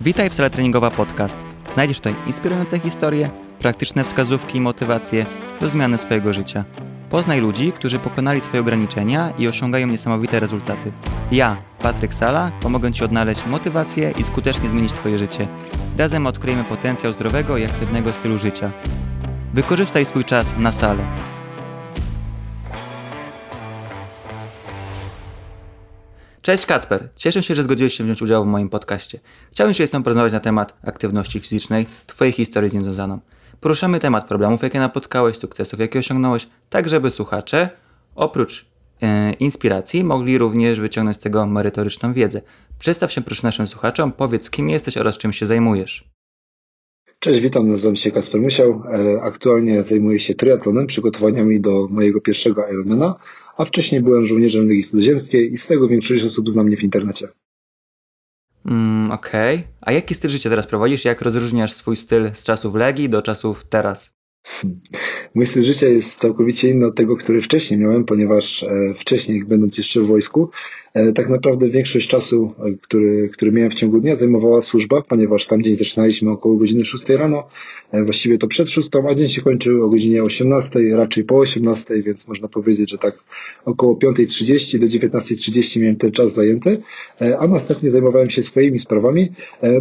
Witaj 0.00 0.30
w 0.30 0.34
Sala 0.34 0.50
Treningowa 0.50 0.90
Podcast. 0.90 1.36
Znajdziesz 1.74 1.96
tutaj 1.96 2.14
inspirujące 2.26 2.78
historie, 2.78 3.30
praktyczne 3.58 4.04
wskazówki 4.04 4.58
i 4.58 4.60
motywacje 4.60 5.26
do 5.60 5.70
zmiany 5.70 5.98
swojego 5.98 6.32
życia. 6.32 6.64
Poznaj 7.10 7.40
ludzi, 7.40 7.72
którzy 7.72 7.98
pokonali 7.98 8.40
swoje 8.40 8.60
ograniczenia 8.60 9.32
i 9.38 9.48
osiągają 9.48 9.86
niesamowite 9.86 10.40
rezultaty. 10.40 10.92
Ja, 11.32 11.56
Patryk 11.82 12.14
Sala, 12.14 12.52
pomogę 12.60 12.92
Ci 12.92 13.04
odnaleźć 13.04 13.46
motywację 13.46 14.12
i 14.18 14.24
skutecznie 14.24 14.70
zmienić 14.70 14.92
Twoje 14.92 15.18
życie. 15.18 15.48
Razem 15.96 16.26
odkryjemy 16.26 16.64
potencjał 16.64 17.12
zdrowego 17.12 17.56
i 17.56 17.64
aktywnego 17.64 18.12
stylu 18.12 18.38
życia. 18.38 18.70
Wykorzystaj 19.54 20.06
swój 20.06 20.24
czas 20.24 20.54
na 20.58 20.72
salę. 20.72 21.04
Cześć 26.48 26.66
Kacper, 26.66 27.08
cieszę 27.16 27.42
się, 27.42 27.54
że 27.54 27.62
zgodziłeś 27.62 27.94
się 27.94 28.04
wziąć 28.04 28.22
udział 28.22 28.44
w 28.44 28.46
moim 28.46 28.68
podcaście. 28.68 29.20
Chciałbym 29.50 29.74
się 29.74 29.86
z 29.86 29.90
Tobą 29.90 30.02
porozmawiać 30.02 30.32
na 30.32 30.40
temat 30.40 30.76
aktywności 30.82 31.40
fizycznej, 31.40 31.86
Twojej 32.06 32.32
historii 32.32 32.70
z 32.70 32.74
nią 32.74 32.82
związaną. 32.82 33.18
Poruszamy 33.60 33.98
temat 33.98 34.28
problemów, 34.28 34.62
jakie 34.62 34.78
napotkałeś, 34.78 35.36
sukcesów, 35.36 35.80
jakie 35.80 35.98
osiągnąłeś, 35.98 36.48
tak 36.70 36.88
żeby 36.88 37.10
słuchacze, 37.10 37.70
oprócz 38.14 38.66
e, 39.02 39.32
inspiracji, 39.32 40.04
mogli 40.04 40.38
również 40.38 40.80
wyciągnąć 40.80 41.16
z 41.16 41.20
tego 41.20 41.46
merytoryczną 41.46 42.12
wiedzę. 42.12 42.42
Przedstaw 42.78 43.12
się 43.12 43.20
proszę 43.22 43.46
naszym 43.46 43.66
słuchaczom, 43.66 44.12
powiedz 44.12 44.50
kim 44.50 44.70
jesteś 44.70 44.96
oraz 44.96 45.18
czym 45.18 45.32
się 45.32 45.46
zajmujesz. 45.46 46.04
Cześć, 47.20 47.40
witam, 47.40 47.68
nazywam 47.68 47.96
się 47.96 48.10
Kasper 48.10 48.40
Musiał. 48.40 48.82
E, 48.92 49.22
aktualnie 49.22 49.84
zajmuję 49.84 50.20
się 50.20 50.34
triatlonem, 50.34 50.86
przygotowaniami 50.86 51.60
do 51.60 51.88
mojego 51.90 52.20
pierwszego 52.20 52.68
Ironmana, 52.72 53.14
a 53.58 53.64
wcześniej 53.64 54.02
byłem 54.02 54.26
żołnierzem 54.26 54.68
Legii 54.68 54.82
Studziemskiej 54.82 55.52
i 55.52 55.58
z 55.58 55.66
tego 55.66 55.88
większość 55.88 56.24
osób 56.24 56.50
zna 56.50 56.62
mnie 56.62 56.76
w 56.76 56.82
internecie. 56.82 57.28
Mm, 58.66 59.10
Okej. 59.10 59.56
Okay. 59.56 59.68
A 59.80 59.92
jaki 59.92 60.14
styl 60.14 60.30
życia 60.30 60.50
teraz 60.50 60.66
prowadzisz? 60.66 61.04
Jak 61.04 61.22
rozróżniasz 61.22 61.72
swój 61.72 61.96
styl 61.96 62.30
z 62.34 62.44
czasów 62.44 62.74
Legii 62.74 63.08
do 63.08 63.22
czasów 63.22 63.64
teraz? 63.64 64.12
Mój 65.34 65.46
styl 65.46 65.62
życia 65.62 65.86
jest 65.86 66.20
całkowicie 66.20 66.68
inny 66.68 66.86
od 66.86 66.96
tego, 66.96 67.16
który 67.16 67.42
wcześniej 67.42 67.80
miałem, 67.80 68.04
ponieważ 68.04 68.62
e, 68.62 68.94
wcześniej, 68.94 69.44
będąc 69.44 69.78
jeszcze 69.78 70.00
w 70.00 70.06
wojsku, 70.06 70.50
tak 71.14 71.28
naprawdę 71.28 71.68
większość 71.68 72.08
czasu, 72.08 72.52
e, 72.58 72.74
który, 72.82 73.28
który 73.28 73.52
miałem 73.52 73.70
w 73.70 73.74
ciągu 73.74 74.00
dnia, 74.00 74.16
zajmowała 74.16 74.62
służba, 74.62 75.02
ponieważ 75.02 75.46
tam 75.46 75.62
dzień 75.62 75.76
zaczynaliśmy 75.76 76.30
około 76.30 76.56
godziny 76.56 76.84
6 76.84 77.08
rano, 77.08 77.48
właściwie 77.92 78.38
to 78.38 78.46
przed 78.46 78.70
6, 78.70 78.88
a 79.10 79.14
dzień 79.14 79.28
się 79.28 79.42
kończył 79.42 79.84
o 79.84 79.88
godzinie 79.88 80.22
18, 80.22 80.80
raczej 80.96 81.24
po 81.24 81.36
18, 81.36 82.02
więc 82.02 82.28
można 82.28 82.48
powiedzieć, 82.48 82.90
że 82.90 82.98
tak 82.98 83.24
około 83.64 83.94
5.30 83.94 84.78
do 84.78 84.86
19.30 84.86 85.80
miałem 85.80 85.96
ten 85.96 86.12
czas 86.12 86.34
zajęty, 86.34 86.82
a 87.38 87.46
następnie 87.46 87.90
zajmowałem 87.90 88.30
się 88.30 88.42
swoimi 88.42 88.78
sprawami. 88.78 89.28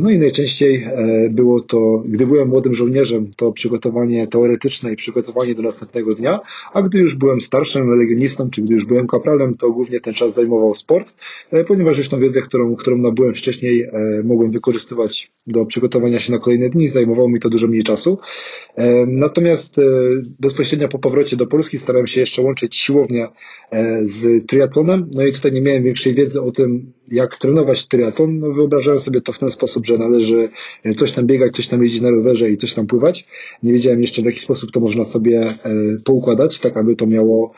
No 0.01 0.09
i 0.09 0.19
najczęściej 0.19 0.85
było 1.29 1.61
to, 1.61 2.03
gdy 2.05 2.27
byłem 2.27 2.47
młodym 2.47 2.73
żołnierzem, 2.73 3.31
to 3.37 3.51
przygotowanie 3.51 4.27
teoretyczne 4.27 4.93
i 4.93 4.95
przygotowanie 4.95 5.55
do 5.55 5.61
następnego 5.61 6.15
dnia, 6.15 6.39
a 6.73 6.81
gdy 6.81 6.99
już 6.99 7.15
byłem 7.15 7.41
starszym 7.41 7.89
legionistą, 7.89 8.49
czy 8.49 8.61
gdy 8.61 8.73
już 8.73 8.85
byłem 8.85 9.07
kapralem, 9.07 9.57
to 9.57 9.71
głównie 9.71 9.99
ten 9.99 10.13
czas 10.13 10.33
zajmował 10.33 10.75
sport, 10.75 11.06
e, 11.51 11.63
ponieważ 11.63 11.97
już 11.97 12.09
tą 12.09 12.19
wiedzę, 12.19 12.41
którą, 12.41 12.75
którą 12.75 12.97
nabyłem 12.97 13.33
wcześniej, 13.33 13.83
e, 13.83 13.91
mogłem 14.23 14.51
wykorzystywać 14.51 15.31
do 15.47 15.65
przygotowania 15.65 16.19
się 16.19 16.31
na 16.31 16.39
kolejne 16.39 16.69
dni, 16.69 16.89
zajmowało 16.89 17.29
mi 17.29 17.39
to 17.39 17.49
dużo 17.49 17.67
mniej 17.67 17.83
czasu. 17.83 18.17
E, 18.75 19.05
natomiast 19.05 19.75
bezpośrednio 20.39 20.87
po 20.87 20.99
powrocie 20.99 21.35
do 21.35 21.47
Polski 21.47 21.77
starałem 21.77 22.07
się 22.07 22.19
jeszcze 22.19 22.41
łączyć 22.41 22.75
siłownię 22.75 23.27
z 24.01 24.47
triatlonem, 24.47 25.09
no 25.15 25.25
i 25.25 25.33
tutaj 25.33 25.51
nie 25.51 25.61
miałem 25.61 25.83
większej 25.83 26.13
wiedzy 26.13 26.41
o 26.41 26.51
tym, 26.51 26.93
jak 27.07 27.37
trenować 27.37 27.87
triatlon. 27.87 28.39
No 28.39 28.53
wyobrażałem 28.53 28.99
sobie 28.99 29.21
to 29.21 29.33
w 29.33 29.39
ten 29.39 29.51
sposób, 29.51 29.85
że 29.85 29.97
należy 29.97 30.49
coś 30.97 31.11
tam 31.11 31.25
biegać, 31.25 31.55
coś 31.55 31.67
tam 31.67 31.83
jeździć 31.83 32.01
na 32.01 32.11
rowerze 32.11 32.49
i 32.49 32.57
coś 32.57 32.73
tam 32.73 32.87
pływać. 32.87 33.25
Nie 33.63 33.73
wiedziałem 33.73 34.01
jeszcze 34.01 34.21
w 34.21 34.25
jaki 34.25 34.39
sposób 34.39 34.71
to 34.71 34.79
można 34.79 35.05
sobie 35.05 35.53
poukładać, 36.03 36.59
tak 36.59 36.77
aby 36.77 36.95
to 36.95 37.07
miało 37.07 37.53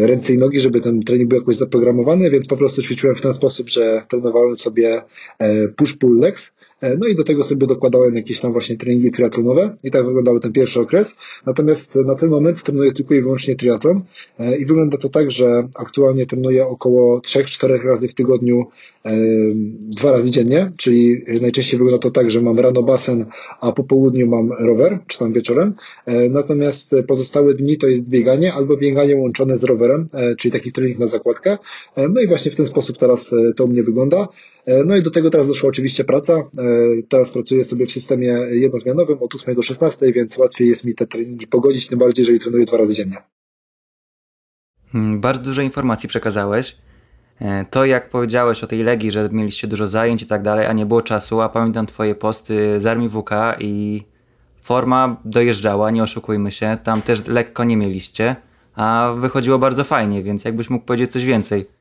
ręce 0.00 0.32
i 0.32 0.38
nogi, 0.38 0.60
żeby 0.60 0.80
ten 0.80 1.02
trening 1.02 1.28
był 1.28 1.38
jakoś 1.38 1.56
zaprogramowany, 1.56 2.30
więc 2.30 2.48
po 2.48 2.56
prostu 2.56 2.82
ćwiczyłem 2.82 3.16
w 3.16 3.20
ten 3.20 3.34
sposób, 3.34 3.68
że 3.68 4.02
trenowałem 4.08 4.56
sobie 4.56 5.02
e, 5.38 5.68
push-pull 5.68 6.20
legs, 6.20 6.52
E, 6.52 6.55
no 6.82 7.06
i 7.06 7.14
do 7.14 7.24
tego 7.24 7.44
sobie 7.44 7.66
dokładałem 7.66 8.16
jakieś 8.16 8.40
tam 8.40 8.52
właśnie 8.52 8.76
treningi 8.76 9.12
triatlonowe 9.12 9.76
i 9.84 9.90
tak 9.90 10.06
wyglądał 10.06 10.40
ten 10.40 10.52
pierwszy 10.52 10.80
okres. 10.80 11.16
Natomiast 11.46 11.94
na 11.94 12.14
ten 12.14 12.30
moment 12.30 12.62
trenuję 12.62 12.92
tylko 12.92 13.14
i 13.14 13.22
wyłącznie 13.22 13.54
triatlon 13.54 14.02
e, 14.38 14.56
i 14.56 14.66
wygląda 14.66 14.98
to 14.98 15.08
tak, 15.08 15.30
że 15.30 15.68
aktualnie 15.74 16.26
trenuję 16.26 16.66
około 16.66 17.18
3-4 17.18 17.84
razy 17.84 18.08
w 18.08 18.14
tygodniu, 18.14 18.66
e, 19.04 19.16
dwa 19.78 20.12
razy 20.12 20.30
dziennie, 20.30 20.72
czyli 20.76 21.22
najczęściej 21.42 21.78
wygląda 21.78 21.98
to 21.98 22.10
tak, 22.10 22.30
że 22.30 22.42
mam 22.42 22.58
rano 22.58 22.82
basen, 22.82 23.26
a 23.60 23.72
po 23.72 23.84
południu 23.84 24.26
mam 24.26 24.52
rower, 24.52 24.98
czy 25.06 25.18
tam 25.18 25.32
wieczorem. 25.32 25.74
Natomiast 26.30 26.94
pozostałe 27.06 27.54
dni 27.54 27.78
to 27.78 27.86
jest 27.86 28.08
bieganie 28.08 28.54
albo 28.54 28.76
bieganie 28.76 29.16
łączone 29.16 29.58
z 29.58 29.64
rowerem, 29.64 30.08
czyli 30.38 30.52
taki 30.52 30.72
trening 30.72 30.98
na 30.98 31.06
zakładkę. 31.06 31.58
No 32.10 32.20
i 32.20 32.26
właśnie 32.26 32.50
w 32.50 32.56
ten 32.56 32.66
sposób 32.66 32.98
teraz 32.98 33.34
to 33.56 33.64
u 33.64 33.68
mnie 33.68 33.82
wygląda. 33.82 34.28
No 34.86 34.96
i 34.96 35.02
do 35.02 35.10
tego 35.10 35.30
teraz 35.30 35.48
doszła 35.48 35.68
oczywiście 35.68 36.04
praca. 36.04 36.50
Teraz 37.08 37.30
pracuję 37.30 37.64
sobie 37.64 37.86
w 37.86 37.92
systemie 37.92 38.28
jednozmianowym 38.50 39.18
od 39.20 39.34
8 39.34 39.54
do 39.54 39.62
16, 39.62 40.12
więc 40.12 40.38
łatwiej 40.38 40.68
jest 40.68 40.84
mi 40.84 40.94
te 40.94 41.06
treningi 41.06 41.46
pogodzić, 41.46 41.88
tym 41.88 41.98
bardziej, 41.98 42.22
jeżeli 42.22 42.40
trenuję 42.40 42.64
dwa 42.64 42.76
razy 42.76 42.94
dziennie. 42.94 43.16
Hmm, 44.92 45.20
bardzo 45.20 45.42
dużo 45.42 45.62
informacji 45.62 46.08
przekazałeś. 46.08 46.76
E, 47.40 47.64
to 47.70 47.84
jak 47.84 48.08
powiedziałeś 48.08 48.64
o 48.64 48.66
tej 48.66 48.82
Legii, 48.82 49.10
że 49.10 49.28
mieliście 49.32 49.66
dużo 49.66 49.88
zajęć 49.88 50.22
i 50.22 50.26
tak 50.26 50.42
dalej, 50.42 50.66
a 50.66 50.72
nie 50.72 50.86
było 50.86 51.02
czasu, 51.02 51.40
a 51.40 51.48
pamiętam 51.48 51.86
twoje 51.86 52.14
posty 52.14 52.80
z 52.80 52.86
Armii 52.86 53.08
WK 53.08 53.30
i 53.60 54.02
forma 54.60 55.20
dojeżdżała, 55.24 55.90
nie 55.90 56.02
oszukujmy 56.02 56.50
się, 56.50 56.78
tam 56.84 57.02
też 57.02 57.26
lekko 57.26 57.64
nie 57.64 57.76
mieliście, 57.76 58.36
a 58.74 59.14
wychodziło 59.16 59.58
bardzo 59.58 59.84
fajnie, 59.84 60.22
więc 60.22 60.44
jakbyś 60.44 60.70
mógł 60.70 60.84
powiedzieć 60.84 61.12
coś 61.12 61.24
więcej. 61.24 61.75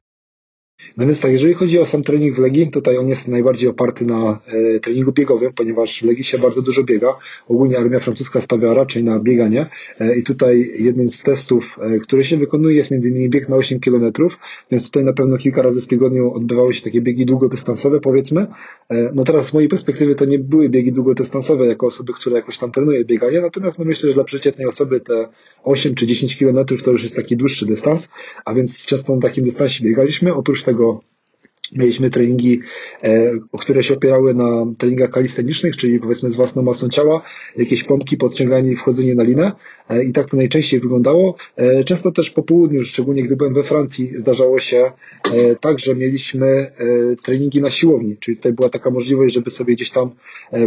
No 0.98 1.06
więc 1.06 1.22
tak, 1.22 1.32
jeżeli 1.32 1.54
chodzi 1.54 1.80
o 1.80 1.86
sam 1.86 2.02
trening 2.02 2.36
w 2.36 2.40
Legii, 2.40 2.72
tutaj 2.72 2.98
on 2.98 3.10
jest 3.10 3.28
najbardziej 3.28 3.70
oparty 3.70 4.06
na 4.06 4.40
e, 4.48 4.80
treningu 4.80 5.12
biegowym, 5.12 5.54
ponieważ 5.54 6.02
w 6.02 6.06
Legii 6.06 6.24
się 6.24 6.38
bardzo 6.38 6.62
dużo 6.62 6.84
biega. 6.84 7.18
Ogólnie 7.48 7.78
armia 7.78 8.00
francuska 8.00 8.42
stawia 8.42 8.74
raczej 8.74 9.04
na 9.04 9.20
bieganie 9.20 9.70
e, 10.00 10.18
i 10.18 10.24
tutaj 10.24 10.72
jednym 10.80 11.10
z 11.10 11.24
testów, 11.24 11.78
e, 11.82 12.00
które 12.00 12.24
się 12.24 12.38
wykonuje 12.38 12.76
jest 12.76 12.92
innymi 12.92 13.30
bieg 13.30 13.50
na 13.50 13.56
8 13.56 13.80
km, 13.80 14.12
więc 14.72 14.86
tutaj 14.86 15.04
na 15.04 15.14
pewno 15.14 15.38
kilka 15.38 15.62
razy 15.62 15.82
w 15.82 15.88
tygodniu 15.88 16.34
odbywały 16.34 16.74
się 16.74 16.82
takie 16.82 17.02
biegi 17.02 17.26
długodystansowe 17.26 18.00
powiedzmy. 18.00 18.48
E, 18.90 19.12
no 19.16 19.24
teraz 19.24 19.48
z 19.48 19.54
mojej 19.54 19.70
perspektywy 19.70 20.16
to 20.16 20.26
nie 20.26 20.40
były 20.40 20.70
biegi 20.70 20.92
długodystansowe 20.92 21.66
jako 21.66 21.88
osoby, 21.88 22.14
które 22.14 22.36
jakoś 22.36 22.58
tam 22.58 22.72
trenuje 22.72 23.06
bieganie, 23.06 23.42
natomiast 23.42 23.80
no 23.80 23.86
myślę, 23.86 24.10
że 24.10 24.14
dla 24.14 24.24
przeciętnej 24.24 24.68
osoby 24.68 25.02
te 25.02 25.28
8 25.64 25.96
czy 25.96 26.08
10 26.08 26.38
km 26.38 26.66
to 26.84 26.92
już 26.92 27.04
jest 27.04 27.16
taki 27.16 27.38
dłuższy 27.38 27.66
dystans, 27.66 28.10
a 28.46 28.54
więc 28.54 28.86
często 28.86 29.16
na 29.16 29.22
takim 29.22 29.44
dystansie 29.44 29.84
biegaliśmy. 29.84 30.34
Oprócz 30.34 30.65
tego 30.66 31.02
Mieliśmy 31.72 32.10
treningi, 32.10 32.60
e, 33.04 33.32
które 33.60 33.84
się 33.84 33.94
opierały 33.94 34.34
na 34.34 34.66
treningach 34.78 35.10
kalistenicznych, 35.10 35.78
czyli 35.78 36.00
powiedzmy 36.00 36.32
z 36.32 36.36
własną 36.36 36.62
masą 36.62 36.90
ciała, 36.90 37.22
jakieś 37.58 37.84
pompki, 37.84 38.18
podciąganie 38.18 38.72
i 38.72 38.76
wchodzenie 38.76 39.16
na 39.16 39.24
linę. 39.24 39.52
E, 39.90 40.04
I 40.04 40.14
tak 40.14 40.30
to 40.30 40.38
najczęściej 40.38 40.80
wyglądało. 40.80 41.36
E, 41.56 41.84
często 41.84 42.12
też 42.12 42.30
po 42.30 42.44
południu, 42.44 42.84
szczególnie 42.84 43.24
gdy 43.24 43.36
byłem 43.36 43.54
we 43.54 43.64
Francji, 43.64 44.18
zdarzało 44.18 44.60
się 44.60 44.92
tak, 45.62 45.80
że 45.80 45.96
mieliśmy 45.96 46.72
treningi 47.24 47.62
na 47.62 47.70
siłowni, 47.70 48.18
czyli 48.20 48.38
tutaj 48.38 48.54
była 48.54 48.70
taka 48.70 48.90
możliwość, 48.90 49.34
żeby 49.34 49.52
sobie 49.52 49.76
gdzieś 49.76 49.92
tam 49.92 50.10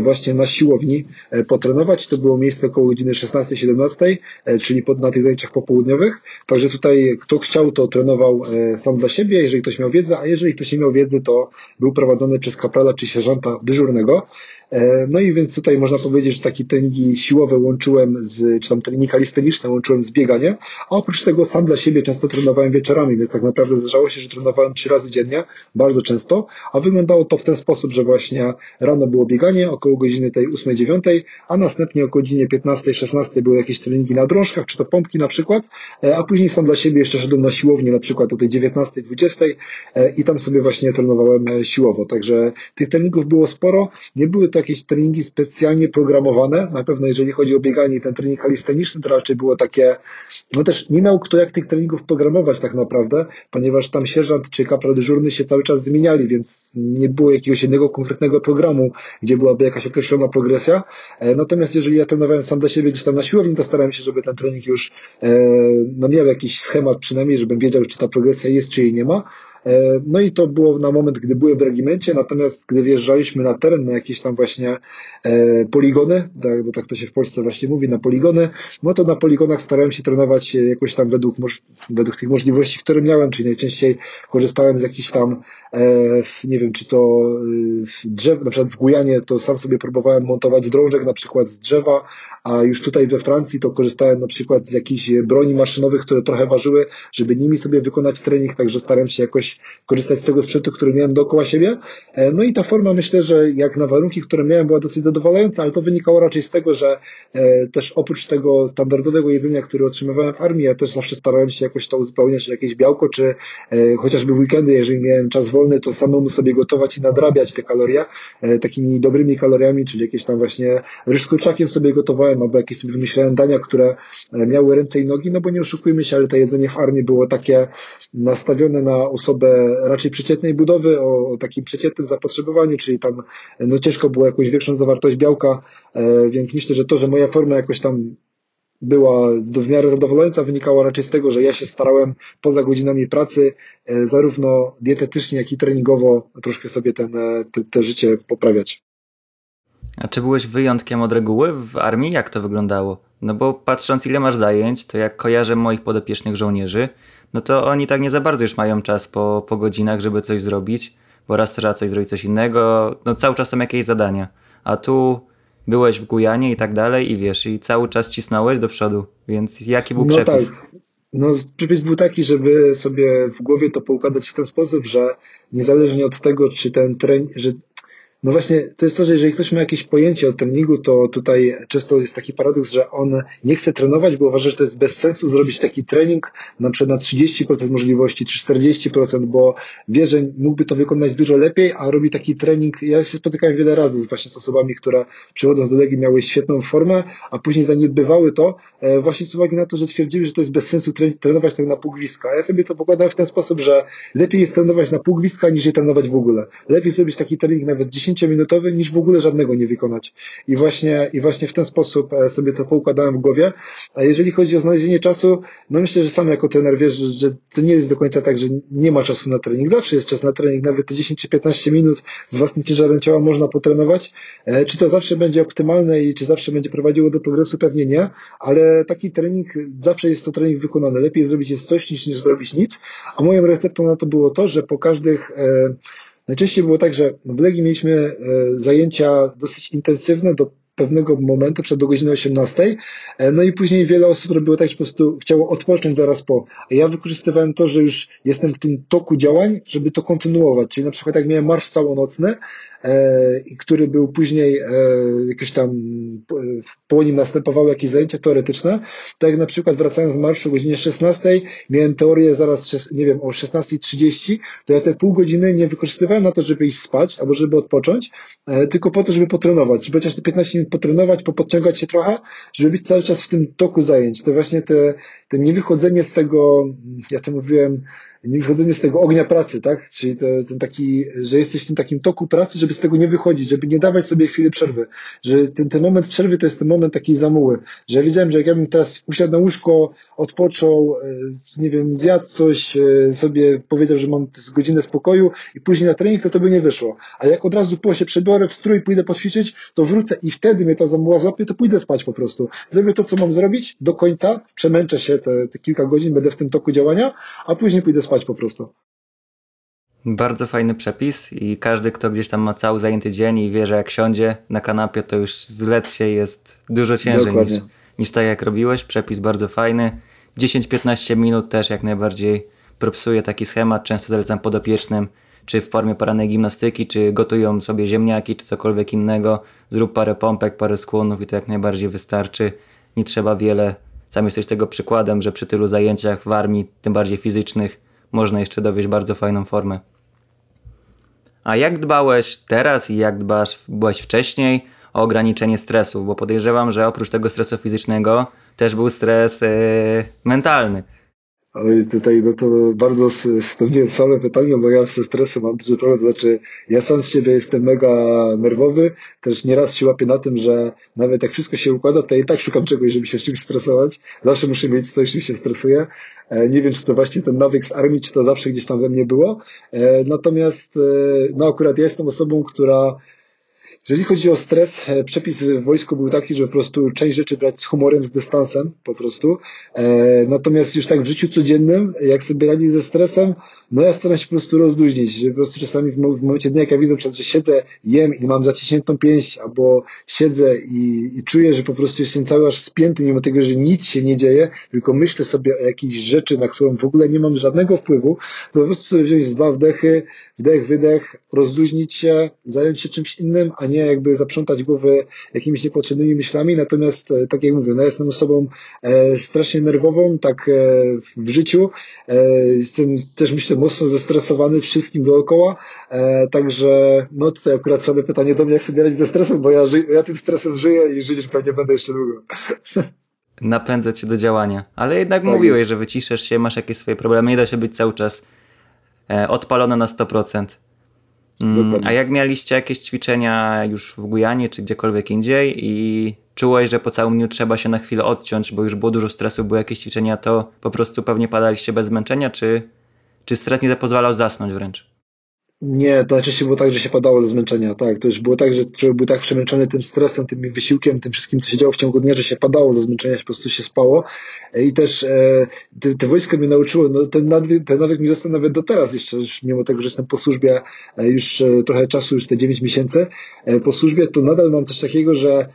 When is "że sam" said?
216.03-216.29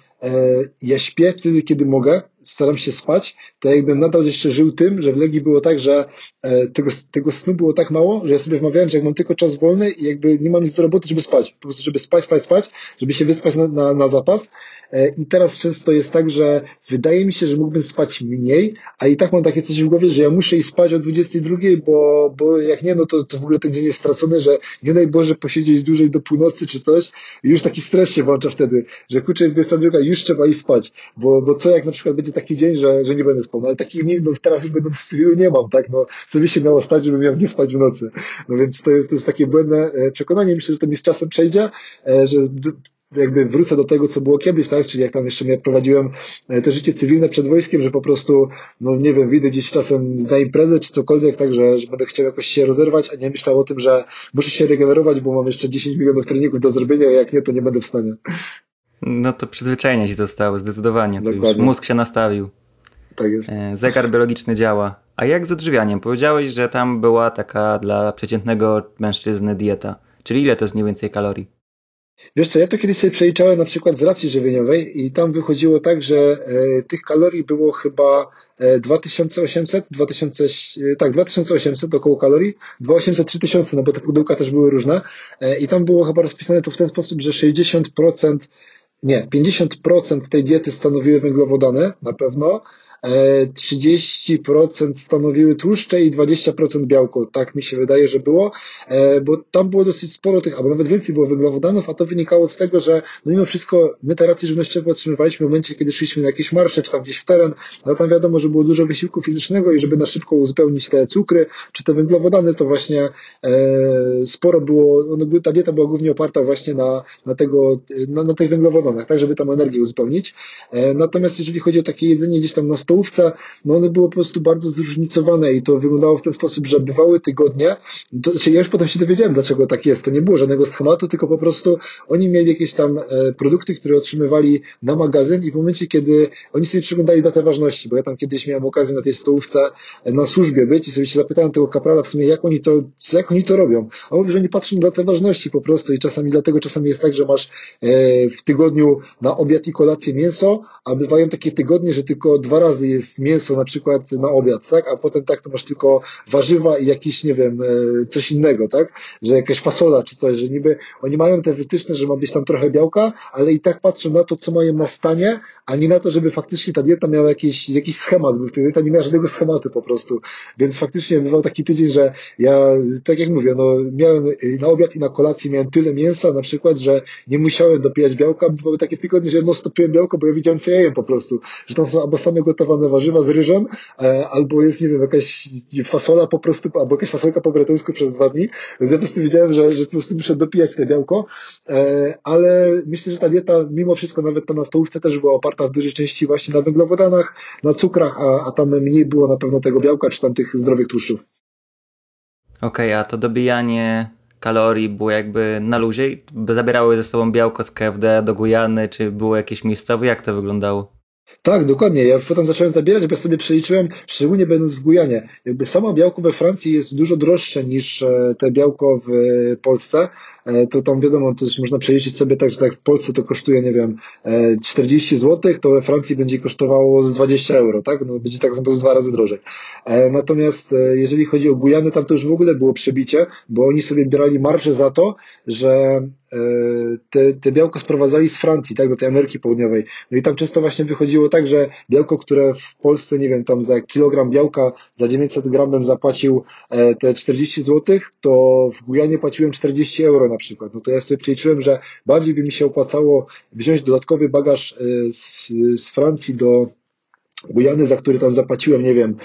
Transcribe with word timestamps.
ja 0.81 0.99
śpię 0.99 1.33
wtedy, 1.37 1.61
kiedy 1.61 1.85
mogę, 1.85 2.21
staram 2.43 2.77
się 2.77 2.91
spać, 2.91 3.37
to 3.59 3.69
jakbym 3.69 3.99
nadal 3.99 4.25
jeszcze 4.25 4.51
żył 4.51 4.71
tym, 4.71 5.01
że 5.01 5.13
w 5.13 5.17
Legii 5.17 5.41
było 5.41 5.61
tak, 5.61 5.79
że 5.79 6.05
e, 6.41 6.67
tego, 6.67 6.91
tego 7.11 7.31
snu 7.31 7.53
było 7.53 7.73
tak 7.73 7.91
mało, 7.91 8.21
że 8.27 8.33
ja 8.33 8.39
sobie 8.39 8.59
wmawiałem, 8.59 8.89
że 8.89 8.97
jak 8.97 9.05
mam 9.05 9.13
tylko 9.13 9.35
czas 9.35 9.55
wolny 9.55 9.91
i 9.91 10.03
jakby 10.03 10.39
nie 10.39 10.49
mam 10.49 10.63
nic 10.63 10.73
do 10.73 10.83
roboty, 10.83 11.07
żeby 11.07 11.21
spać. 11.21 11.51
Po 11.51 11.59
prostu, 11.59 11.83
żeby 11.83 11.99
spać, 11.99 12.23
spać, 12.23 12.43
spać, 12.43 12.69
żeby 12.97 13.13
się 13.13 13.25
wyspać 13.25 13.55
na, 13.55 13.67
na, 13.67 13.93
na 13.93 14.07
zapas. 14.07 14.51
E, 14.91 15.07
I 15.07 15.25
teraz 15.25 15.57
często 15.57 15.91
jest 15.91 16.13
tak, 16.13 16.31
że 16.31 16.61
wydaje 16.89 17.25
mi 17.25 17.33
się, 17.33 17.47
że 17.47 17.57
mógłbym 17.57 17.81
spać 17.81 18.21
mniej, 18.21 18.73
a 18.99 19.07
i 19.07 19.17
tak 19.17 19.33
mam 19.33 19.43
takie 19.43 19.61
coś 19.61 19.83
w 19.83 19.87
głowie, 19.87 20.09
że 20.09 20.23
ja 20.23 20.29
muszę 20.29 20.55
iść 20.55 20.67
spać 20.67 20.93
o 20.93 20.99
22, 20.99 21.57
bo, 21.85 22.29
bo 22.37 22.57
jak 22.57 22.83
nie, 22.83 22.95
no 22.95 23.05
to, 23.05 23.23
to 23.23 23.37
w 23.39 23.43
ogóle 23.43 23.59
ten 23.59 23.73
dzień 23.73 23.85
jest 23.85 23.99
stracony, 23.99 24.39
że 24.39 24.57
nie 24.83 24.93
daj 24.93 25.07
Boże 25.07 25.35
posiedzieć 25.35 25.83
dłużej 25.83 26.09
do 26.09 26.19
północy 26.21 26.67
czy 26.67 26.79
coś. 26.81 27.11
I 27.43 27.49
już 27.49 27.61
taki 27.61 27.81
stres 27.81 28.09
się 28.09 28.23
włącza 28.23 28.49
wtedy, 28.49 28.85
że 29.09 29.21
kurczę 29.21 29.43
jest 29.43 29.55
22, 29.55 29.99
już 29.99 30.23
trzeba 30.23 30.47
iść 30.47 30.59
spać, 30.59 30.91
bo, 31.17 31.41
bo 31.41 31.55
co 31.55 31.69
jak 31.69 31.85
na 31.85 31.91
przykład 31.91 32.15
będzie 32.15 32.31
taki 32.31 32.55
dzień, 32.55 32.77
że, 32.77 33.05
że 33.05 33.15
nie 33.15 33.23
będę 33.23 33.43
spał, 33.43 33.61
no 33.61 33.67
ale 33.67 33.75
takich 33.75 34.03
dni, 34.03 34.17
no 34.21 34.31
teraz 34.41 34.63
już 34.63 34.71
będąc 34.71 34.95
w 34.95 35.07
cywilu 35.07 35.35
nie 35.35 35.49
mam, 35.49 35.69
tak, 35.69 35.89
no 35.89 36.05
co 36.27 36.39
by 36.39 36.47
się 36.47 36.61
miało 36.61 36.81
stać, 36.81 37.05
żebym 37.05 37.21
miał 37.21 37.35
nie 37.35 37.47
spać 37.47 37.73
w 37.73 37.79
nocy, 37.79 38.11
no 38.49 38.57
więc 38.57 38.81
to 38.81 38.91
jest, 38.91 39.09
to 39.09 39.15
jest 39.15 39.25
takie 39.25 39.47
błędne 39.47 39.77
e, 39.77 40.11
przekonanie, 40.11 40.55
myślę, 40.55 40.75
że 40.75 40.79
to 40.79 40.87
mi 40.87 40.95
z 40.95 41.01
czasem 41.01 41.29
przejdzie, 41.29 41.69
e, 42.07 42.27
że 42.27 42.37
jakby 43.15 43.45
wrócę 43.45 43.75
do 43.75 43.83
tego, 43.83 44.07
co 44.07 44.21
było 44.21 44.37
kiedyś, 44.37 44.67
tak? 44.67 44.85
Czyli 44.85 45.03
jak 45.03 45.11
tam 45.11 45.25
jeszcze 45.25 45.45
ja 45.45 45.57
prowadziłem 45.57 46.09
e, 46.49 46.61
te 46.61 46.71
życie 46.71 46.93
cywilne 46.93 47.29
przed 47.29 47.47
wojskiem, 47.47 47.83
że 47.83 47.91
po 47.91 48.01
prostu, 48.01 48.47
no 48.81 48.95
nie 48.95 49.13
wiem, 49.13 49.29
wyjdę 49.29 49.49
gdzieś 49.49 49.71
czasem 49.71 50.19
na 50.19 50.37
imprezę 50.37 50.79
czy 50.79 50.93
cokolwiek, 50.93 51.35
tak, 51.35 51.53
że, 51.53 51.79
że 51.79 51.87
będę 51.87 52.05
chciał 52.05 52.25
jakoś 52.25 52.45
się 52.45 52.65
rozerwać, 52.65 53.09
a 53.13 53.15
nie 53.15 53.29
myślał 53.29 53.59
o 53.59 53.63
tym, 53.63 53.79
że 53.79 54.03
muszę 54.33 54.49
się 54.49 54.67
regenerować, 54.67 55.21
bo 55.21 55.33
mam 55.33 55.45
jeszcze 55.45 55.69
10 55.69 55.97
milionów 55.97 56.25
treningów 56.25 56.59
do 56.59 56.71
zrobienia, 56.71 57.07
a 57.07 57.11
jak 57.11 57.33
nie, 57.33 57.41
to 57.41 57.51
nie 57.51 57.61
będę 57.61 57.81
w 57.81 57.85
stanie. 57.85 58.13
No 59.01 59.33
to 59.33 59.47
przyzwyczajenie 59.47 60.07
ci 60.07 60.13
zostało, 60.13 60.59
zdecydowanie. 60.59 61.21
To 61.21 61.31
już 61.31 61.57
mózg 61.57 61.85
się 61.85 61.93
nastawił. 61.93 62.49
Tak 63.15 63.31
jest. 63.31 63.49
E, 63.49 63.77
zegar 63.77 64.09
biologiczny 64.09 64.55
działa. 64.55 65.03
A 65.15 65.25
jak 65.25 65.45
z 65.45 65.51
odżywianiem? 65.51 65.99
Powiedziałeś, 65.99 66.51
że 66.51 66.69
tam 66.69 67.01
była 67.01 67.31
taka 67.31 67.79
dla 67.79 68.13
przeciętnego 68.13 68.91
mężczyzny 68.99 69.55
dieta. 69.55 69.95
Czyli 70.23 70.41
ile 70.41 70.55
to 70.55 70.65
jest 70.65 70.75
mniej 70.75 70.85
więcej 70.85 71.09
kalorii? 71.09 71.47
Wiesz 72.35 72.47
co, 72.47 72.59
ja 72.59 72.67
to 72.67 72.77
kiedyś 72.77 72.97
sobie 72.97 73.11
przeliczałem 73.11 73.57
na 73.57 73.65
przykład 73.65 73.95
z 73.95 74.03
racji 74.03 74.29
żywieniowej 74.29 75.05
i 75.05 75.11
tam 75.11 75.31
wychodziło 75.31 75.79
tak, 75.79 76.01
że 76.03 76.45
e, 76.77 76.83
tych 76.83 77.01
kalorii 77.01 77.43
było 77.43 77.71
chyba 77.71 78.27
e, 78.57 78.79
2800, 78.79 79.85
2000, 79.91 80.43
e, 80.43 80.95
tak, 80.95 81.11
2800 81.11 81.95
około 81.95 82.17
kalorii, 82.17 82.53
2800, 82.79 83.27
3000, 83.27 83.77
no 83.77 83.83
bo 83.83 83.91
te 83.91 83.99
pudełka 83.99 84.35
też 84.35 84.51
były 84.51 84.69
różne 84.69 85.01
e, 85.41 85.59
i 85.59 85.67
tam 85.67 85.85
było 85.85 86.03
chyba 86.03 86.21
rozpisane 86.21 86.61
to 86.61 86.71
w 86.71 86.77
ten 86.77 86.87
sposób, 86.87 87.21
że 87.21 87.29
60% 87.29 88.37
nie, 89.03 89.27
50% 89.35 90.29
tej 90.29 90.43
diety 90.43 90.71
stanowiły 90.71 91.19
węglowodany 91.19 91.91
na 92.01 92.13
pewno, 92.13 92.61
30% 93.03 94.93
stanowiły 94.93 95.55
tłuszcze 95.55 96.01
i 96.01 96.11
20% 96.11 96.85
białko. 96.85 97.25
Tak 97.25 97.55
mi 97.55 97.63
się 97.63 97.77
wydaje, 97.77 98.07
że 98.07 98.19
było, 98.19 98.51
e, 98.87 99.21
bo 99.21 99.37
tam 99.51 99.69
było 99.69 99.85
dosyć 99.85 100.13
sporo 100.13 100.41
tych, 100.41 100.57
albo 100.57 100.69
nawet 100.69 100.87
więcej 100.87 101.15
było 101.15 101.27
węglowodanów, 101.27 101.89
a 101.89 101.93
to 101.93 102.05
wynikało 102.05 102.49
z 102.49 102.57
tego, 102.57 102.79
że 102.79 103.01
no 103.25 103.31
mimo 103.31 103.45
wszystko 103.45 103.95
my 104.03 104.15
te 104.15 104.27
racje 104.27 104.47
żywnościowe 104.47 104.91
otrzymywaliśmy 104.91 105.45
w 105.45 105.49
momencie, 105.49 105.75
kiedy 105.75 105.91
szliśmy 105.91 106.21
na 106.23 106.29
jakieś 106.29 106.53
marsze, 106.53 106.81
czy 106.81 106.91
tam 106.91 107.03
gdzieś 107.03 107.17
w 107.17 107.25
teren, 107.25 107.53
no 107.85 107.95
tam 107.95 108.09
wiadomo, 108.09 108.39
że 108.39 108.49
było 108.49 108.63
dużo 108.63 108.85
wysiłku 108.85 109.21
fizycznego 109.21 109.71
i 109.71 109.79
żeby 109.79 109.97
na 109.97 110.05
szybko 110.05 110.35
uzupełnić 110.35 110.89
te 110.89 111.07
cukry, 111.07 111.45
czy 111.71 111.83
te 111.83 111.93
węglowodany, 111.93 112.53
to 112.53 112.65
właśnie 112.65 113.09
e, 113.43 113.51
sporo 114.27 114.61
było, 114.61 115.03
no, 115.17 115.39
ta 115.43 115.51
dieta 115.51 115.71
była 115.71 115.87
głównie 115.87 116.11
oparta 116.11 116.43
właśnie 116.43 116.73
na, 116.73 117.03
na 117.25 117.35
tego, 117.35 117.79
na, 118.07 118.23
na 118.23 118.33
tych 118.33 118.49
węglowodanach, 118.49 119.07
tak, 119.07 119.19
żeby 119.19 119.35
tam 119.35 119.51
energię 119.51 119.81
uzupełnić. 119.81 120.35
E, 120.71 120.93
natomiast 120.93 121.39
jeżeli 121.39 121.59
chodzi 121.59 121.79
o 121.79 121.83
takie 121.83 122.09
jedzenie 122.09 122.39
gdzieś 122.39 122.53
tam 122.53 122.67
na 122.67 122.77
sto 122.77 122.92
stołówce, 122.93 123.31
no 123.65 123.75
one 123.75 123.89
były 123.89 124.07
po 124.07 124.13
prostu 124.13 124.41
bardzo 124.41 124.69
zróżnicowane 124.69 125.53
i 125.53 125.61
to 125.61 125.79
wyglądało 125.79 126.17
w 126.17 126.21
ten 126.21 126.33
sposób, 126.33 126.67
że 126.67 126.79
bywały 126.79 127.19
tygodnie, 127.19 127.75
to, 128.23 128.31
znaczy 128.31 128.51
ja 128.51 128.59
już 128.59 128.69
potem 128.69 128.87
się 128.87 128.99
dowiedziałem, 128.99 129.33
dlaczego 129.33 129.65
tak 129.65 129.85
jest. 129.85 130.05
To 130.05 130.11
nie 130.11 130.21
było 130.21 130.37
żadnego 130.37 130.65
schematu, 130.65 131.07
tylko 131.07 131.27
po 131.27 131.37
prostu 131.37 131.77
oni 132.07 132.29
mieli 132.29 132.49
jakieś 132.49 132.73
tam 132.73 132.97
e, 132.97 133.03
produkty, 133.37 133.75
które 133.75 133.97
otrzymywali 133.97 134.61
na 134.83 134.95
magazyn 134.95 135.43
i 135.43 135.51
w 135.51 135.55
momencie, 135.55 135.87
kiedy 135.87 136.29
oni 136.53 136.65
sobie 136.65 136.81
przyglądali 136.81 137.21
datę 137.21 137.43
ważności, 137.43 137.89
bo 137.89 137.95
ja 137.95 138.03
tam 138.03 138.17
kiedyś 138.17 138.47
miałem 138.47 138.65
okazję 138.65 138.95
na 138.95 139.01
tej 139.01 139.13
stołówce 139.13 139.59
e, 140.03 140.11
na 140.13 140.25
służbie 140.25 140.65
być 140.65 140.87
i 140.87 140.91
sobie 140.91 141.05
się 141.05 141.19
zapytałem 141.19 141.51
tego 141.51 141.67
kaprala 141.67 142.03
w 142.03 142.07
sumie, 142.07 142.25
jak 142.25 142.45
oni 142.45 142.59
to, 142.59 142.71
jak 143.13 143.31
oni 143.31 143.43
to 143.43 143.57
robią. 143.57 143.87
A 144.11 144.15
mówi, 144.15 144.31
że 144.31 144.39
oni 144.39 144.49
patrzą 144.49 144.75
na 144.75 144.81
datę 144.81 145.03
ważności 145.03 145.49
po 145.49 145.61
prostu 145.61 145.93
i 145.93 145.99
czasami 145.99 146.31
dlatego 146.31 146.59
czasami 146.59 146.89
jest 146.89 147.01
tak, 147.01 147.13
że 147.13 147.25
masz 147.25 147.49
e, 147.81 148.29
w 148.29 148.43
tygodniu 148.43 148.99
na 149.21 149.37
obiad 149.37 149.67
i 149.67 149.71
kolację 149.71 150.13
mięso, 150.13 150.61
a 150.85 150.95
bywają 150.95 151.29
takie 151.29 151.51
tygodnie, 151.51 151.93
że 151.93 152.03
tylko 152.03 152.37
dwa 152.37 152.59
razy 152.59 152.82
razy 152.83 152.87
jest 152.87 153.19
mięso 153.19 153.57
na 153.57 153.65
przykład 153.65 154.11
na 154.11 154.29
obiad, 154.29 154.69
tak? 154.69 154.87
A 154.93 154.97
potem 154.97 155.23
tak 155.23 155.41
to 155.41 155.49
masz 155.49 155.63
tylko 155.63 156.01
warzywa 156.27 156.77
i 156.77 156.85
jakiś, 156.85 157.23
nie 157.23 157.33
wiem, 157.33 157.61
e, 157.61 158.05
coś 158.05 158.31
innego, 158.31 158.67
tak? 158.67 158.99
Że 159.21 159.35
jakaś 159.35 159.59
fasola 159.59 160.03
czy 160.03 160.15
coś, 160.15 160.37
że 160.37 160.49
niby 160.49 160.77
oni 161.01 161.17
mają 161.17 161.41
te 161.41 161.53
wytyczne, 161.53 161.95
że 161.95 162.07
ma 162.07 162.15
być 162.15 162.31
tam 162.31 162.45
trochę 162.45 162.69
białka, 162.69 163.13
ale 163.33 163.51
i 163.51 163.59
tak 163.59 163.81
patrzą 163.81 164.11
na 164.11 164.23
to, 164.23 164.35
co 164.35 164.51
mają 164.51 164.73
na 164.73 164.87
stanie, 164.87 165.39
a 165.65 165.75
nie 165.75 165.87
na 165.87 165.99
to, 165.99 166.11
żeby 166.11 166.31
faktycznie 166.31 166.73
ta 166.73 166.83
dieta 166.83 167.07
miała 167.07 167.29
jakiś, 167.29 167.69
jakiś 167.69 167.95
schemat, 167.95 168.37
bo 168.37 168.47
wtedy 168.47 168.67
dieta 168.67 168.81
nie 168.81 168.91
miała 168.91 169.03
żadnego 169.03 169.27
schematu 169.27 169.69
po 169.69 169.81
prostu. 169.81 170.21
Więc 170.57 170.77
faktycznie 170.77 171.19
bywał 171.19 171.41
taki 171.41 171.63
tydzień, 171.63 171.89
że 171.89 172.13
ja, 172.39 172.69
tak 173.03 173.19
jak 173.19 173.29
mówię, 173.29 173.53
no 173.57 173.75
miałem 173.91 174.29
na 174.59 174.67
obiad 174.67 174.95
i 174.95 174.99
na 174.99 175.09
kolację 175.09 175.51
miałem 175.51 175.69
tyle 175.71 175.93
mięsa 175.93 176.33
na 176.33 176.41
przykład, 176.41 176.77
że 176.77 177.01
nie 177.27 177.39
musiałem 177.39 177.81
dopijać 177.81 178.15
białka. 178.15 178.49
Były 178.49 178.77
takie 178.77 178.97
tygodnie, 178.97 179.31
że 179.31 179.37
jedno 179.37 179.53
stopiłem 179.53 179.91
białko, 179.91 180.17
bo 180.17 180.27
ja 180.27 180.33
widziałem, 180.33 180.59
co 180.59 180.71
ja 180.71 180.81
jem 180.81 180.93
po 180.93 181.03
prostu. 181.03 181.39
Że 181.67 181.75
tam 181.75 181.85
są 181.85 182.01
albo 182.01 182.17
same 182.17 182.41
gotowane 182.63 182.89
warzywa 182.89 183.21
z 183.21 183.29
ryżem, 183.29 183.67
e, 184.01 184.27
albo 184.29 184.61
jest, 184.61 184.81
nie 184.81 184.87
wiem, 184.87 185.01
jakaś 185.01 185.49
fasola 185.85 186.27
po 186.27 186.39
prostu, 186.39 186.69
albo 186.79 186.95
jakaś 186.95 187.09
fasolka 187.09 187.41
po 187.41 187.51
bretońsku 187.51 187.93
przez 187.93 188.13
dwa 188.13 188.29
dni. 188.29 188.49
Więc 188.79 188.91
ja 188.91 188.97
po 188.97 189.01
prostu 189.01 189.21
wiedziałem, 189.21 189.53
że, 189.53 189.73
że 189.73 189.85
po 189.85 189.91
prostu 189.91 190.15
muszę 190.15 190.35
dopijać 190.35 190.75
te 190.75 190.85
białko. 190.85 191.25
E, 191.69 192.17
ale 192.23 192.69
myślę, 192.85 193.13
że 193.13 193.19
ta 193.19 193.29
dieta 193.29 193.53
mimo 193.71 193.95
wszystko 193.95 194.21
nawet 194.21 194.45
to 194.45 194.53
na 194.53 194.65
stołówce 194.65 194.99
też 194.99 195.19
była 195.19 195.33
oparta 195.33 195.67
w 195.67 195.71
dużej 195.71 195.93
części 195.93 196.27
właśnie 196.27 196.53
na 196.53 196.61
węglowodanach, 196.61 197.35
na 197.63 197.73
cukrach, 197.73 198.19
a, 198.19 198.43
a 198.47 198.51
tam 198.51 198.69
mniej 198.69 199.05
było 199.05 199.27
na 199.27 199.37
pewno 199.37 199.59
tego 199.59 199.79
białka, 199.79 200.09
czy 200.09 200.21
tam 200.21 200.33
tych 200.33 200.55
zdrowych 200.55 200.87
tłuszczów. 200.87 201.23
Okej, 202.61 202.87
okay, 202.87 202.97
a 202.97 203.03
to 203.03 203.17
dobijanie 203.17 204.09
kalorii 204.39 204.89
było 204.89 205.11
jakby 205.11 205.59
na 205.61 205.77
luzie 205.77 206.17
zabierały 206.49 206.97
ze 206.97 207.03
sobą 207.03 207.31
białko 207.31 207.63
z 207.63 207.71
KFD 207.71 208.21
do 208.23 208.33
Gujany, 208.33 208.87
czy 208.87 209.11
było 209.11 209.37
jakieś 209.37 209.63
miejscowe? 209.63 210.05
Jak 210.05 210.21
to 210.21 210.35
wyglądało? 210.35 210.92
Tak, 211.43 211.65
dokładnie. 211.65 212.03
Ja 212.03 212.19
potem 212.27 212.45
zacząłem 212.45 212.73
zabierać, 212.73 213.07
bo 213.07 213.15
sobie 213.15 213.37
przeliczyłem, 213.37 213.89
szczególnie 214.07 214.45
będąc 214.45 214.75
w 214.75 214.79
Gujanie. 214.79 215.29
Jakby 215.45 215.65
samo 215.65 215.93
białko 215.93 216.21
we 216.21 216.31
Francji 216.31 216.73
jest 216.73 216.97
dużo 216.97 217.17
droższe 217.17 217.63
niż 217.63 218.01
e, 218.01 218.35
te 218.39 218.51
białko 218.51 218.99
w 219.07 219.11
Polsce. 219.61 220.07
E, 220.45 220.67
to 220.67 220.81
tam 220.81 221.01
wiadomo, 221.01 221.35
to 221.35 221.45
można 221.59 221.77
przeliczyć 221.77 222.17
sobie 222.17 222.35
tak, 222.37 222.49
że 222.51 222.57
tak 222.57 222.73
w 222.73 222.79
Polsce 222.79 223.13
to 223.13 223.23
kosztuje, 223.23 223.61
nie 223.61 223.73
wiem, 223.73 223.97
40 224.63 225.15
e, 225.15 225.17
zł, 225.17 225.53
to 225.61 225.69
we 225.69 225.81
Francji 225.81 226.15
będzie 226.15 226.39
kosztowało 226.39 227.03
z 227.03 227.13
20 227.13 227.57
euro, 227.57 227.81
tak? 227.81 228.05
No, 228.05 228.19
będzie 228.19 228.39
tak 228.39 228.55
z 228.55 228.79
dwa 228.79 228.93
razy 228.93 229.11
drożej. 229.11 229.39
Natomiast 230.11 230.75
jeżeli 230.95 231.25
chodzi 231.25 231.49
o 231.49 231.55
Gujany, 231.55 231.91
tam 231.91 232.05
to 232.05 232.13
już 232.13 232.25
w 232.25 232.31
ogóle 232.31 232.55
było 232.55 232.73
przebicie, 232.73 233.25
bo 233.49 233.67
oni 233.67 233.81
sobie 233.81 234.05
bierali 234.05 234.39
marże 234.39 234.73
za 234.73 234.91
to, 234.91 235.15
że 235.47 236.01
te, 237.09 237.33
te 237.33 237.51
białko 237.51 237.79
sprowadzali 237.79 238.29
z 238.29 238.37
Francji, 238.37 238.75
tak, 238.75 238.89
do 238.89 238.95
tej 238.95 239.07
Ameryki 239.07 239.39
Południowej. 239.39 239.85
No 240.11 240.17
i 240.17 240.21
tam 240.21 240.35
często 240.35 240.61
właśnie 240.61 240.85
wychodziło 240.85 241.29
tak, 241.33 241.47
że 241.47 241.67
białko, 241.89 242.17
które 242.17 242.53
w 242.53 242.75
Polsce, 242.75 243.19
nie 243.19 243.29
wiem, 243.29 243.43
tam 243.43 243.63
za 243.63 243.81
kilogram 243.81 244.29
białka 244.29 244.71
za 244.95 245.07
900 245.07 245.47
gram 245.47 245.71
bym 245.71 245.85
zapłacił 245.85 246.43
e, 246.69 246.95
te 246.95 247.13
40 247.13 247.63
zł, 247.63 247.99
to 248.21 248.69
w 248.73 248.85
Gujanie 248.85 249.17
płaciłem 249.17 249.51
40 249.51 250.03
euro 250.03 250.29
na 250.29 250.37
przykład. 250.37 250.73
No 250.73 250.81
to 250.81 250.91
ja 250.91 251.01
sobie 251.01 251.17
przeliczyłem, 251.17 251.61
że 251.61 251.79
bardziej 252.05 252.33
by 252.33 252.43
mi 252.43 252.51
się 252.51 252.65
opłacało 252.65 253.25
wziąć 253.51 253.81
dodatkowy 253.81 254.29
bagaż 254.29 254.73
e, 254.73 254.75
z, 255.11 255.47
z 255.77 255.89
Francji 255.89 256.35
do 256.35 256.67
Gujany, 257.49 257.87
za 257.87 257.97
który 257.97 258.19
tam 258.19 258.31
zapłaciłem, 258.31 258.83
nie 258.83 258.93
wiem, 258.93 259.15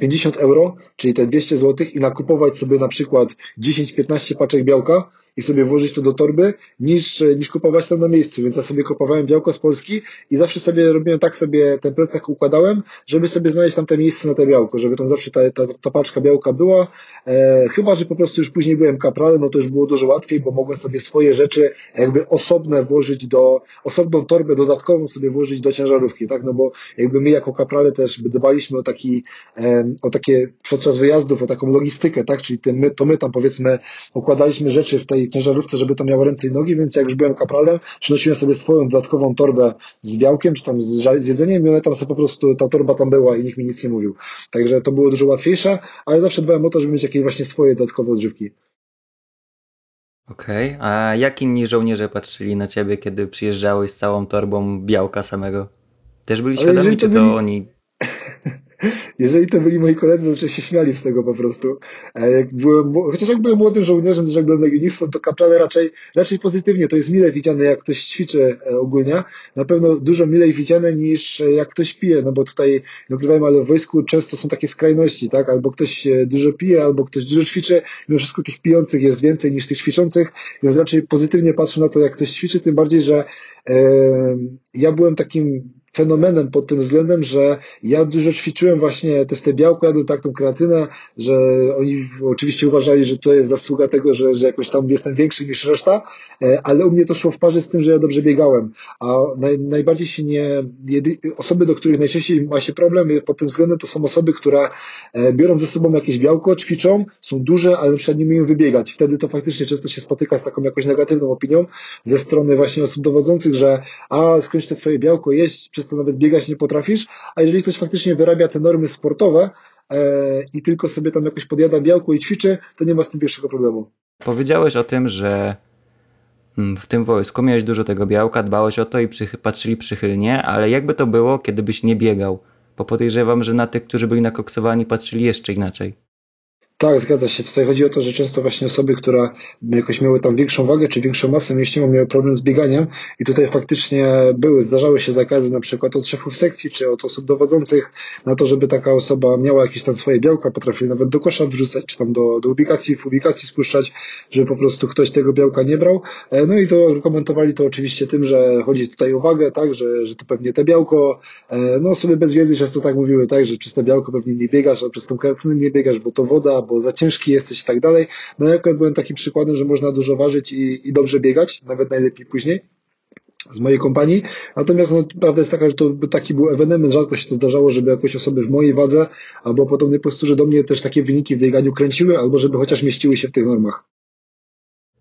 50 0.00 0.36
e, 0.36 0.40
euro, 0.40 0.76
czyli 0.96 1.14
te 1.14 1.26
200 1.26 1.56
zł 1.56 1.86
i 1.94 2.00
nakupować 2.00 2.58
sobie 2.58 2.78
na 2.78 2.88
przykład 2.88 3.28
10-15 3.58 4.36
paczek 4.36 4.64
białka, 4.64 5.10
i 5.40 5.42
sobie 5.42 5.64
włożyć 5.64 5.92
to 5.92 6.02
do 6.02 6.12
torby, 6.12 6.54
niż, 6.80 7.24
niż 7.36 7.48
kupować 7.48 7.88
tam 7.88 8.00
na 8.00 8.08
miejscu. 8.08 8.42
Więc 8.42 8.56
ja 8.56 8.62
sobie 8.62 8.82
kupowałem 8.82 9.26
białko 9.26 9.52
z 9.52 9.58
Polski 9.58 10.00
i 10.30 10.36
zawsze 10.36 10.60
sobie 10.60 10.92
robiłem 10.92 11.18
tak 11.18 11.36
sobie 11.36 11.78
ten 11.78 11.94
plecak 11.94 12.28
układałem, 12.28 12.82
żeby 13.06 13.28
sobie 13.28 13.50
znaleźć 13.50 13.76
tam 13.76 13.86
te 13.86 13.98
miejsce 13.98 14.28
na 14.28 14.34
te 14.34 14.46
białko, 14.46 14.78
żeby 14.78 14.96
tam 14.96 15.08
zawsze 15.08 15.30
ta, 15.30 15.40
ta, 15.50 15.62
ta 15.80 15.90
paczka 15.90 16.20
białka 16.20 16.52
była. 16.52 16.88
E, 17.26 17.68
chyba, 17.68 17.94
że 17.94 18.04
po 18.04 18.16
prostu 18.16 18.40
już 18.40 18.50
później 18.50 18.76
byłem 18.76 18.98
kapralem, 18.98 19.40
no 19.40 19.48
to 19.48 19.58
już 19.58 19.68
było 19.68 19.86
dużo 19.86 20.06
łatwiej, 20.06 20.40
bo 20.40 20.50
mogłem 20.50 20.78
sobie 20.78 21.00
swoje 21.00 21.34
rzeczy 21.34 21.70
jakby 21.98 22.28
osobne 22.28 22.84
włożyć 22.84 23.26
do, 23.26 23.60
osobną 23.84 24.24
torbę 24.24 24.56
dodatkową 24.56 25.08
sobie 25.08 25.30
włożyć 25.30 25.60
do 25.60 25.72
ciężarówki, 25.72 26.28
tak? 26.28 26.44
No 26.44 26.54
bo 26.54 26.72
jakby 26.98 27.20
my 27.20 27.30
jako 27.30 27.52
kaprale 27.52 27.92
też 27.92 28.22
dbaliśmy 28.22 28.78
o 28.78 28.82
taki, 28.82 29.24
e, 29.56 29.94
o 30.02 30.10
takie 30.10 30.48
podczas 30.70 30.98
wyjazdów, 30.98 31.42
o 31.42 31.46
taką 31.46 31.66
logistykę, 31.66 32.24
tak? 32.24 32.42
Czyli 32.42 32.58
my, 32.72 32.90
to 32.90 33.04
my 33.04 33.16
tam 33.16 33.32
powiedzmy 33.32 33.78
układaliśmy 34.14 34.70
rzeczy 34.70 34.98
w 34.98 35.06
tej 35.06 35.29
ciężarówce, 35.30 35.76
żeby 35.76 35.94
to 35.94 36.04
miało 36.04 36.24
ręce 36.24 36.46
i 36.46 36.50
nogi, 36.50 36.76
więc 36.76 36.96
jak 36.96 37.04
już 37.04 37.14
byłem 37.14 37.34
kapralem, 37.34 37.78
przynosiłem 38.00 38.36
sobie 38.36 38.54
swoją 38.54 38.88
dodatkową 38.88 39.34
torbę 39.34 39.74
z 40.02 40.18
białkiem, 40.18 40.54
czy 40.54 40.64
tam 40.64 40.80
z, 40.80 40.86
z 41.20 41.26
jedzeniem 41.26 41.66
i 41.66 41.68
one 41.68 41.80
tam 41.80 41.94
sobie 41.94 42.08
po 42.08 42.14
prostu, 42.14 42.54
ta 42.54 42.68
torba 42.68 42.94
tam 42.94 43.10
była 43.10 43.36
i 43.36 43.44
nikt 43.44 43.58
mi 43.58 43.64
nic 43.64 43.84
nie 43.84 43.90
mówił. 43.90 44.14
Także 44.50 44.80
to 44.80 44.92
było 44.92 45.10
dużo 45.10 45.26
łatwiejsze, 45.26 45.78
ale 46.06 46.20
zawsze 46.20 46.42
dbałem 46.42 46.64
o 46.64 46.70
to, 46.70 46.80
żeby 46.80 46.92
mieć 46.92 47.02
jakieś 47.02 47.22
właśnie 47.22 47.44
swoje 47.44 47.74
dodatkowe 47.74 48.12
odżywki. 48.12 48.50
Okej, 50.28 50.68
okay. 50.68 50.88
a 50.88 51.16
jak 51.16 51.42
inni 51.42 51.66
żołnierze 51.66 52.08
patrzyli 52.08 52.56
na 52.56 52.66
ciebie, 52.66 52.96
kiedy 52.96 53.26
przyjeżdżałeś 53.26 53.90
z 53.90 53.96
całą 53.96 54.26
torbą 54.26 54.80
białka 54.80 55.22
samego? 55.22 55.68
Też 56.24 56.42
byli 56.42 56.56
świadomi, 56.56 56.96
czy 56.96 57.08
to 57.08 57.20
byli... 57.20 57.34
oni 57.34 57.66
jeżeli 59.20 59.46
to 59.46 59.60
byli 59.60 59.78
moi 59.78 59.94
koledzy, 59.94 60.36
to 60.40 60.48
się 60.48 60.62
śmiali 60.62 60.92
z 60.92 61.02
tego 61.02 61.24
po 61.24 61.34
prostu. 61.34 61.78
Jak 62.14 62.54
byłem, 62.54 62.94
chociaż 62.94 63.28
jak 63.28 63.38
byłem 63.38 63.58
młodym 63.58 63.84
żołnierzem, 63.84 64.26
jak 64.28 64.44
byłem 64.44 64.60
legionistą, 64.60 65.10
to 65.10 65.20
kaprale 65.20 65.58
raczej, 65.58 65.90
raczej 66.14 66.38
pozytywnie. 66.38 66.88
To 66.88 66.96
jest 66.96 67.12
mile 67.12 67.32
widziane, 67.32 67.64
jak 67.64 67.78
ktoś 67.78 68.04
ćwiczy 68.04 68.58
e, 68.66 68.78
ogólnie. 68.78 69.22
Na 69.56 69.64
pewno 69.64 69.96
dużo 69.96 70.26
milej 70.26 70.52
widziane 70.52 70.94
niż 70.94 71.40
e, 71.40 71.52
jak 71.52 71.68
ktoś 71.68 71.94
pije, 71.94 72.22
no 72.22 72.32
bo 72.32 72.44
tutaj, 72.44 72.82
nie 73.10 73.16
ukrywajmy, 73.16 73.46
ale 73.46 73.64
w 73.64 73.66
wojsku 73.66 74.02
często 74.02 74.36
są 74.36 74.48
takie 74.48 74.68
skrajności, 74.68 75.30
tak? 75.30 75.48
Albo 75.48 75.70
ktoś 75.70 76.06
e, 76.06 76.26
dużo 76.26 76.52
pije, 76.52 76.82
albo 76.82 77.04
ktoś 77.04 77.24
dużo 77.24 77.44
ćwiczy. 77.44 77.82
Mimo 78.08 78.18
wszystko 78.18 78.42
tych 78.42 78.58
pijących 78.58 79.02
jest 79.02 79.20
więcej 79.20 79.52
niż 79.52 79.66
tych 79.66 79.78
ćwiczących, 79.78 80.32
więc 80.62 80.76
raczej 80.76 81.02
pozytywnie 81.02 81.54
patrzę 81.54 81.80
na 81.80 81.88
to, 81.88 82.00
jak 82.00 82.12
ktoś 82.12 82.30
ćwiczy, 82.30 82.60
tym 82.60 82.74
bardziej, 82.74 83.02
że 83.02 83.24
e, 83.68 83.74
ja 84.74 84.92
byłem 84.92 85.14
takim 85.14 85.72
fenomenem 85.96 86.50
pod 86.50 86.66
tym 86.66 86.78
względem, 86.78 87.22
że 87.22 87.58
ja 87.82 88.04
dużo 88.04 88.32
ćwiczyłem 88.32 88.78
właśnie 88.78 89.26
też 89.26 89.40
te 89.40 89.54
białko, 89.54 89.86
jadłem 89.86 90.06
tak 90.06 90.20
tą 90.20 90.32
kreatynę, 90.32 90.88
że 91.16 91.38
oni 91.78 92.08
oczywiście 92.22 92.68
uważali, 92.68 93.04
że 93.04 93.18
to 93.18 93.34
jest 93.34 93.48
zasługa 93.48 93.88
tego, 93.88 94.14
że, 94.14 94.34
że 94.34 94.46
jakoś 94.46 94.68
tam 94.68 94.88
jestem 94.90 95.14
większy 95.14 95.46
niż 95.46 95.64
reszta, 95.64 96.02
e, 96.42 96.60
ale 96.64 96.86
u 96.86 96.90
mnie 96.90 97.04
to 97.04 97.14
szło 97.14 97.30
w 97.30 97.38
parze 97.38 97.62
z 97.62 97.68
tym, 97.68 97.82
że 97.82 97.90
ja 97.90 97.98
dobrze 97.98 98.22
biegałem, 98.22 98.72
a 99.00 99.18
naj, 99.38 99.58
najbardziej 99.58 100.06
się 100.06 100.24
nie, 100.24 100.64
jedy, 100.86 101.16
osoby, 101.36 101.66
do 101.66 101.74
których 101.74 101.98
najczęściej 101.98 102.42
ma 102.42 102.60
się 102.60 102.72
problem 102.72 103.08
pod 103.26 103.38
tym 103.38 103.48
względem, 103.48 103.78
to 103.78 103.86
są 103.86 104.04
osoby, 104.04 104.32
które 104.32 104.68
e, 105.12 105.32
biorą 105.32 105.58
ze 105.58 105.66
sobą 105.66 105.92
jakieś 105.92 106.18
białko, 106.18 106.56
ćwiczą, 106.56 107.04
są 107.20 107.42
duże, 107.42 107.78
ale 107.78 107.96
przed 107.96 108.18
nie 108.18 108.24
umieją 108.24 108.46
wybiegać. 108.46 108.92
Wtedy 108.92 109.18
to 109.18 109.28
faktycznie 109.28 109.66
często 109.66 109.88
się 109.88 110.00
spotyka 110.00 110.38
z 110.38 110.44
taką 110.44 110.62
jakąś 110.62 110.86
negatywną 110.86 111.32
opinią 111.32 111.66
ze 112.04 112.18
strony 112.18 112.56
właśnie 112.56 112.84
osób 112.84 113.04
dowodzących, 113.04 113.54
że 113.54 113.82
a 114.10 114.40
skądś 114.40 114.66
te 114.66 114.74
twoje 114.74 114.98
białko 114.98 115.32
jeść, 115.32 115.70
przez 115.80 115.90
to 115.90 115.96
nawet 115.96 116.16
biegać 116.16 116.48
nie 116.48 116.56
potrafisz, 116.56 117.06
a 117.36 117.42
jeżeli 117.42 117.62
ktoś 117.62 117.78
faktycznie 117.78 118.14
wyrabia 118.14 118.48
te 118.48 118.60
normy 118.60 118.88
sportowe 118.88 119.50
e, 119.90 120.00
i 120.52 120.62
tylko 120.62 120.88
sobie 120.88 121.10
tam 121.10 121.24
jakoś 121.24 121.46
podjada 121.46 121.80
białko 121.80 122.12
i 122.12 122.18
ćwiczy, 122.18 122.58
to 122.76 122.84
nie 122.84 122.94
ma 122.94 123.04
z 123.04 123.10
tym 123.10 123.20
większego 123.20 123.48
problemu. 123.48 123.90
Powiedziałeś 124.24 124.76
o 124.76 124.84
tym, 124.84 125.08
że 125.08 125.56
mm, 126.58 126.76
w 126.76 126.86
tym 126.86 127.04
wojsku 127.04 127.42
miałeś 127.42 127.64
dużo 127.64 127.84
tego 127.84 128.06
białka, 128.06 128.42
dbałeś 128.42 128.78
o 128.78 128.84
to 128.84 128.98
i 128.98 129.08
przy, 129.08 129.26
patrzyli 129.26 129.76
przychylnie, 129.76 130.42
ale 130.42 130.70
jakby 130.70 130.94
to 130.94 131.06
było, 131.06 131.38
kiedy 131.38 131.62
byś 131.62 131.82
nie 131.82 131.96
biegał? 131.96 132.38
Bo 132.76 132.84
podejrzewam, 132.84 133.44
że 133.44 133.54
na 133.54 133.66
tych, 133.66 133.84
którzy 133.84 134.06
byli 134.06 134.20
nakoksowani, 134.20 134.86
patrzyli 134.86 135.24
jeszcze 135.24 135.52
inaczej. 135.52 136.09
Tak, 136.80 137.00
zgadza 137.00 137.28
się. 137.28 137.42
Tutaj 137.42 137.66
chodzi 137.66 137.84
o 137.84 137.88
to, 137.88 138.02
że 138.02 138.12
często 138.12 138.42
właśnie 138.42 138.66
osoby, 138.66 138.94
które 138.94 139.28
jakoś 139.62 140.00
miały 140.00 140.20
tam 140.20 140.36
większą 140.36 140.66
wagę 140.66 140.88
czy 140.88 141.00
większą 141.00 141.28
masę 141.28 141.54
mięśniową, 141.54 141.92
miały 141.92 142.06
problem 142.06 142.36
z 142.36 142.42
bieganiem 142.42 142.86
i 143.18 143.24
tutaj 143.24 143.46
faktycznie 143.46 144.08
były, 144.38 144.62
zdarzały 144.62 145.00
się 145.00 145.12
zakazy 145.12 145.52
na 145.52 145.60
przykład 145.60 145.96
od 145.96 146.06
szefów 146.06 146.36
sekcji 146.36 146.70
czy 146.70 146.90
od 146.90 147.04
osób 147.04 147.24
dowodzących 147.24 147.92
na 148.26 148.36
to, 148.36 148.46
żeby 148.46 148.68
taka 148.68 148.92
osoba 148.92 149.36
miała 149.36 149.62
jakieś 149.62 149.82
tam 149.82 149.96
swoje 149.96 150.20
białka, 150.20 150.50
potrafili 150.50 150.90
nawet 150.90 151.08
do 151.08 151.20
kosza 151.20 151.46
wrzucać, 151.46 151.84
czy 151.86 151.98
tam 151.98 152.12
do, 152.12 152.40
do 152.40 152.48
ubikacji, 152.48 152.96
w 152.96 153.06
ubikacji 153.06 153.48
spuszczać, 153.48 153.92
żeby 154.30 154.46
po 154.46 154.56
prostu 154.56 154.88
ktoś 154.88 155.10
tego 155.10 155.32
białka 155.32 155.62
nie 155.62 155.78
brał. 155.78 156.02
E, 156.30 156.46
no 156.46 156.58
i 156.58 156.68
to 156.68 156.76
komentowali 157.02 157.54
to 157.54 157.64
oczywiście 157.64 158.06
tym, 158.06 158.24
że 158.24 158.62
chodzi 158.66 158.88
tutaj 158.88 159.14
o 159.14 159.20
wagę, 159.20 159.50
tak, 159.50 159.74
że, 159.74 160.06
że 160.06 160.14
to 160.14 160.24
pewnie 160.24 160.52
te 160.52 160.64
białko, 160.64 161.20
e, 161.48 161.78
no 161.80 161.90
osoby 161.90 162.16
bez 162.16 162.34
wiedzy 162.34 162.56
często 162.56 162.80
tak 162.80 162.94
mówiły, 162.94 163.26
tak, 163.26 163.46
że 163.46 163.56
przez 163.56 163.74
te 163.74 163.82
białko 163.82 164.12
pewnie 164.12 164.34
nie 164.34 164.48
biegasz, 164.48 164.82
a 164.82 164.88
przez 164.88 165.06
tą 165.06 165.18
kreatynę 165.18 165.54
nie 165.54 165.70
biegasz, 165.70 165.98
bo 165.98 166.12
to 166.12 166.24
woda, 166.24 166.62
bo 166.70 166.80
za 166.80 166.92
ciężki 166.92 167.32
jesteś 167.32 167.62
i 167.62 167.64
tak 167.64 167.80
dalej. 167.80 168.06
No 168.38 168.48
ja 168.48 168.54
akurat 168.54 168.78
byłem 168.78 168.94
takim 168.94 169.16
przykładem, 169.16 169.56
że 169.56 169.64
można 169.64 169.92
dużo 169.92 170.16
ważyć 170.16 170.52
i, 170.52 170.88
i 170.88 170.92
dobrze 170.92 171.20
biegać, 171.20 171.62
nawet 171.62 171.90
najlepiej 171.90 172.26
później 172.26 172.60
z 173.50 173.60
mojej 173.60 173.78
kompanii. 173.78 174.22
Natomiast 174.56 174.92
no, 174.92 175.04
prawda 175.20 175.40
jest 175.40 175.50
taka, 175.50 175.68
że 175.68 175.74
to 175.74 175.90
taki 176.10 176.34
był 176.34 176.50
ewenement, 176.50 176.92
rzadko 176.92 177.16
się 177.16 177.28
to 177.28 177.34
zdarzało, 177.34 177.70
żeby 177.70 177.90
jakoś 177.90 178.16
osoby 178.16 178.42
w 178.42 178.50
mojej 178.50 178.74
wadze 178.74 179.06
albo 179.42 179.66
podobnej 179.66 180.00
posturze 180.00 180.36
do 180.36 180.46
mnie 180.46 180.64
też 180.64 180.80
takie 180.80 181.02
wyniki 181.02 181.36
w 181.36 181.38
bieganiu 181.38 181.72
kręciły, 181.72 182.18
albo 182.18 182.38
żeby 182.38 182.56
chociaż 182.58 182.82
mieściły 182.82 183.16
się 183.16 183.28
w 183.28 183.32
tych 183.32 183.46
normach. 183.46 183.84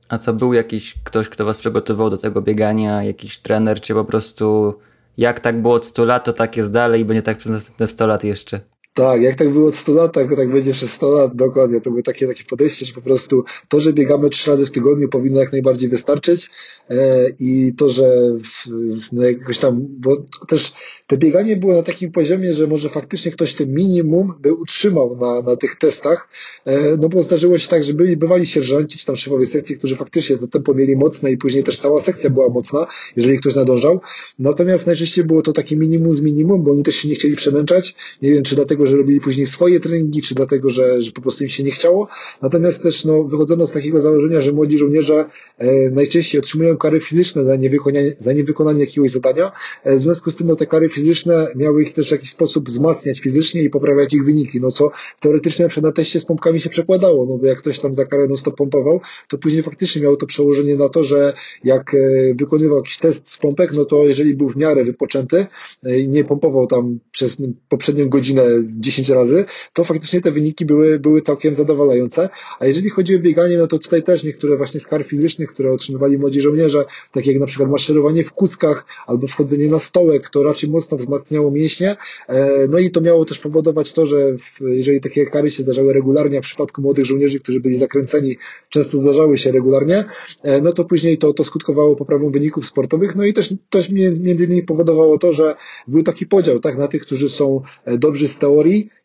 A 0.10 0.18
to 0.18 0.34
był 0.34 0.54
jakiś 0.54 0.96
ktoś, 1.04 1.30
kto 1.30 1.46
was 1.46 1.58
przygotował 1.58 2.10
do 2.10 2.18
tego 2.18 2.42
biegania, 2.42 3.04
jakiś 3.04 3.40
trener, 3.40 3.82
czy 3.82 3.94
po 3.94 4.06
prostu 4.06 4.74
jak 5.18 5.40
tak 5.40 5.62
było 5.62 5.74
od 5.74 5.86
100 5.86 6.06
lat, 6.06 6.26
to 6.26 6.34
tak 6.34 6.58
jest 6.58 6.72
dalej 6.72 7.02
i 7.02 7.06
będzie 7.06 7.22
tak 7.22 7.38
przez 7.38 7.52
następne 7.52 7.88
100 7.88 8.08
lat 8.08 8.24
jeszcze. 8.24 8.62
Tak, 9.00 9.22
jak 9.22 9.36
tak 9.36 9.50
było 9.50 9.68
od 9.68 9.76
100 9.76 9.94
lat, 9.94 10.14
tak, 10.14 10.36
tak 10.36 10.52
będzie 10.52 10.72
przez 10.72 10.94
100 10.94 11.10
lat, 11.10 11.36
dokładnie. 11.36 11.82
To 11.82 11.90
było 11.90 12.04
takie, 12.04 12.28
takie 12.28 12.44
podejście, 12.44 12.86
że 12.86 12.94
po 12.94 13.02
prostu 13.02 13.44
to, 13.70 13.80
że 13.80 13.94
biegamy 13.94 14.30
trzy 14.30 14.52
razy 14.52 14.66
w 14.66 14.72
tygodniu 14.72 15.10
powinno 15.10 15.40
jak 15.40 15.52
najbardziej 15.52 15.90
wystarczyć 15.90 16.50
e, 16.90 17.30
i 17.40 17.74
to, 17.78 17.90
że 17.90 18.08
w, 18.44 18.68
w, 19.02 19.12
no 19.12 19.24
jakoś 19.24 19.58
tam, 19.58 19.86
bo 19.90 20.18
też 20.48 20.74
te 21.08 21.18
bieganie 21.18 21.58
było 21.58 21.74
na 21.74 21.84
takim 21.84 22.12
poziomie, 22.12 22.54
że 22.54 22.68
może 22.68 22.90
faktycznie 22.90 23.32
ktoś 23.32 23.54
ten 23.54 23.74
minimum 23.74 24.34
by 24.42 24.54
utrzymał 24.54 25.18
na, 25.18 25.42
na 25.42 25.56
tych 25.56 25.76
testach, 25.76 26.30
e, 26.66 26.98
no 26.98 27.10
bo 27.10 27.22
zdarzyło 27.22 27.60
się 27.60 27.70
tak, 27.70 27.84
że 27.84 27.94
byli, 27.94 28.18
bywali 28.18 28.48
sierżanci 28.48 28.98
czy 28.98 29.06
tam 29.06 29.16
szefowie 29.16 29.46
sekcji, 29.46 29.78
którzy 29.78 29.96
faktycznie 29.96 30.38
to 30.38 30.48
tempo 30.48 30.74
mieli 30.74 30.96
mocne 30.96 31.32
i 31.32 31.38
później 31.38 31.64
też 31.64 31.80
cała 31.80 32.02
sekcja 32.02 32.30
była 32.30 32.50
mocna, 32.50 32.88
jeżeli 33.16 33.40
ktoś 33.40 33.56
nadążał. 33.56 34.00
Natomiast 34.40 34.88
najczęściej 34.88 35.26
było 35.26 35.42
to 35.42 35.54
takie 35.54 35.78
minimum 35.78 36.14
z 36.14 36.22
minimum, 36.22 36.64
bo 36.64 36.72
oni 36.72 36.84
też 36.84 36.96
się 36.96 37.10
nie 37.10 37.16
chcieli 37.16 37.36
przemęczać. 37.36 37.96
Nie 38.22 38.32
wiem, 38.32 38.44
czy 38.44 38.56
dlatego, 38.56 38.89
że 38.90 38.98
robili 38.98 39.20
później 39.20 39.46
swoje 39.46 39.80
treningi, 39.80 40.22
czy 40.22 40.36
dlatego, 40.36 40.70
że, 40.70 41.02
że 41.02 41.12
po 41.12 41.22
prostu 41.22 41.44
im 41.44 41.50
się 41.50 41.64
nie 41.64 41.72
chciało. 41.72 42.08
Natomiast 42.42 42.84
też 42.84 43.06
no, 43.06 43.24
wychodzono 43.24 43.68
z 43.68 43.72
takiego 43.72 44.02
założenia, 44.02 44.42
że 44.42 44.52
młodzi 44.52 44.78
żołnierze 44.78 45.26
e, 45.58 45.90
najczęściej 45.90 46.40
otrzymują 46.40 46.78
kary 46.78 47.00
fizyczne 47.00 47.46
za 47.46 47.56
niewykonanie, 47.56 48.16
za 48.20 48.34
niewykonanie 48.34 48.80
jakiegoś 48.80 49.12
zadania. 49.12 49.52
E, 49.84 49.96
w 49.96 50.00
związku 50.00 50.32
z 50.32 50.36
tym 50.36 50.48
no, 50.48 50.56
te 50.56 50.66
kary 50.66 50.90
fizyczne 50.90 51.48
miały 51.56 51.84
ich 51.84 51.94
też 51.94 52.10
w 52.10 52.12
jakiś 52.12 52.30
sposób 52.30 52.68
wzmacniać 52.68 53.20
fizycznie 53.20 53.64
i 53.64 53.70
poprawiać 53.70 54.14
ich 54.14 54.26
wyniki, 54.26 54.62
no 54.62 54.72
co 54.72 54.92
teoretycznie 55.20 55.66
na 55.66 55.90
na 55.90 55.92
teście 55.92 56.20
z 56.20 56.26
pompkami 56.26 56.60
się 56.60 56.70
przekładało, 56.70 57.26
no 57.26 57.38
bo 57.38 57.46
jak 57.46 57.58
ktoś 57.58 57.80
tam 57.80 57.94
za 57.94 58.06
karę 58.06 58.28
no 58.30 58.38
stop 58.38 58.56
pompował, 58.56 59.02
to 59.28 59.38
później 59.38 59.64
faktycznie 59.64 60.02
miało 60.02 60.16
to 60.16 60.26
przełożenie 60.26 60.76
na 60.76 60.90
to, 60.90 61.04
że 61.04 61.34
jak 61.64 61.94
e, 61.94 61.98
wykonywał 62.36 62.78
jakiś 62.78 62.98
test 62.98 63.30
z 63.30 63.38
pompek, 63.38 63.72
no 63.74 63.86
to 63.86 64.04
jeżeli 64.08 64.36
był 64.36 64.50
w 64.50 64.56
miarę 64.56 64.84
wypoczęty 64.84 65.46
e, 65.84 66.00
i 66.00 66.10
nie 66.10 66.24
pompował 66.24 66.68
tam 66.68 67.00
przez 67.12 67.42
poprzednią 67.70 68.10
godzinę 68.10 68.44
10 68.80 69.10
razy, 69.10 69.46
to 69.74 69.84
faktycznie 69.84 70.22
te 70.22 70.32
wyniki 70.32 70.66
były, 70.66 71.00
były 71.00 71.22
całkiem 71.22 71.56
zadowalające. 71.56 72.30
A 72.60 72.66
jeżeli 72.66 72.90
chodzi 72.90 73.16
o 73.16 73.20
bieganie, 73.20 73.58
no 73.58 73.68
to 73.68 73.80
tutaj 73.80 74.04
też 74.04 74.24
niektóre 74.24 74.58
właśnie 74.58 74.80
z 74.80 74.88
kar 74.88 75.04
fizycznych, 75.06 75.50
które 75.54 75.72
otrzymywali 75.72 76.18
młodzi 76.18 76.42
żołnierze, 76.42 76.86
takie 77.12 77.32
jak 77.32 77.40
na 77.40 77.46
przykład 77.46 77.70
maszerowanie 77.70 78.24
w 78.24 78.34
kuckach 78.34 78.86
albo 79.08 79.28
wchodzenie 79.28 79.68
na 79.68 79.80
stołek, 79.80 80.30
to 80.30 80.44
raczej 80.44 80.70
mocno 80.70 80.98
wzmacniało 80.98 81.52
mięśnie. 81.52 81.96
E, 82.28 82.68
no 82.70 82.80
i 82.80 82.92
to 82.92 83.02
miało 83.02 83.26
też 83.26 83.40
powodować 83.40 83.94
to, 83.94 84.06
że 84.06 84.18
jeżeli 84.62 85.02
takie 85.02 85.26
kary 85.26 85.52
się 85.52 85.64
zdarzały 85.64 85.94
regularnie, 85.94 86.42
w 86.42 86.46
przypadku 86.46 86.82
młodych 86.82 87.06
żołnierzy, 87.06 87.40
którzy 87.40 87.60
byli 87.60 87.78
zakręceni, 87.78 88.38
często 88.70 88.98
zdarzały 88.98 89.38
się 89.38 89.52
regularnie, 89.52 90.06
e, 90.44 90.62
no 90.62 90.74
to 90.74 90.86
później 90.86 91.18
to, 91.18 91.34
to 91.34 91.44
skutkowało 91.44 91.96
poprawą 91.96 92.32
wyników 92.32 92.66
sportowych, 92.66 93.16
no 93.16 93.26
i 93.26 93.34
też, 93.34 93.54
też 93.70 93.90
między 93.90 94.46
innymi 94.46 94.64
powodowało 94.64 95.18
to, 95.18 95.34
że 95.34 95.56
był 95.88 96.04
taki 96.04 96.26
podział, 96.28 96.60
tak, 96.60 96.78
na 96.78 96.88
tych, 96.88 97.02
którzy 97.02 97.30
są 97.30 97.62
e, 97.86 97.98
dobrzy 97.98 98.28
z 98.28 98.40
teorii 98.40 98.59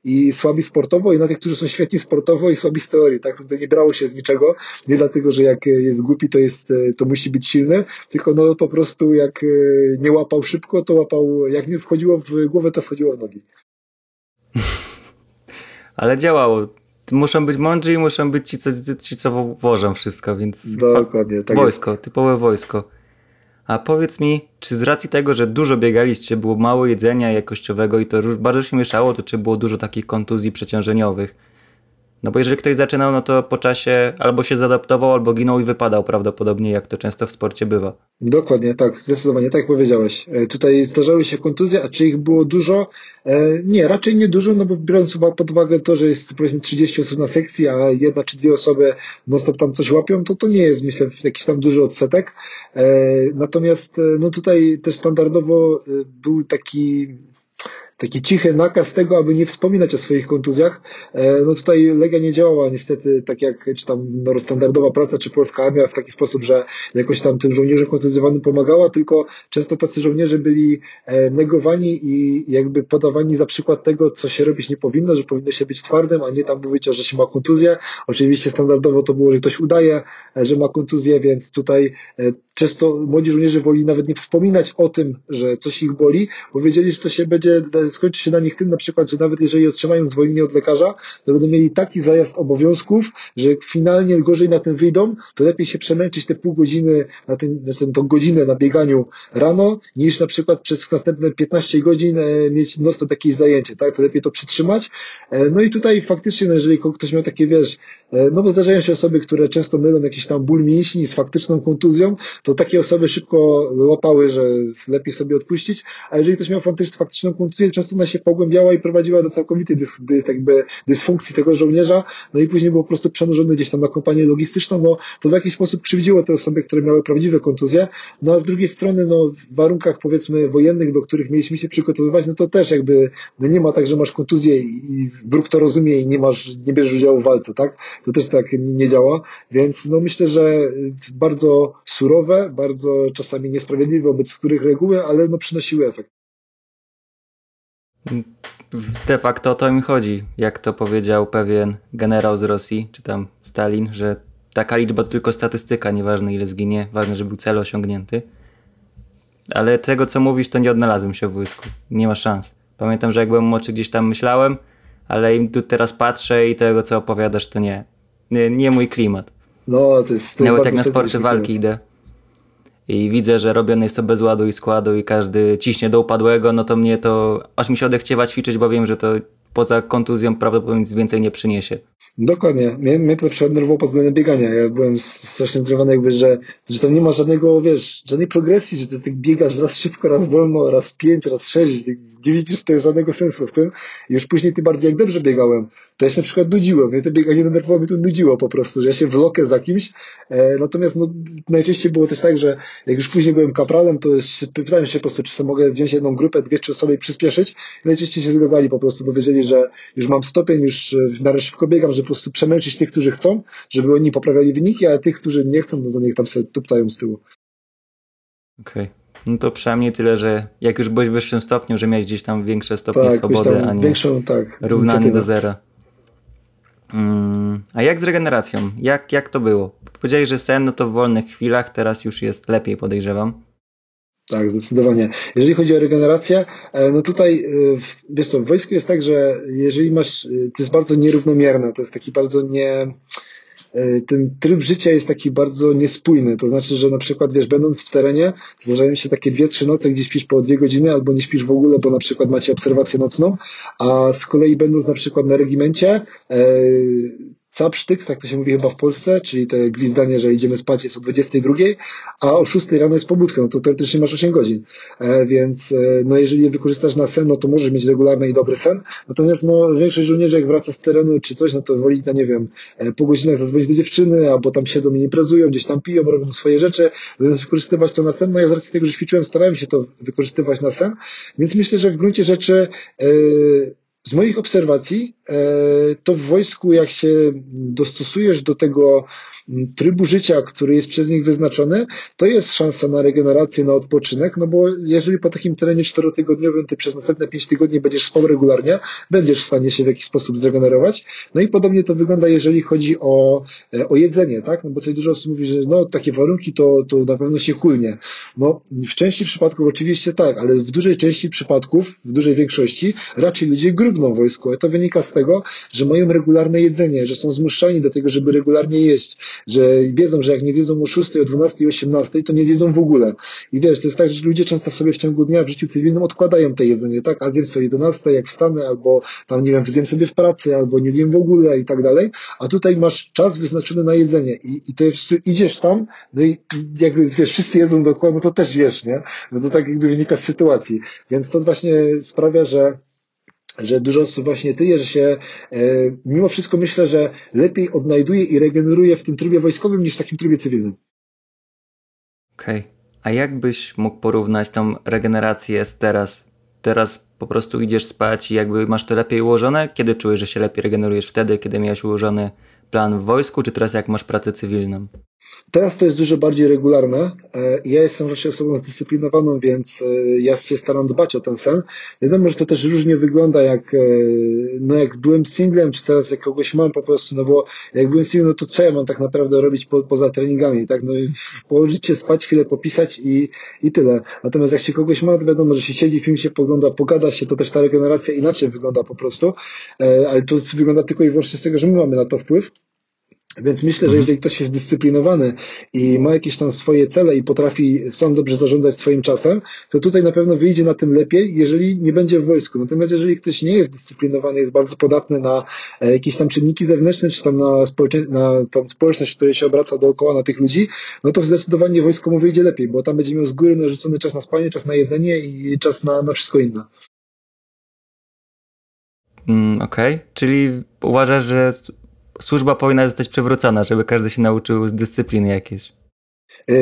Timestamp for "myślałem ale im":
164.09-165.51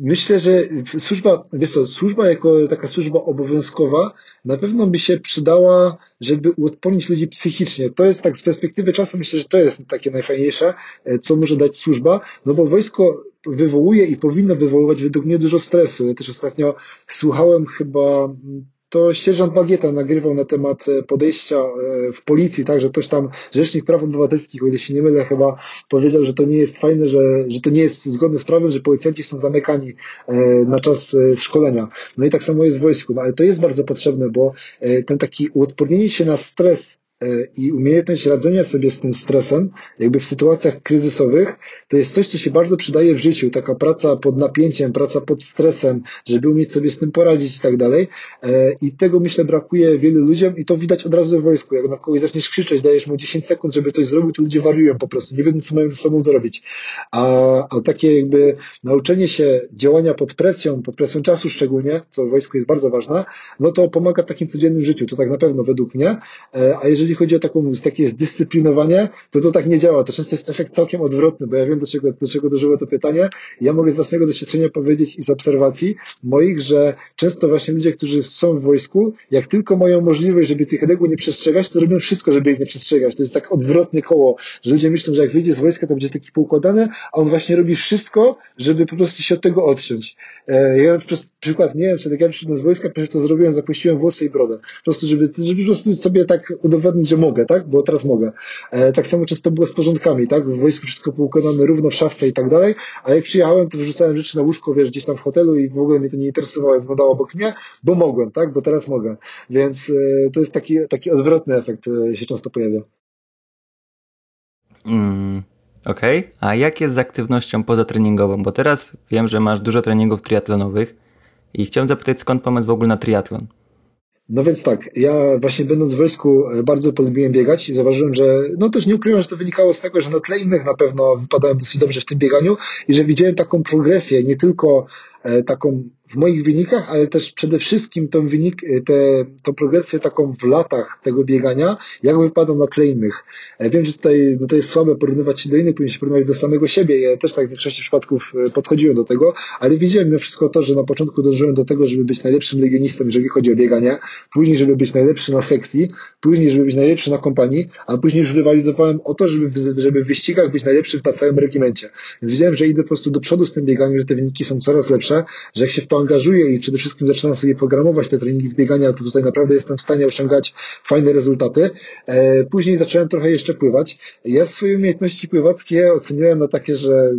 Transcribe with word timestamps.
myślę, 0.00 0.40
że 0.40 0.62
służba, 0.98 1.44
wiesz 1.52 1.72
co, 1.72 1.86
służba 1.86 2.28
jako 2.28 2.68
taka 2.68 2.88
służba 2.88 3.20
obowiązkowa 3.20 4.14
na 4.44 4.56
pewno 4.56 4.86
by 4.86 4.98
się 4.98 5.20
przydała, 5.20 5.96
żeby 6.20 6.50
uodpornić 6.50 7.08
ludzi 7.08 7.28
psychicznie. 7.28 7.90
To 7.90 8.04
jest 8.04 8.22
tak 8.22 8.36
z 8.36 8.42
perspektywy 8.42 8.92
czasu, 8.92 9.18
myślę, 9.18 9.38
że 9.38 9.44
to 9.44 9.58
jest 9.58 9.88
takie 9.88 10.10
najfajniejsze, 10.10 10.74
e, 11.04 11.18
co 11.18 11.36
może 11.36 11.56
dać 11.56 11.76
służba, 11.76 12.20
no 12.46 12.54
bo 12.54 12.66
wojsko 12.66 13.24
wywołuje 13.46 14.04
i 14.04 14.16
powinno 14.16 14.56
wywoływać 14.56 15.02
według 15.02 15.26
mnie 15.26 15.38
dużo 15.38 15.58
stresu. 15.58 16.06
Ja 16.06 16.14
też 16.14 16.28
ostatnio 16.30 16.74
słuchałem 17.06 17.66
chyba 17.66 18.28
to 18.92 19.14
sierżant 19.14 19.52
Bagieta 19.52 19.92
nagrywał 19.92 20.34
na 20.34 20.44
temat 20.44 20.88
e, 20.88 21.02
podejścia 21.02 21.56
e, 21.56 22.12
w 22.12 22.24
policji, 22.24 22.64
tak, 22.64 22.80
że 22.80 22.88
ktoś 22.88 23.06
tam, 23.06 23.28
Rzecznik 23.52 23.84
Praw 23.84 24.02
Obywatelskich, 24.02 24.62
o 24.62 24.66
ile 24.66 24.78
się 24.78 24.94
nie 24.94 25.02
mylę, 25.02 25.24
chyba 25.24 25.56
powiedział, 25.88 26.24
że 26.24 26.34
to 26.34 26.44
nie 26.44 26.56
jest 26.56 26.78
fajne, 26.78 27.06
że, 27.06 27.20
że 27.48 27.60
to 27.60 27.70
nie 27.70 27.80
jest 27.80 28.06
zgodne 28.06 28.38
z 28.38 28.44
prawem, 28.44 28.70
że 28.70 28.80
policjanci 28.80 29.22
są 29.22 29.40
zamykani 29.40 29.94
e, 30.26 30.34
na 30.64 30.80
czas 30.80 31.16
szkolenia. 31.36 31.88
No 32.18 32.24
i 32.24 32.30
tak 32.30 32.44
samo 32.44 32.64
jest 32.64 32.78
w 32.78 32.82
wojsku, 32.82 33.14
no 33.14 33.22
ale 33.22 33.32
to 33.32 33.44
jest 33.44 33.60
bardzo 33.60 33.84
potrzebne, 33.84 34.30
bo 34.30 34.52
ten 35.06 35.18
taki 35.18 35.48
uodpornienie 35.54 36.08
się 36.08 36.24
na 36.24 36.36
stres 36.36 37.01
i 37.56 37.72
umiejętność 37.72 38.26
radzenia 38.26 38.64
sobie 38.64 38.90
z 38.90 39.00
tym 39.00 39.14
stresem, 39.14 39.70
jakby 39.98 40.20
w 40.20 40.24
sytuacjach 40.24 40.82
kryzysowych, 40.82 41.58
to 41.88 41.96
jest 41.96 42.14
coś, 42.14 42.26
co 42.26 42.38
się 42.38 42.50
bardzo 42.50 42.76
przydaje 42.76 43.14
w 43.14 43.18
życiu. 43.18 43.50
Taka 43.50 43.74
praca 43.74 44.16
pod 44.16 44.36
napięciem, 44.36 44.92
praca 44.92 45.20
pod 45.20 45.42
stresem, 45.42 46.02
żeby 46.26 46.48
umieć 46.48 46.72
sobie 46.72 46.90
z 46.90 46.98
tym 46.98 47.12
poradzić 47.12 47.56
i 47.56 47.60
tak 47.60 47.76
dalej. 47.76 48.08
I 48.80 48.92
tego 48.92 49.20
myślę 49.20 49.44
brakuje 49.44 49.98
wielu 49.98 50.24
ludziom 50.24 50.56
i 50.56 50.64
to 50.64 50.76
widać 50.76 51.06
od 51.06 51.14
razu 51.14 51.40
w 51.40 51.42
wojsku. 51.42 51.74
Jak 51.74 51.88
na 51.88 51.96
kogoś 51.96 52.20
zaczniesz 52.20 52.48
krzyczeć, 52.48 52.82
dajesz 52.82 53.06
mu 53.06 53.16
10 53.16 53.46
sekund, 53.46 53.74
żeby 53.74 53.92
coś 53.92 54.06
zrobił, 54.06 54.32
to 54.32 54.42
ludzie 54.42 54.60
wariują 54.60 54.98
po 54.98 55.08
prostu, 55.08 55.36
nie 55.36 55.42
wiedzą, 55.42 55.60
co 55.60 55.74
mają 55.74 55.88
ze 55.88 55.96
sobą 55.96 56.20
zrobić. 56.20 56.62
A, 57.12 57.22
a 57.76 57.80
takie 57.80 58.16
jakby 58.16 58.56
nauczenie 58.84 59.28
się 59.28 59.60
działania 59.72 60.14
pod 60.14 60.34
presją, 60.34 60.82
pod 60.82 60.96
presją 60.96 61.22
czasu 61.22 61.48
szczególnie, 61.48 62.00
co 62.10 62.26
w 62.26 62.30
wojsku 62.30 62.56
jest 62.56 62.66
bardzo 62.66 62.90
ważne, 62.90 63.24
no 63.60 63.72
to 63.72 63.88
pomaga 63.88 64.22
w 64.22 64.26
takim 64.26 64.48
codziennym 64.48 64.84
życiu. 64.84 65.06
To 65.06 65.16
tak 65.16 65.30
na 65.30 65.38
pewno 65.38 65.64
według 65.64 65.94
mnie. 65.94 66.16
E, 66.54 66.76
a 66.82 66.88
jeżeli 66.88 67.11
chodzi 67.14 67.36
o 67.36 67.38
taką, 67.38 67.72
takie 67.84 68.08
zdyscyplinowanie, 68.08 69.08
to 69.30 69.40
to 69.40 69.52
tak 69.52 69.66
nie 69.66 69.78
działa. 69.78 70.04
To 70.04 70.12
często 70.12 70.36
jest 70.36 70.50
efekt 70.50 70.74
całkiem 70.74 71.00
odwrotny, 71.00 71.46
bo 71.46 71.56
ja 71.56 71.66
wiem, 71.66 71.78
do 71.78 71.86
czego, 71.86 72.12
do 72.12 72.28
czego 72.28 72.50
dożyło 72.50 72.76
to 72.78 72.86
pytanie. 72.86 73.28
Ja 73.60 73.72
mogę 73.72 73.92
z 73.92 73.96
własnego 73.96 74.26
doświadczenia 74.26 74.68
powiedzieć 74.68 75.18
i 75.18 75.22
z 75.22 75.30
obserwacji 75.30 75.94
moich, 76.22 76.60
że 76.60 76.94
często 77.16 77.48
właśnie 77.48 77.74
ludzie, 77.74 77.92
którzy 77.92 78.22
są 78.22 78.58
w 78.58 78.62
wojsku, 78.62 79.14
jak 79.30 79.46
tylko 79.46 79.76
mają 79.76 80.00
możliwość, 80.00 80.48
żeby 80.48 80.66
tych 80.66 80.82
reguł 80.82 81.06
nie 81.06 81.16
przestrzegać, 81.16 81.68
to 81.68 81.80
robią 81.80 81.98
wszystko, 81.98 82.32
żeby 82.32 82.52
ich 82.52 82.58
nie 82.58 82.66
przestrzegać. 82.66 83.16
To 83.16 83.22
jest 83.22 83.34
tak 83.34 83.52
odwrotne 83.52 84.02
koło, 84.02 84.36
że 84.62 84.72
ludzie 84.72 84.90
myślą, 84.90 85.14
że 85.14 85.22
jak 85.22 85.30
wyjdzie 85.30 85.52
z 85.52 85.60
wojska, 85.60 85.86
to 85.86 85.94
będzie 85.94 86.10
taki 86.10 86.32
poukładane, 86.32 86.88
a 87.12 87.16
on 87.16 87.28
właśnie 87.28 87.56
robi 87.56 87.74
wszystko, 87.74 88.38
żeby 88.58 88.86
po 88.86 88.96
prostu 88.96 89.22
się 89.22 89.34
od 89.34 89.40
tego 89.40 89.64
odciąć. 89.64 90.16
E, 90.48 90.82
ja 90.82 90.92
na 90.92 91.00
przykład, 91.40 91.74
nie 91.74 91.86
wiem, 91.86 91.98
czy 91.98 92.10
tak 92.10 92.20
ja 92.20 92.28
przyszedłem 92.28 92.58
z 92.58 92.62
wojska, 92.62 92.90
pierwsze 92.90 93.12
co 93.12 93.20
zrobiłem, 93.20 93.54
zapuściłem 93.54 93.98
włosy 93.98 94.24
i 94.24 94.30
brodę. 94.30 94.58
Po 94.58 94.84
prostu, 94.84 95.06
żeby, 95.06 95.30
żeby 95.38 95.62
po 95.62 95.66
prostu 95.66 95.92
sobie 95.92 96.24
tak 96.24 96.52
udowodnić, 96.62 96.91
że 97.02 97.16
mogę, 97.16 97.46
tak? 97.46 97.68
Bo 97.68 97.82
teraz 97.82 98.04
mogę. 98.04 98.32
E, 98.70 98.92
tak 98.92 99.06
samo 99.06 99.24
często 99.24 99.50
było 99.50 99.66
z 99.66 99.72
porządkami, 99.72 100.28
tak? 100.28 100.48
W 100.48 100.58
wojsku 100.58 100.86
wszystko 100.86 101.12
poukładane 101.12 101.66
równo 101.66 101.90
w 101.90 101.94
szafce 101.94 102.28
i 102.28 102.32
tak 102.32 102.50
dalej, 102.50 102.74
a 103.04 103.14
jak 103.14 103.24
przyjechałem, 103.24 103.68
to 103.68 103.78
wrzucałem 103.78 104.16
rzeczy 104.16 104.36
na 104.36 104.42
łóżko, 104.42 104.74
wiesz, 104.74 104.90
gdzieś 104.90 105.04
tam 105.04 105.16
w 105.16 105.20
hotelu 105.20 105.56
i 105.56 105.68
w 105.68 105.78
ogóle 105.78 106.00
mnie 106.00 106.10
to 106.10 106.16
nie 106.16 106.26
interesowało, 106.26 106.74
jak 106.74 106.82
wyglądało 106.82 107.10
obok 107.10 107.34
mnie, 107.34 107.54
bo 107.82 107.94
mogłem, 107.94 108.30
tak? 108.30 108.52
Bo 108.52 108.62
teraz 108.62 108.88
mogę. 108.88 109.16
Więc 109.50 109.90
e, 109.90 110.30
to 110.30 110.40
jest 110.40 110.52
taki, 110.52 110.76
taki 110.90 111.10
odwrotny 111.10 111.56
efekt 111.56 111.84
się 112.14 112.26
często 112.26 112.50
pojawia. 112.50 112.80
Mm, 114.86 115.42
Okej. 115.86 116.18
Okay. 116.18 116.32
A 116.40 116.54
jak 116.54 116.80
jest 116.80 116.94
z 116.94 116.98
aktywnością 116.98 117.64
pozatreningową? 117.64 118.42
Bo 118.42 118.52
teraz 118.52 118.96
wiem, 119.10 119.28
że 119.28 119.40
masz 119.40 119.60
dużo 119.60 119.82
treningów 119.82 120.22
triatlonowych 120.22 120.96
i 121.54 121.64
chciałem 121.64 121.88
zapytać, 121.88 122.20
skąd 122.20 122.42
pomysł 122.42 122.66
w 122.66 122.70
ogóle 122.70 122.88
na 122.88 122.96
triatlon? 122.96 123.46
No 124.32 124.44
więc 124.44 124.62
tak, 124.62 124.88
ja 124.96 125.38
właśnie 125.38 125.64
będąc 125.64 125.94
w 125.94 125.96
wojsku 125.96 126.48
e, 126.48 126.62
bardzo 126.62 126.92
polubiłem 126.92 127.32
biegać 127.32 127.68
i 127.68 127.74
zauważyłem, 127.74 128.14
że 128.14 128.24
no 128.58 128.70
też 128.70 128.86
nie 128.86 128.94
ukrywam, 128.94 129.22
że 129.22 129.28
to 129.28 129.36
wynikało 129.36 129.74
z 129.74 129.80
tego, 129.80 130.00
że 130.00 130.10
na 130.10 130.20
tle 130.20 130.38
innych 130.38 130.64
na 130.64 130.74
pewno 130.74 131.16
wypadałem 131.16 131.58
dosyć 131.58 131.78
dobrze 131.78 132.00
w 132.00 132.04
tym 132.04 132.18
bieganiu 132.18 132.56
i 132.88 132.94
że 132.94 133.04
widziałem 133.04 133.34
taką 133.34 133.62
progresję, 133.62 134.24
nie 134.24 134.36
tylko 134.36 134.86
e, 135.22 135.42
taką 135.42 135.82
w 136.12 136.16
moich 136.16 136.44
wynikach, 136.44 136.90
ale 136.90 137.06
też 137.06 137.32
przede 137.32 137.58
wszystkim 137.58 138.08
tą, 138.08 138.26
wynik, 138.26 138.64
e, 138.64 138.80
te, 138.80 139.24
tą 139.42 139.54
progresję 139.54 139.98
taką 139.98 140.34
w 140.40 140.44
latach 140.44 140.98
tego 141.02 141.24
biegania, 141.24 141.76
jak 142.02 142.18
wypada 142.18 142.54
na 142.54 142.66
tle 142.66 142.86
innych. 142.86 143.24
E, 143.58 143.70
wiem, 143.70 143.84
że 143.84 143.92
tutaj 143.92 144.36
no 144.40 144.46
to 144.46 144.56
jest 144.56 144.68
słabe 144.68 144.96
porównywać 144.96 145.40
się 145.40 145.50
do 145.50 145.56
innych, 145.56 145.74
powinien 145.74 145.92
się 145.92 145.98
porównywać 145.98 146.26
do 146.26 146.34
samego 146.34 146.66
siebie. 146.66 147.00
Ja 147.00 147.16
też 147.16 147.32
tak 147.32 147.46
w 147.46 147.48
większości 147.48 147.82
przypadków 147.82 148.32
e, 148.46 148.50
podchodziłem 148.50 148.96
do 148.96 149.04
tego, 149.04 149.34
ale 149.60 149.76
widziałem 149.76 150.08
mimo 150.08 150.18
wszystko 150.18 150.48
to, 150.48 150.62
że 150.62 150.74
na 150.74 150.84
początku 150.84 151.22
dążyłem 151.22 151.54
do 151.54 151.64
tego, 151.64 151.86
żeby 151.86 152.04
być 152.04 152.24
najlepszym 152.24 152.60
legionistą, 152.60 153.04
jeżeli 153.04 153.28
chodzi 153.28 153.52
o 153.52 153.56
bieganie, 153.56 153.98
później, 154.32 154.56
żeby 154.56 154.76
być 154.76 154.94
najlepszy 154.94 155.32
na 155.32 155.42
sekcji, 155.42 155.90
później, 156.20 156.50
żeby 156.50 156.64
być 156.64 156.76
najlepszy 156.76 157.10
na 157.10 157.18
kompanii, 157.18 157.68
a 157.86 157.98
później 157.98 158.20
już 158.20 158.34
rywalizowałem 158.34 159.00
o 159.04 159.14
to, 159.14 159.28
żeby, 159.28 159.50
żeby 159.76 160.04
w 160.04 160.06
wyścigach 160.06 160.50
być 160.50 160.64
najlepszym 160.64 161.00
na 161.04 161.12
całym 161.12 161.38
regimencie. 161.38 161.90
Więc 162.22 162.32
widziałem, 162.32 162.54
że 162.54 162.66
idę 162.66 162.82
po 162.82 162.88
prostu 162.88 163.10
do 163.10 163.20
przodu 163.20 163.46
z 163.46 163.52
tym 163.52 163.64
bieganiem, 163.64 163.98
że 163.98 164.04
te 164.04 164.14
wyniki 164.14 164.44
są 164.44 164.60
coraz 164.60 164.90
lepsze, 164.90 165.24
że 165.54 165.64
jak 165.64 165.70
się 165.70 165.82
w 165.82 165.86
to 165.86 166.01
angażuję 166.02 166.54
i 166.54 166.58
przede 166.58 166.78
wszystkim 166.78 167.08
zaczynam 167.08 167.36
sobie 167.36 167.54
programować 167.54 168.08
te 168.08 168.18
treningi 168.18 168.48
z 168.48 168.54
biegania, 168.54 168.92
to 168.92 169.04
tutaj 169.04 169.22
naprawdę 169.22 169.54
jestem 169.54 169.76
w 169.76 169.80
stanie 169.80 170.06
osiągać 170.06 170.54
fajne 170.84 171.12
rezultaty. 171.12 171.70
E, 172.06 172.44
później 172.44 172.76
zacząłem 172.76 173.08
trochę 173.08 173.30
jeszcze 173.30 173.54
pływać. 173.54 173.98
Ja 174.24 174.46
swoje 174.46 174.76
umiejętności 174.76 175.28
pływackie 175.28 175.92
oceniałem 175.92 176.38
na 176.38 176.48
takie, 176.48 176.76
że 176.76 177.10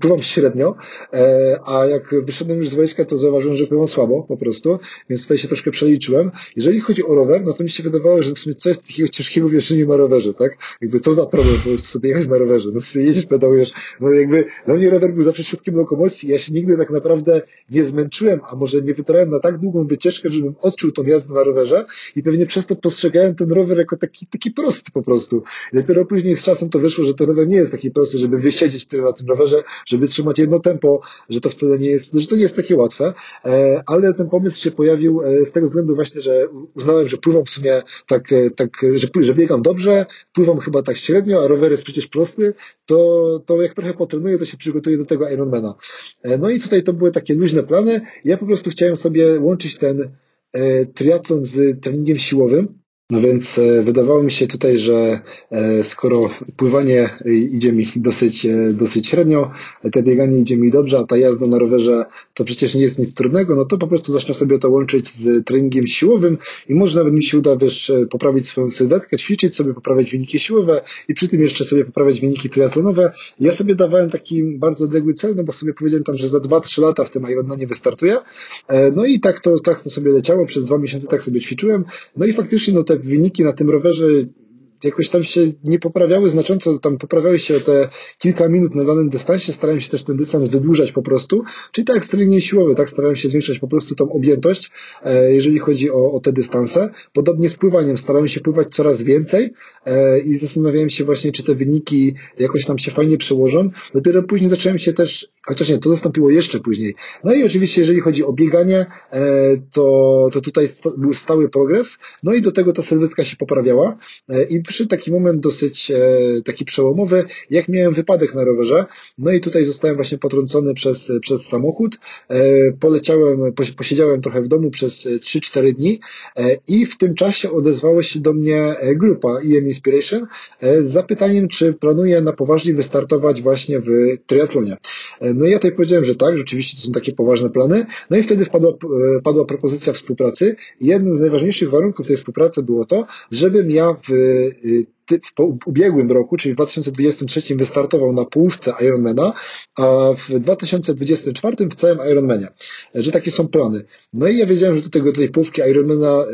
pływam 0.00 0.22
średnio, 0.22 0.74
e, 1.12 1.60
a 1.66 1.86
jak 1.86 2.24
wyszedłem 2.24 2.58
już 2.58 2.68
z 2.68 2.74
wojska, 2.74 3.04
to 3.04 3.16
zauważyłem, 3.16 3.56
że 3.56 3.66
pływam 3.66 3.88
słabo 3.88 4.22
po 4.22 4.36
prostu, 4.36 4.78
więc 5.10 5.22
tutaj 5.22 5.38
się 5.38 5.48
troszkę 5.48 5.70
przeliczyłem. 5.70 6.30
Jeżeli 6.56 6.80
chodzi 6.80 7.04
o 7.04 7.14
rower, 7.14 7.44
no 7.44 7.52
to 7.52 7.62
mi 7.62 7.70
się 7.70 7.82
wydawało, 7.82 8.22
że 8.22 8.34
w 8.34 8.38
sumie 8.38 8.54
co 8.54 8.68
jest 8.68 8.86
takiego 8.86 9.08
ciężkiego 9.08 9.48
w 9.48 9.52
jeżdżeniu 9.52 9.88
na 9.88 9.96
rowerze, 9.96 10.34
tak? 10.34 10.58
Jakby 10.80 11.00
co 11.00 11.14
za 11.14 11.26
problem 11.26 11.54
prostu 11.54 11.78
sobie 11.78 12.08
jechać 12.08 12.28
na 12.28 12.38
rowerze, 12.38 12.68
no 12.74 12.80
sobie 12.80 13.04
jedziesz, 13.04 13.26
pedałujesz, 13.26 13.72
no 14.00 14.10
jakby 14.10 14.44
dla 14.66 14.74
mnie 14.74 14.90
rower 14.90 15.14
był 15.14 15.22
zawsze 15.22 15.44
środkiem 15.44 15.74
lokomocji, 15.74 16.28
ja 16.28 16.38
się 16.38 16.52
nigdy 16.52 16.76
tak 16.76 16.90
naprawdę 16.90 17.42
nie 17.70 17.84
zmęczyłem, 17.84 18.40
a 18.52 18.56
może 18.56 18.82
nie 18.82 18.94
wybrałem 18.94 19.30
na 19.30 19.40
tak 19.40 19.58
długą 19.58 19.86
wycieczkę, 19.86 20.28
żebym 20.32 20.54
odczuł 20.60 20.92
tą 20.92 21.02
jazdę 21.02 21.34
na 21.34 21.44
rowerze 21.44 21.84
i 22.16 22.22
pewnie 22.22 22.46
przez 22.46 22.66
to 22.66 22.76
postrzegałem 22.76 23.34
ten 23.34 23.52
rower 23.52 23.78
jako 23.78 23.96
taki, 23.96 24.26
taki 24.26 24.50
prosty 24.50 24.92
po 24.92 25.02
prostu. 25.02 25.42
I 25.72 25.76
dopiero 25.76 26.04
później 26.04 26.36
z 26.36 26.44
czasem 26.44 26.68
to 26.68 26.78
wyszło, 26.78 27.04
że 27.04 27.14
ten 27.14 27.26
rower 27.26 27.48
nie 27.48 27.56
jest 27.56 27.70
taki 27.70 27.90
prosty, 27.90 28.18
żeby 28.18 28.38
wysiedzieć 28.38 28.86
tyle 28.86 29.02
na 29.02 29.12
tym 29.12 29.26
rowerze, 29.26 29.59
żeby 29.86 30.08
trzymać 30.08 30.38
jedno 30.38 30.60
tempo, 30.60 31.00
że 31.28 31.40
to 31.40 31.48
wcale 31.48 31.78
nie 31.78 31.90
jest, 31.90 32.14
że 32.14 32.26
to 32.26 32.36
nie 32.36 32.42
jest 32.42 32.56
takie 32.56 32.76
łatwe, 32.76 33.14
e, 33.44 33.82
ale 33.86 34.14
ten 34.14 34.28
pomysł 34.28 34.62
się 34.62 34.70
pojawił 34.70 35.22
e, 35.22 35.44
z 35.44 35.52
tego 35.52 35.66
względu 35.66 35.94
właśnie, 35.94 36.20
że 36.20 36.46
uznałem, 36.74 37.08
że 37.08 37.16
pływam 37.16 37.44
w 37.44 37.50
sumie 37.50 37.82
tak, 38.06 38.32
e, 38.32 38.50
tak 38.50 38.70
że, 38.94 39.08
że 39.20 39.34
biegam 39.34 39.62
dobrze, 39.62 40.06
pływam 40.32 40.58
chyba 40.58 40.82
tak 40.82 40.96
średnio, 40.96 41.44
a 41.44 41.48
rower 41.48 41.70
jest 41.70 41.84
przecież 41.84 42.06
prosty, 42.06 42.54
to, 42.86 43.40
to 43.46 43.62
jak 43.62 43.74
trochę 43.74 43.94
potrenuję, 43.94 44.38
to 44.38 44.44
się 44.44 44.56
przygotuję 44.56 44.98
do 44.98 45.04
tego 45.04 45.28
Ironmana. 45.28 45.74
No 46.38 46.50
i 46.50 46.60
tutaj 46.60 46.82
to 46.82 46.92
były 46.92 47.10
takie 47.10 47.34
luźne 47.34 47.62
plany. 47.62 48.00
Ja 48.24 48.36
po 48.36 48.46
prostu 48.46 48.70
chciałem 48.70 48.96
sobie 48.96 49.40
łączyć 49.40 49.78
ten 49.78 50.10
triatlon 50.94 51.44
z 51.44 51.80
treningiem 51.80 52.18
siłowym, 52.18 52.79
no 53.10 53.20
więc 53.20 53.58
e, 53.58 53.82
wydawało 53.82 54.22
mi 54.22 54.30
się 54.30 54.46
tutaj, 54.46 54.78
że 54.78 55.20
e, 55.50 55.84
skoro 55.84 56.30
pływanie 56.56 57.10
idzie 57.50 57.72
mi 57.72 57.86
dosyć, 57.96 58.46
e, 58.46 58.72
dosyć 58.72 59.08
średnio, 59.08 59.50
te 59.92 60.02
bieganie 60.02 60.38
idzie 60.38 60.56
mi 60.56 60.70
dobrze, 60.70 60.98
a 60.98 61.04
ta 61.04 61.16
jazda 61.16 61.46
na 61.46 61.58
rowerze 61.58 62.04
to 62.34 62.44
przecież 62.44 62.74
nie 62.74 62.82
jest 62.82 62.98
nic 62.98 63.14
trudnego, 63.14 63.56
no 63.56 63.64
to 63.64 63.78
po 63.78 63.86
prostu 63.86 64.12
zacznę 64.12 64.34
sobie 64.34 64.58
to 64.58 64.70
łączyć 64.70 65.08
z 65.08 65.44
treningiem 65.44 65.86
siłowym 65.86 66.38
i 66.68 66.74
może 66.74 66.98
nawet 66.98 67.14
mi 67.14 67.22
się 67.22 67.38
uda 67.38 67.56
też 67.56 67.92
poprawić 68.10 68.48
swoją 68.48 68.70
sylwetkę, 68.70 69.16
ćwiczyć 69.16 69.56
sobie, 69.56 69.74
poprawiać 69.74 70.10
wyniki 70.10 70.38
siłowe 70.38 70.82
i 71.08 71.14
przy 71.14 71.28
tym 71.28 71.42
jeszcze 71.42 71.64
sobie 71.64 71.84
poprawiać 71.84 72.20
wyniki 72.20 72.50
triatlonowe. 72.50 73.12
Ja 73.40 73.52
sobie 73.52 73.74
dawałem 73.74 74.10
taki 74.10 74.44
bardzo 74.44 74.84
odległy 74.84 75.14
cel, 75.14 75.34
no 75.36 75.44
bo 75.44 75.52
sobie 75.52 75.74
powiedziałem 75.74 76.04
tam, 76.04 76.16
że 76.16 76.28
za 76.28 76.38
2-3 76.38 76.82
lata 76.82 77.04
w 77.04 77.10
tym 77.10 77.30
Ironmanie 77.30 77.66
wystartuję. 77.66 78.16
No 78.96 79.04
i 79.04 79.20
tak 79.20 79.40
to, 79.40 79.58
tak 79.58 79.82
to 79.82 79.90
sobie 79.90 80.12
leciało, 80.12 80.46
przez 80.46 80.64
dwa 80.64 80.78
miesiące 80.78 81.06
tak 81.06 81.22
sobie 81.22 81.40
ćwiczyłem. 81.40 81.84
No 82.16 82.26
i 82.26 82.32
faktycznie 82.32 82.74
no 82.74 82.84
te 82.84 82.99
wyniki 83.02 83.44
na 83.44 83.52
tym 83.52 83.70
rowerze 83.70 84.06
jakoś 84.84 85.08
tam 85.08 85.22
się 85.22 85.40
nie 85.64 85.78
poprawiały 85.78 86.30
znacząco, 86.30 86.78
tam 86.78 86.98
poprawiały 86.98 87.38
się 87.38 87.56
o 87.56 87.60
te 87.60 87.88
kilka 88.18 88.48
minut 88.48 88.74
na 88.74 88.84
danym 88.84 89.08
dystansie, 89.08 89.52
starałem 89.52 89.80
się 89.80 89.90
też 89.90 90.04
ten 90.04 90.16
dystans 90.16 90.48
wydłużać 90.48 90.92
po 90.92 91.02
prostu, 91.02 91.42
czyli 91.72 91.84
tak 91.84 91.96
ekstremalnie 91.96 92.40
siłowy, 92.40 92.74
tak 92.74 92.90
starałem 92.90 93.16
się 93.16 93.28
zwiększać 93.28 93.58
po 93.58 93.68
prostu 93.68 93.94
tą 93.94 94.12
objętość, 94.12 94.70
e, 95.04 95.34
jeżeli 95.34 95.58
chodzi 95.58 95.90
o, 95.90 96.12
o 96.12 96.20
te 96.20 96.32
dystanse. 96.32 96.88
Podobnie 97.12 97.48
z 97.48 97.54
pływaniem, 97.54 97.96
starałem 97.96 98.28
się 98.28 98.40
pływać 98.40 98.74
coraz 98.74 99.02
więcej 99.02 99.50
e, 99.84 100.20
i 100.20 100.36
zastanawiałem 100.36 100.90
się 100.90 101.04
właśnie, 101.04 101.32
czy 101.32 101.42
te 101.42 101.54
wyniki 101.54 102.14
jakoś 102.38 102.64
tam 102.64 102.78
się 102.78 102.90
fajnie 102.90 103.16
przełożą. 103.16 103.70
Dopiero 103.94 104.22
później 104.22 104.50
zacząłem 104.50 104.78
się 104.78 104.92
też, 104.92 105.28
chociaż 105.50 105.80
to 105.82 105.90
nastąpiło 105.90 106.30
jeszcze 106.30 106.60
później. 106.60 106.94
No 107.24 107.34
i 107.34 107.44
oczywiście, 107.44 107.80
jeżeli 107.80 108.00
chodzi 108.00 108.24
o 108.24 108.32
bieganie, 108.32 108.86
e, 109.10 109.22
to, 109.72 110.28
to 110.32 110.40
tutaj 110.40 110.68
był 110.98 111.14
stały 111.14 111.48
progres, 111.48 111.98
no 112.22 112.32
i 112.34 112.42
do 112.42 112.52
tego 112.52 112.72
ta 112.72 112.82
sylwetka 112.82 113.24
się 113.24 113.36
poprawiała. 113.36 113.96
I 114.48 114.62
przyszedł 114.62 114.90
taki 114.90 115.12
moment 115.12 115.40
dosyć 115.40 115.90
e, 115.90 115.96
taki 116.44 116.64
przełomowy, 116.64 117.24
jak 117.50 117.68
miałem 117.68 117.94
wypadek 117.94 118.34
na 118.34 118.44
rowerze, 118.44 118.86
no 119.18 119.30
i 119.30 119.40
tutaj 119.40 119.64
zostałem 119.64 119.96
właśnie 119.96 120.18
potrącony 120.18 120.74
przez, 120.74 121.12
przez 121.20 121.46
samochód, 121.46 121.98
e, 122.28 122.72
poleciałem, 122.72 123.52
posiedziałem 123.76 124.20
trochę 124.20 124.42
w 124.42 124.48
domu 124.48 124.70
przez 124.70 125.06
3-4 125.06 125.72
dni. 125.72 126.00
E, 126.36 126.56
i 126.68 126.86
w 126.86 126.98
tym 126.98 127.14
czasie 127.14 127.50
odezwała 127.50 128.02
się 128.02 128.20
do 128.20 128.32
mnie 128.32 128.76
grupa 128.96 129.28
EM 129.28 129.66
Inspiration 129.68 130.26
z 130.62 130.86
zapytaniem, 130.86 131.48
czy 131.48 131.72
planuję 131.72 132.20
na 132.20 132.32
poważnie 132.32 132.74
wystartować 132.74 133.42
właśnie 133.42 133.80
w 133.80 133.88
triatlonie. 134.26 134.76
No 135.40 135.46
i 135.46 135.50
ja 135.50 135.56
tutaj 135.56 135.72
powiedziałem, 135.72 136.04
że 136.04 136.16
tak, 136.16 136.38
rzeczywiście 136.38 136.76
to 136.76 136.86
są 136.86 136.92
takie 136.92 137.12
poważne 137.12 137.50
plany, 137.50 137.86
no 138.10 138.16
i 138.16 138.22
wtedy 138.22 138.44
wpadła, 138.44 138.72
padła 139.24 139.44
propozycja 139.44 139.92
współpracy. 139.92 140.56
Jednym 140.80 141.14
z 141.14 141.20
najważniejszych 141.20 141.70
warunków 141.70 142.06
tej 142.06 142.16
współpracy 142.16 142.62
było 142.62 142.86
to, 142.86 143.06
żebym 143.30 143.70
ja 143.70 143.96
w 144.02 144.12
w 145.38 145.66
ubiegłym 145.66 146.12
roku, 146.12 146.36
czyli 146.36 146.52
w 146.52 146.56
2023 146.56 147.56
wystartował 147.56 148.12
na 148.12 148.24
połówce 148.24 148.72
Ironmana, 148.80 149.32
a 149.78 150.14
w 150.16 150.40
2024 150.40 151.56
w 151.70 151.74
całym 151.74 151.98
Ironmanie, 152.12 152.48
że 152.94 153.12
takie 153.12 153.30
są 153.30 153.48
plany. 153.48 153.84
No 154.12 154.28
i 154.28 154.36
ja 154.36 154.46
wiedziałem, 154.46 154.76
że 154.76 154.82
do, 154.82 154.90
tego, 154.90 155.12
do 155.12 155.18
tej 155.18 155.28
połówki 155.28 155.62
Ironmana 155.70 156.24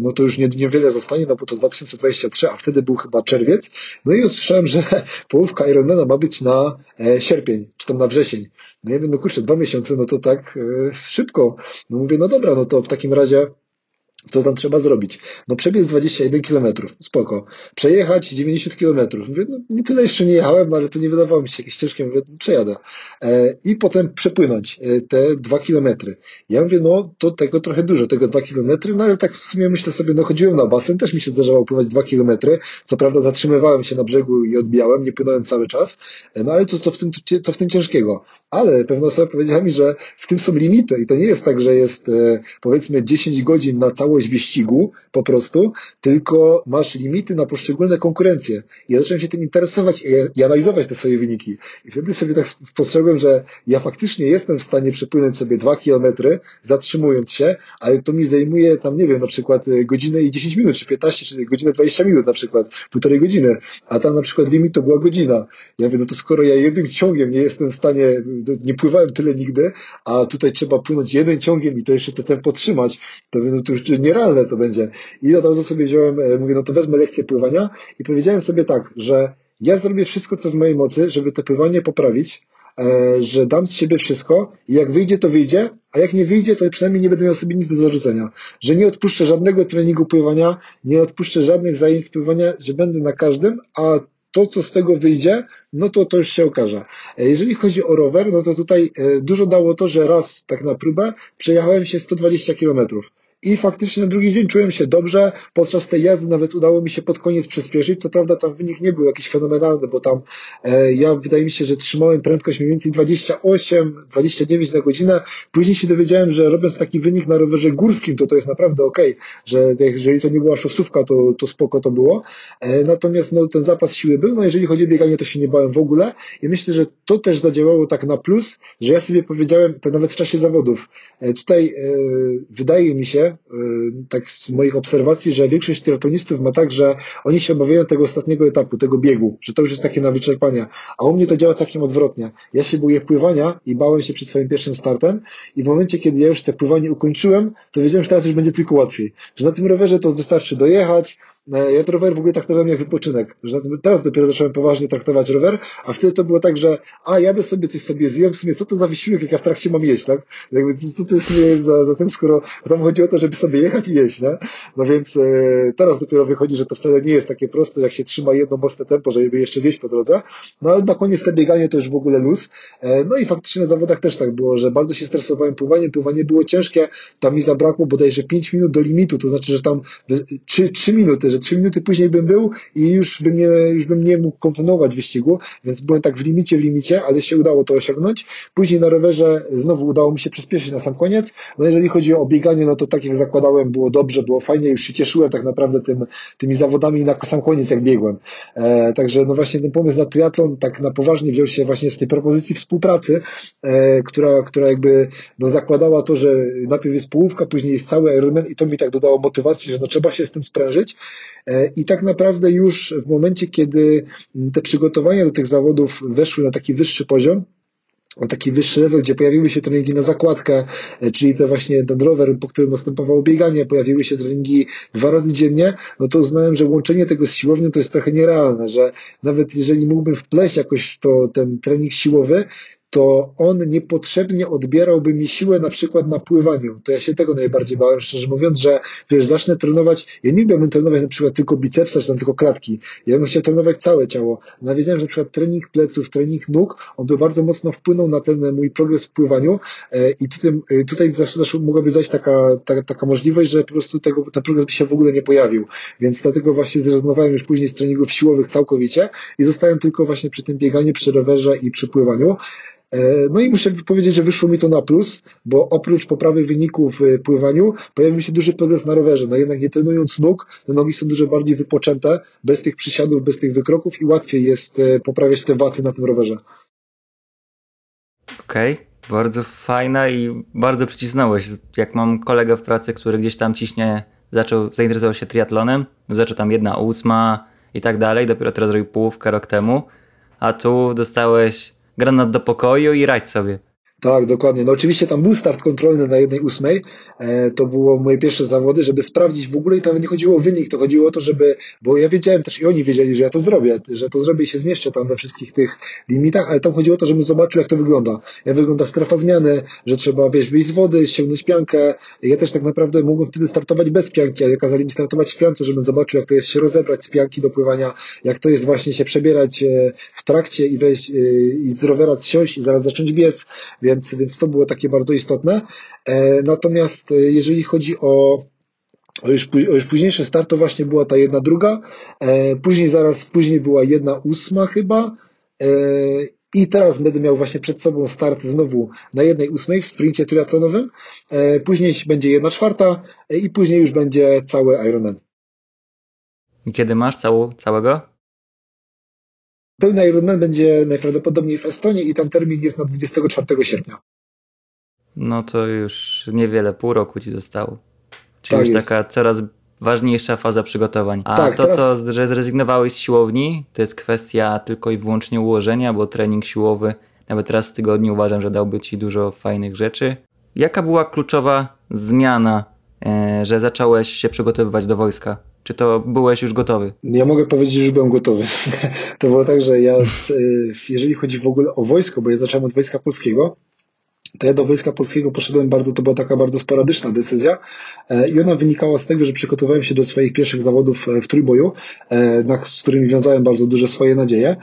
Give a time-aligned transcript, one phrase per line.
[0.00, 3.70] no to już nie, niewiele zostanie, no bo to 2023, a wtedy był chyba czerwiec.
[4.04, 4.82] No i usłyszałem, że
[5.30, 6.78] połówka Ironmana ma być na
[7.18, 8.46] sierpień, czy tam na wrzesień.
[8.84, 10.58] No ja mówię, no kurczę, dwa miesiące, no to tak
[10.92, 11.56] szybko.
[11.90, 13.46] No mówię, no dobra, no to w takim razie
[14.30, 15.18] co tam trzeba zrobić?
[15.48, 16.66] No przebiec 21 km,
[17.00, 17.46] spoko.
[17.74, 19.28] Przejechać 90 km.
[19.28, 21.76] Mówię, no nie tyle jeszcze nie jechałem, no ale to nie wydawało mi się jakieś
[21.76, 22.76] ciężkie, mówię, no, przejadę.
[23.22, 25.88] E, I potem przepłynąć e, te 2 km.
[26.48, 29.68] Ja mówię, no to tego trochę dużo, tego 2 km, no ale tak w sumie
[29.68, 32.30] myślę sobie, no chodziłem na basen, też mi się zdarzało pływać 2 km.
[32.84, 35.98] Co prawda zatrzymywałem się na brzegu i odbijałem, nie płynąłem cały czas,
[36.34, 37.10] e, no ale to co w tym,
[37.42, 38.24] co w tym ciężkiego?
[38.50, 41.60] Ale pewna osoba powiedziała mi, że w tym są limity i to nie jest tak,
[41.60, 47.34] że jest e, powiedzmy 10 godzin na cały całość wyścigu po prostu, tylko masz limity
[47.34, 48.62] na poszczególne konkurencje.
[48.88, 51.56] Ja zacząłem się tym interesować i, i analizować te swoje wyniki.
[51.84, 56.40] I wtedy sobie tak spostrzegłem, że ja faktycznie jestem w stanie przepłynąć sobie dwa kilometry,
[56.62, 60.56] zatrzymując się, ale to mi zajmuje tam, nie wiem, na przykład e, godzinę i 10
[60.56, 63.56] minut, czy 15, czy godzinę 20 minut na przykład, półtorej godziny,
[63.88, 65.46] a tam na przykład limit to była godzina.
[65.78, 68.22] Ja mówię, no to skoro ja jednym ciągiem nie jestem w stanie,
[68.64, 69.72] nie pływałem tyle nigdy,
[70.04, 73.00] a tutaj trzeba płynąć jeden ciągiem i to jeszcze to tempo trzymać,
[73.30, 74.90] to, no to już nierealne to będzie.
[75.22, 78.64] I od razu sobie wziąłem, e, mówię, no to wezmę lekcję pływania i powiedziałem sobie
[78.64, 82.46] tak, że ja zrobię wszystko, co w mojej mocy, żeby to pływanie poprawić,
[82.78, 86.56] e, że dam z siebie wszystko i jak wyjdzie, to wyjdzie, a jak nie wyjdzie,
[86.56, 88.30] to przynajmniej nie będę miał sobie nic do zarzucenia.
[88.60, 93.60] Że nie odpuszczę żadnego treningu pływania, nie odpuszczę żadnych zajęć pływania, że będę na każdym,
[93.78, 94.00] a
[94.32, 95.42] to, co z tego wyjdzie,
[95.72, 96.84] no to to już się okaże.
[97.18, 98.90] E, jeżeli chodzi o rower, no to tutaj
[99.22, 103.10] dużo dało to, że raz tak na próbę przejechałem się 120 kilometrów.
[103.42, 105.32] I faktycznie na drugi dzień czułem się dobrze.
[105.52, 108.00] Podczas tej jazdy nawet udało mi się pod koniec przyspieszyć.
[108.00, 110.20] Co prawda tam wynik nie był jakiś fenomenalny, bo tam
[110.64, 115.20] e, ja wydaje mi się, że trzymałem prędkość mniej więcej 28, 29 na godzinę.
[115.52, 118.98] Później się dowiedziałem, że robiąc taki wynik na rowerze górskim, to to jest naprawdę ok,
[119.46, 122.22] że jeżeli to nie była szosówka, to, to spoko to było.
[122.60, 124.34] E, natomiast no, ten zapas siły był.
[124.34, 126.14] No jeżeli chodzi o bieganie, to się nie bałem w ogóle.
[126.42, 130.12] I myślę, że to też zadziałało tak na plus, że ja sobie powiedziałem, to nawet
[130.12, 130.88] w czasie zawodów,
[131.20, 131.92] e, tutaj e,
[132.50, 133.36] wydaje mi się, Y,
[134.08, 138.46] tak z moich obserwacji, że większość triatlonistów ma tak, że oni się obawiają tego ostatniego
[138.46, 140.66] etapu, tego biegu, że to już jest takie na wyczerpanie.
[140.98, 142.30] A u mnie to działa całkiem odwrotnie.
[142.54, 145.20] Ja się boję pływania i bałem się przed swoim pierwszym startem
[145.56, 148.52] i w momencie, kiedy ja już te pływanie ukończyłem, to wiedziałem, że teraz już będzie
[148.52, 149.12] tylko łatwiej.
[149.36, 151.18] Że na tym rowerze to wystarczy dojechać,
[151.48, 153.36] ja ten rower w ogóle traktowałem jak wypoczynek.
[153.82, 157.68] Teraz dopiero zacząłem poważnie traktować rower, a wtedy to było tak, że a jadę sobie,
[157.68, 160.04] coś sobie zjem, w sumie co to za wysiłek, jak ja w trakcie mam jeść,
[160.04, 160.20] tak?
[160.52, 163.88] Jakby, co to jest za, za tym, skoro tam chodzi o to, żeby sobie jechać
[163.88, 164.38] i jeść, nie?
[164.76, 165.20] No więc e,
[165.76, 168.84] teraz dopiero wychodzi, że to wcale nie jest takie proste, jak się trzyma jedno mocne
[168.84, 170.22] tempo, żeby jeszcze zjeść po drodze.
[170.62, 172.48] No ale na koniec te bieganie to już w ogóle luz.
[172.80, 176.24] E, no i faktycznie na zawodach też tak było, że bardzo się stresowałem pływaniem, pływanie
[176.24, 176.88] było ciężkie,
[177.20, 179.80] tam mi zabrakło bodajże 5 minut do limitu, to znaczy, że tam
[180.46, 184.04] 3, 3 minuty, że 3 minuty później bym był i już bym, nie, już bym
[184.04, 187.74] nie mógł kontynuować wyścigu, więc byłem tak w limicie, w limicie, ale się udało to
[187.74, 188.26] osiągnąć.
[188.54, 191.34] Później na rowerze znowu udało mi się przyspieszyć na sam koniec.
[191.58, 194.82] No jeżeli chodzi o bieganie, no to tak jak zakładałem, było dobrze, było fajnie, już
[194.82, 196.06] się cieszyłem tak naprawdę tym,
[196.38, 198.18] tymi zawodami na sam koniec, jak biegłem.
[198.54, 201.98] E, także no właśnie ten pomysł na triatlon tak na poważnie wziął się właśnie z
[201.98, 203.20] tej propozycji współpracy,
[203.62, 205.08] e, która, która jakby
[205.38, 206.28] no zakładała to, że
[206.68, 209.86] najpierw jest połówka, później jest cały Ironman i to mi tak dodało motywacji, że no
[209.86, 210.96] trzeba się z tym sprężyć.
[211.46, 214.04] E, I tak naprawdę już w momencie, kiedy
[214.52, 217.44] te przygotowania do tych zawodów weszły na taki wyższy poziom,
[218.28, 220.64] taki wyższy level, gdzie pojawiły się treningi na zakładkę,
[221.00, 225.32] e, czyli te właśnie ten rower, po którym następowało bieganie, pojawiły się treningi dwa razy
[225.32, 229.54] dziennie, no to uznałem, że łączenie tego z siłownią to jest trochę nierealne, że nawet
[229.54, 232.44] jeżeli mógłbym wpleść jakoś to ten trening siłowy,
[232.90, 236.80] to on niepotrzebnie odbierałby mi siłę na przykład na pływaniu.
[236.84, 238.80] To ja się tego najbardziej bałem, szczerze mówiąc, że
[239.10, 242.80] wiesz, zacznę trenować, ja nie lubiłbym trenować na przykład tylko bicepsa, czy tam tylko klatki.
[243.06, 244.38] Ja bym chciał trenować całe ciało.
[244.62, 248.20] No wiedziałem, że na przykład trening pleców, trening nóg, on by bardzo mocno wpłynął na
[248.20, 249.60] ten mój progres w pływaniu
[249.92, 253.98] e, i tutaj, e, tutaj zawsze, mogłaby zajść taka, taka, taka możliwość, że po prostu
[253.98, 255.66] tego, ten progres by się w ogóle nie pojawił.
[256.00, 259.08] Więc dlatego właśnie zrezygnowałem już później z treningów siłowych całkowicie
[259.38, 262.36] i zostałem tylko właśnie przy tym bieganiu, przy rowerze i przy pływaniu.
[262.92, 262.98] E,
[263.30, 267.22] no i muszę powiedzieć, że wyszło mi to na plus, bo oprócz poprawy wyników w
[267.22, 269.26] pływaniu pojawił się duży progres na rowerze.
[269.26, 273.54] No jednak nie trenując nóg, nogi są dużo bardziej wypoczęte, bez tych przysiadów, bez tych
[273.54, 276.36] wykroków i łatwiej jest e, poprawiać te waty na tym rowerze.
[278.40, 278.86] Okej, okay.
[279.10, 281.48] bardzo fajna i bardzo przycisnąłeś.
[281.76, 286.52] Jak mam kolegę w pracy, który gdzieś tam ciśnie, zaczął, zainteresował się triatlonem, zaczął tam
[286.52, 288.26] jedna ósma, i tak dalej.
[288.26, 289.82] Dopiero teraz zrobił połówkę rok temu,
[290.40, 293.58] a tu dostałeś granat do pokoju i radź sobie.
[294.06, 294.64] Tak, dokładnie.
[294.64, 296.82] No oczywiście tam był start kontrolny na jednej ósmej.
[297.18, 300.40] E, to było moje pierwsze zawody, żeby sprawdzić w ogóle i tam nie chodziło o
[300.40, 303.30] wynik, to chodziło o to, żeby, bo ja wiedziałem też i oni wiedzieli, że ja
[303.30, 305.78] to zrobię, że to zrobię i się zmieszczę tam we wszystkich tych
[306.08, 308.20] limitach, ale tam chodziło o to, żebym zobaczył, jak to wygląda.
[308.44, 311.94] Jak wygląda strefa zmiany, że trzeba wiesz, wyjść z wody, ściągnąć piankę.
[312.22, 315.64] Ja też tak naprawdę mogłem wtedy startować bez pianki, ale kazali mi startować w piance,
[315.64, 317.94] żebym zobaczył, jak to jest się rozebrać z pianki do pływania,
[318.24, 321.14] jak to jest właśnie się przebierać e, w trakcie i wejść e,
[321.66, 323.46] i z rowera zsiąść i zaraz zacząć biec,
[323.82, 325.60] więc, więc to było takie bardzo istotne.
[326.04, 328.42] E, natomiast e, jeżeli chodzi o
[329.24, 329.86] już, o już
[330.48, 331.80] to właśnie była ta jedna druga,
[332.20, 335.16] e, później zaraz, później była jedna ósma chyba
[336.54, 340.90] i teraz będę miał właśnie przed sobą start znowu na jednej ósmej w sprincie triatlonowym,
[341.64, 345.20] później będzie jedna czwarta i później już będzie cały Ironman.
[346.66, 347.16] I kiedy masz
[347.56, 348.15] całego?
[349.80, 353.98] Pełny Ironman będzie najprawdopodobniej w Estonii i tam termin jest na 24 sierpnia.
[355.16, 357.78] No to już niewiele, pół roku ci zostało.
[358.42, 358.88] Czyli tak już jest.
[358.88, 359.42] taka coraz
[359.80, 361.22] ważniejsza faza przygotowań.
[361.24, 361.76] A tak, to, teraz...
[361.76, 366.94] co że zrezygnowałeś z siłowni, to jest kwestia tylko i wyłącznie ułożenia, bo trening siłowy
[367.28, 370.16] nawet raz w tygodniu uważam, że dałby ci dużo fajnych rzeczy.
[370.56, 372.64] Jaka była kluczowa zmiana,
[373.06, 375.36] e, że zacząłeś się przygotowywać do wojska?
[375.66, 376.92] Czy to byłeś już gotowy?
[377.02, 378.44] Ja mogę powiedzieć, że już byłem gotowy.
[379.18, 380.04] to było tak, że ja, e,
[380.88, 383.56] jeżeli chodzi w ogóle o wojsko, bo ja zacząłem od Wojska Polskiego,
[384.38, 387.58] to ja do Wojska Polskiego poszedłem bardzo, to była taka bardzo sporadyczna decyzja
[388.08, 391.28] e, i ona wynikała z tego, że przygotowałem się do swoich pierwszych zawodów e, w
[391.28, 391.72] trójboju,
[392.64, 394.56] z którymi wiązałem bardzo duże swoje nadzieje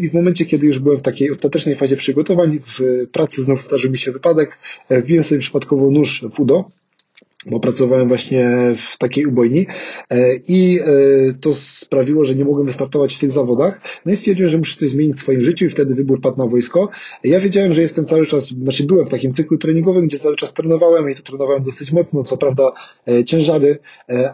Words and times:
i 0.00 0.08
w 0.08 0.14
momencie, 0.14 0.46
kiedy 0.46 0.66
już 0.66 0.78
byłem 0.78 0.98
w 0.98 1.02
takiej 1.02 1.30
ostatecznej 1.30 1.76
fazie 1.76 1.96
przygotowań, 1.96 2.58
w 2.66 3.06
pracy 3.12 3.42
znowu 3.42 3.62
zdarzył 3.62 3.90
mi 3.90 3.98
się 3.98 4.12
wypadek, 4.12 4.58
wbiłem 4.90 5.24
sobie 5.24 5.40
przypadkowo 5.40 5.90
nóż 5.90 6.24
w 6.32 6.40
udo, 6.40 6.64
bo 7.46 7.60
pracowałem 7.60 8.08
właśnie 8.08 8.50
w 8.76 8.98
takiej 8.98 9.26
ubojni 9.26 9.66
e, 10.10 10.36
i 10.48 10.80
e, 10.80 10.84
to 11.40 11.54
sprawiło, 11.54 12.24
że 12.24 12.34
nie 12.34 12.44
mogłem 12.44 12.66
wystartować 12.66 13.14
w 13.14 13.18
tych 13.18 13.30
zawodach. 13.30 13.80
No 14.06 14.12
i 14.12 14.16
stwierdziłem, 14.16 14.50
że 14.50 14.58
muszę 14.58 14.76
coś 14.76 14.88
zmienić 14.88 15.16
w 15.16 15.20
swoim 15.20 15.40
życiu 15.40 15.66
i 15.66 15.70
wtedy 15.70 15.94
wybór 15.94 16.20
padł 16.20 16.38
na 16.38 16.46
wojsko. 16.46 16.88
Ja 17.24 17.40
wiedziałem, 17.40 17.74
że 17.74 17.82
jestem 17.82 18.04
cały 18.04 18.26
czas, 18.26 18.48
znaczy 18.48 18.84
byłem 18.84 19.06
w 19.06 19.10
takim 19.10 19.32
cyklu 19.32 19.58
treningowym, 19.58 20.06
gdzie 20.06 20.18
cały 20.18 20.36
czas 20.36 20.54
trenowałem 20.54 21.10
i 21.10 21.14
to 21.14 21.22
trenowałem 21.22 21.62
dosyć 21.62 21.92
mocno, 21.92 22.24
co 22.24 22.36
prawda 22.36 22.72
e, 23.08 23.24
ciężary, 23.24 23.78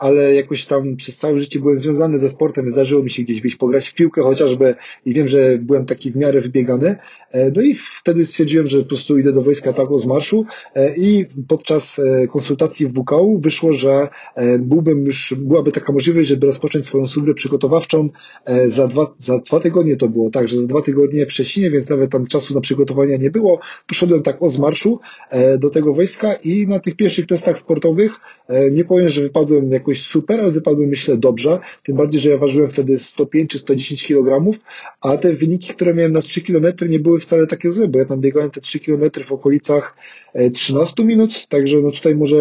ale 0.00 0.34
jakoś 0.34 0.66
tam 0.66 0.96
przez 0.96 1.16
całe 1.16 1.40
życie 1.40 1.60
byłem 1.60 1.78
związany 1.78 2.18
ze 2.18 2.30
sportem, 2.30 2.70
zdarzyło 2.70 3.02
mi 3.02 3.10
się 3.10 3.22
gdzieś 3.22 3.40
wyjść 3.40 3.56
pograć 3.56 3.88
w 3.88 3.94
piłkę 3.94 4.22
chociażby 4.22 4.74
i 5.04 5.14
wiem, 5.14 5.28
że 5.28 5.58
byłem 5.58 5.86
taki 5.86 6.10
w 6.10 6.16
miarę 6.16 6.40
wybiegany. 6.40 6.96
No 7.56 7.62
i 7.62 7.74
wtedy 7.74 8.26
stwierdziłem, 8.26 8.66
że 8.66 8.78
po 8.78 8.84
prostu 8.84 9.18
idę 9.18 9.32
do 9.32 9.42
wojska 9.42 9.72
tak 9.72 9.86
z 9.96 10.06
marszu 10.06 10.46
i 10.96 11.26
podczas 11.48 12.00
konsultacji 12.30 12.86
WKU 12.96 13.38
wyszło, 13.38 13.72
że 13.72 14.08
e, 14.34 14.58
byłbym 14.58 15.04
już, 15.04 15.34
byłaby 15.38 15.72
taka 15.72 15.92
możliwość, 15.92 16.28
żeby 16.28 16.46
rozpocząć 16.46 16.86
swoją 16.86 17.06
służbę 17.06 17.34
przygotowawczą 17.34 18.08
e, 18.44 18.70
za 18.70 18.88
dwa, 18.88 19.06
za 19.18 19.38
dwa 19.38 19.60
tygodnie 19.60 19.96
to 19.96 20.08
było, 20.08 20.30
tak, 20.30 20.48
że 20.48 20.60
za 20.60 20.66
dwa 20.66 20.82
tygodnie 20.82 21.26
w 21.26 21.32
Szczecinie, 21.32 21.70
więc 21.70 21.90
nawet 21.90 22.10
tam 22.10 22.26
czasu 22.26 22.54
na 22.54 22.60
przygotowania 22.60 23.16
nie 23.16 23.30
było. 23.30 23.60
Poszedłem 23.86 24.22
tak 24.22 24.42
o 24.42 24.50
zmarszu 24.50 25.00
e, 25.30 25.58
do 25.58 25.70
tego 25.70 25.94
wojska 25.94 26.34
i 26.34 26.66
na 26.66 26.78
tych 26.78 26.96
pierwszych 26.96 27.26
testach 27.26 27.58
sportowych 27.58 28.12
nie 28.72 28.84
powiem, 28.84 29.08
że 29.08 29.22
wypadłem 29.22 29.72
jakoś 29.72 30.02
super, 30.02 30.40
ale 30.40 30.52
wypadłem 30.52 30.88
myślę 30.88 31.16
dobrze, 31.16 31.58
tym 31.82 31.96
bardziej, 31.96 32.20
że 32.20 32.30
ja 32.30 32.38
ważyłem 32.38 32.70
wtedy 32.70 32.98
105 32.98 33.50
czy 33.50 33.58
110 33.58 34.06
kg, 34.06 34.58
a 35.00 35.16
te 35.16 35.32
wyniki, 35.32 35.72
które 35.72 35.94
miałem 35.94 36.12
na 36.12 36.20
3 36.20 36.40
km 36.40 36.66
nie 36.88 36.98
były 36.98 37.20
wcale 37.20 37.46
takie 37.46 37.72
złe, 37.72 37.88
bo 37.88 37.98
ja 37.98 38.04
tam 38.04 38.20
biegałem 38.20 38.50
te 38.50 38.60
3 38.60 38.80
km 38.80 39.10
w 39.26 39.32
okolicach 39.32 39.96
13 40.54 41.04
minut, 41.04 41.46
także 41.48 41.78
no 41.82 41.90
tutaj 41.90 42.16
może 42.16 42.36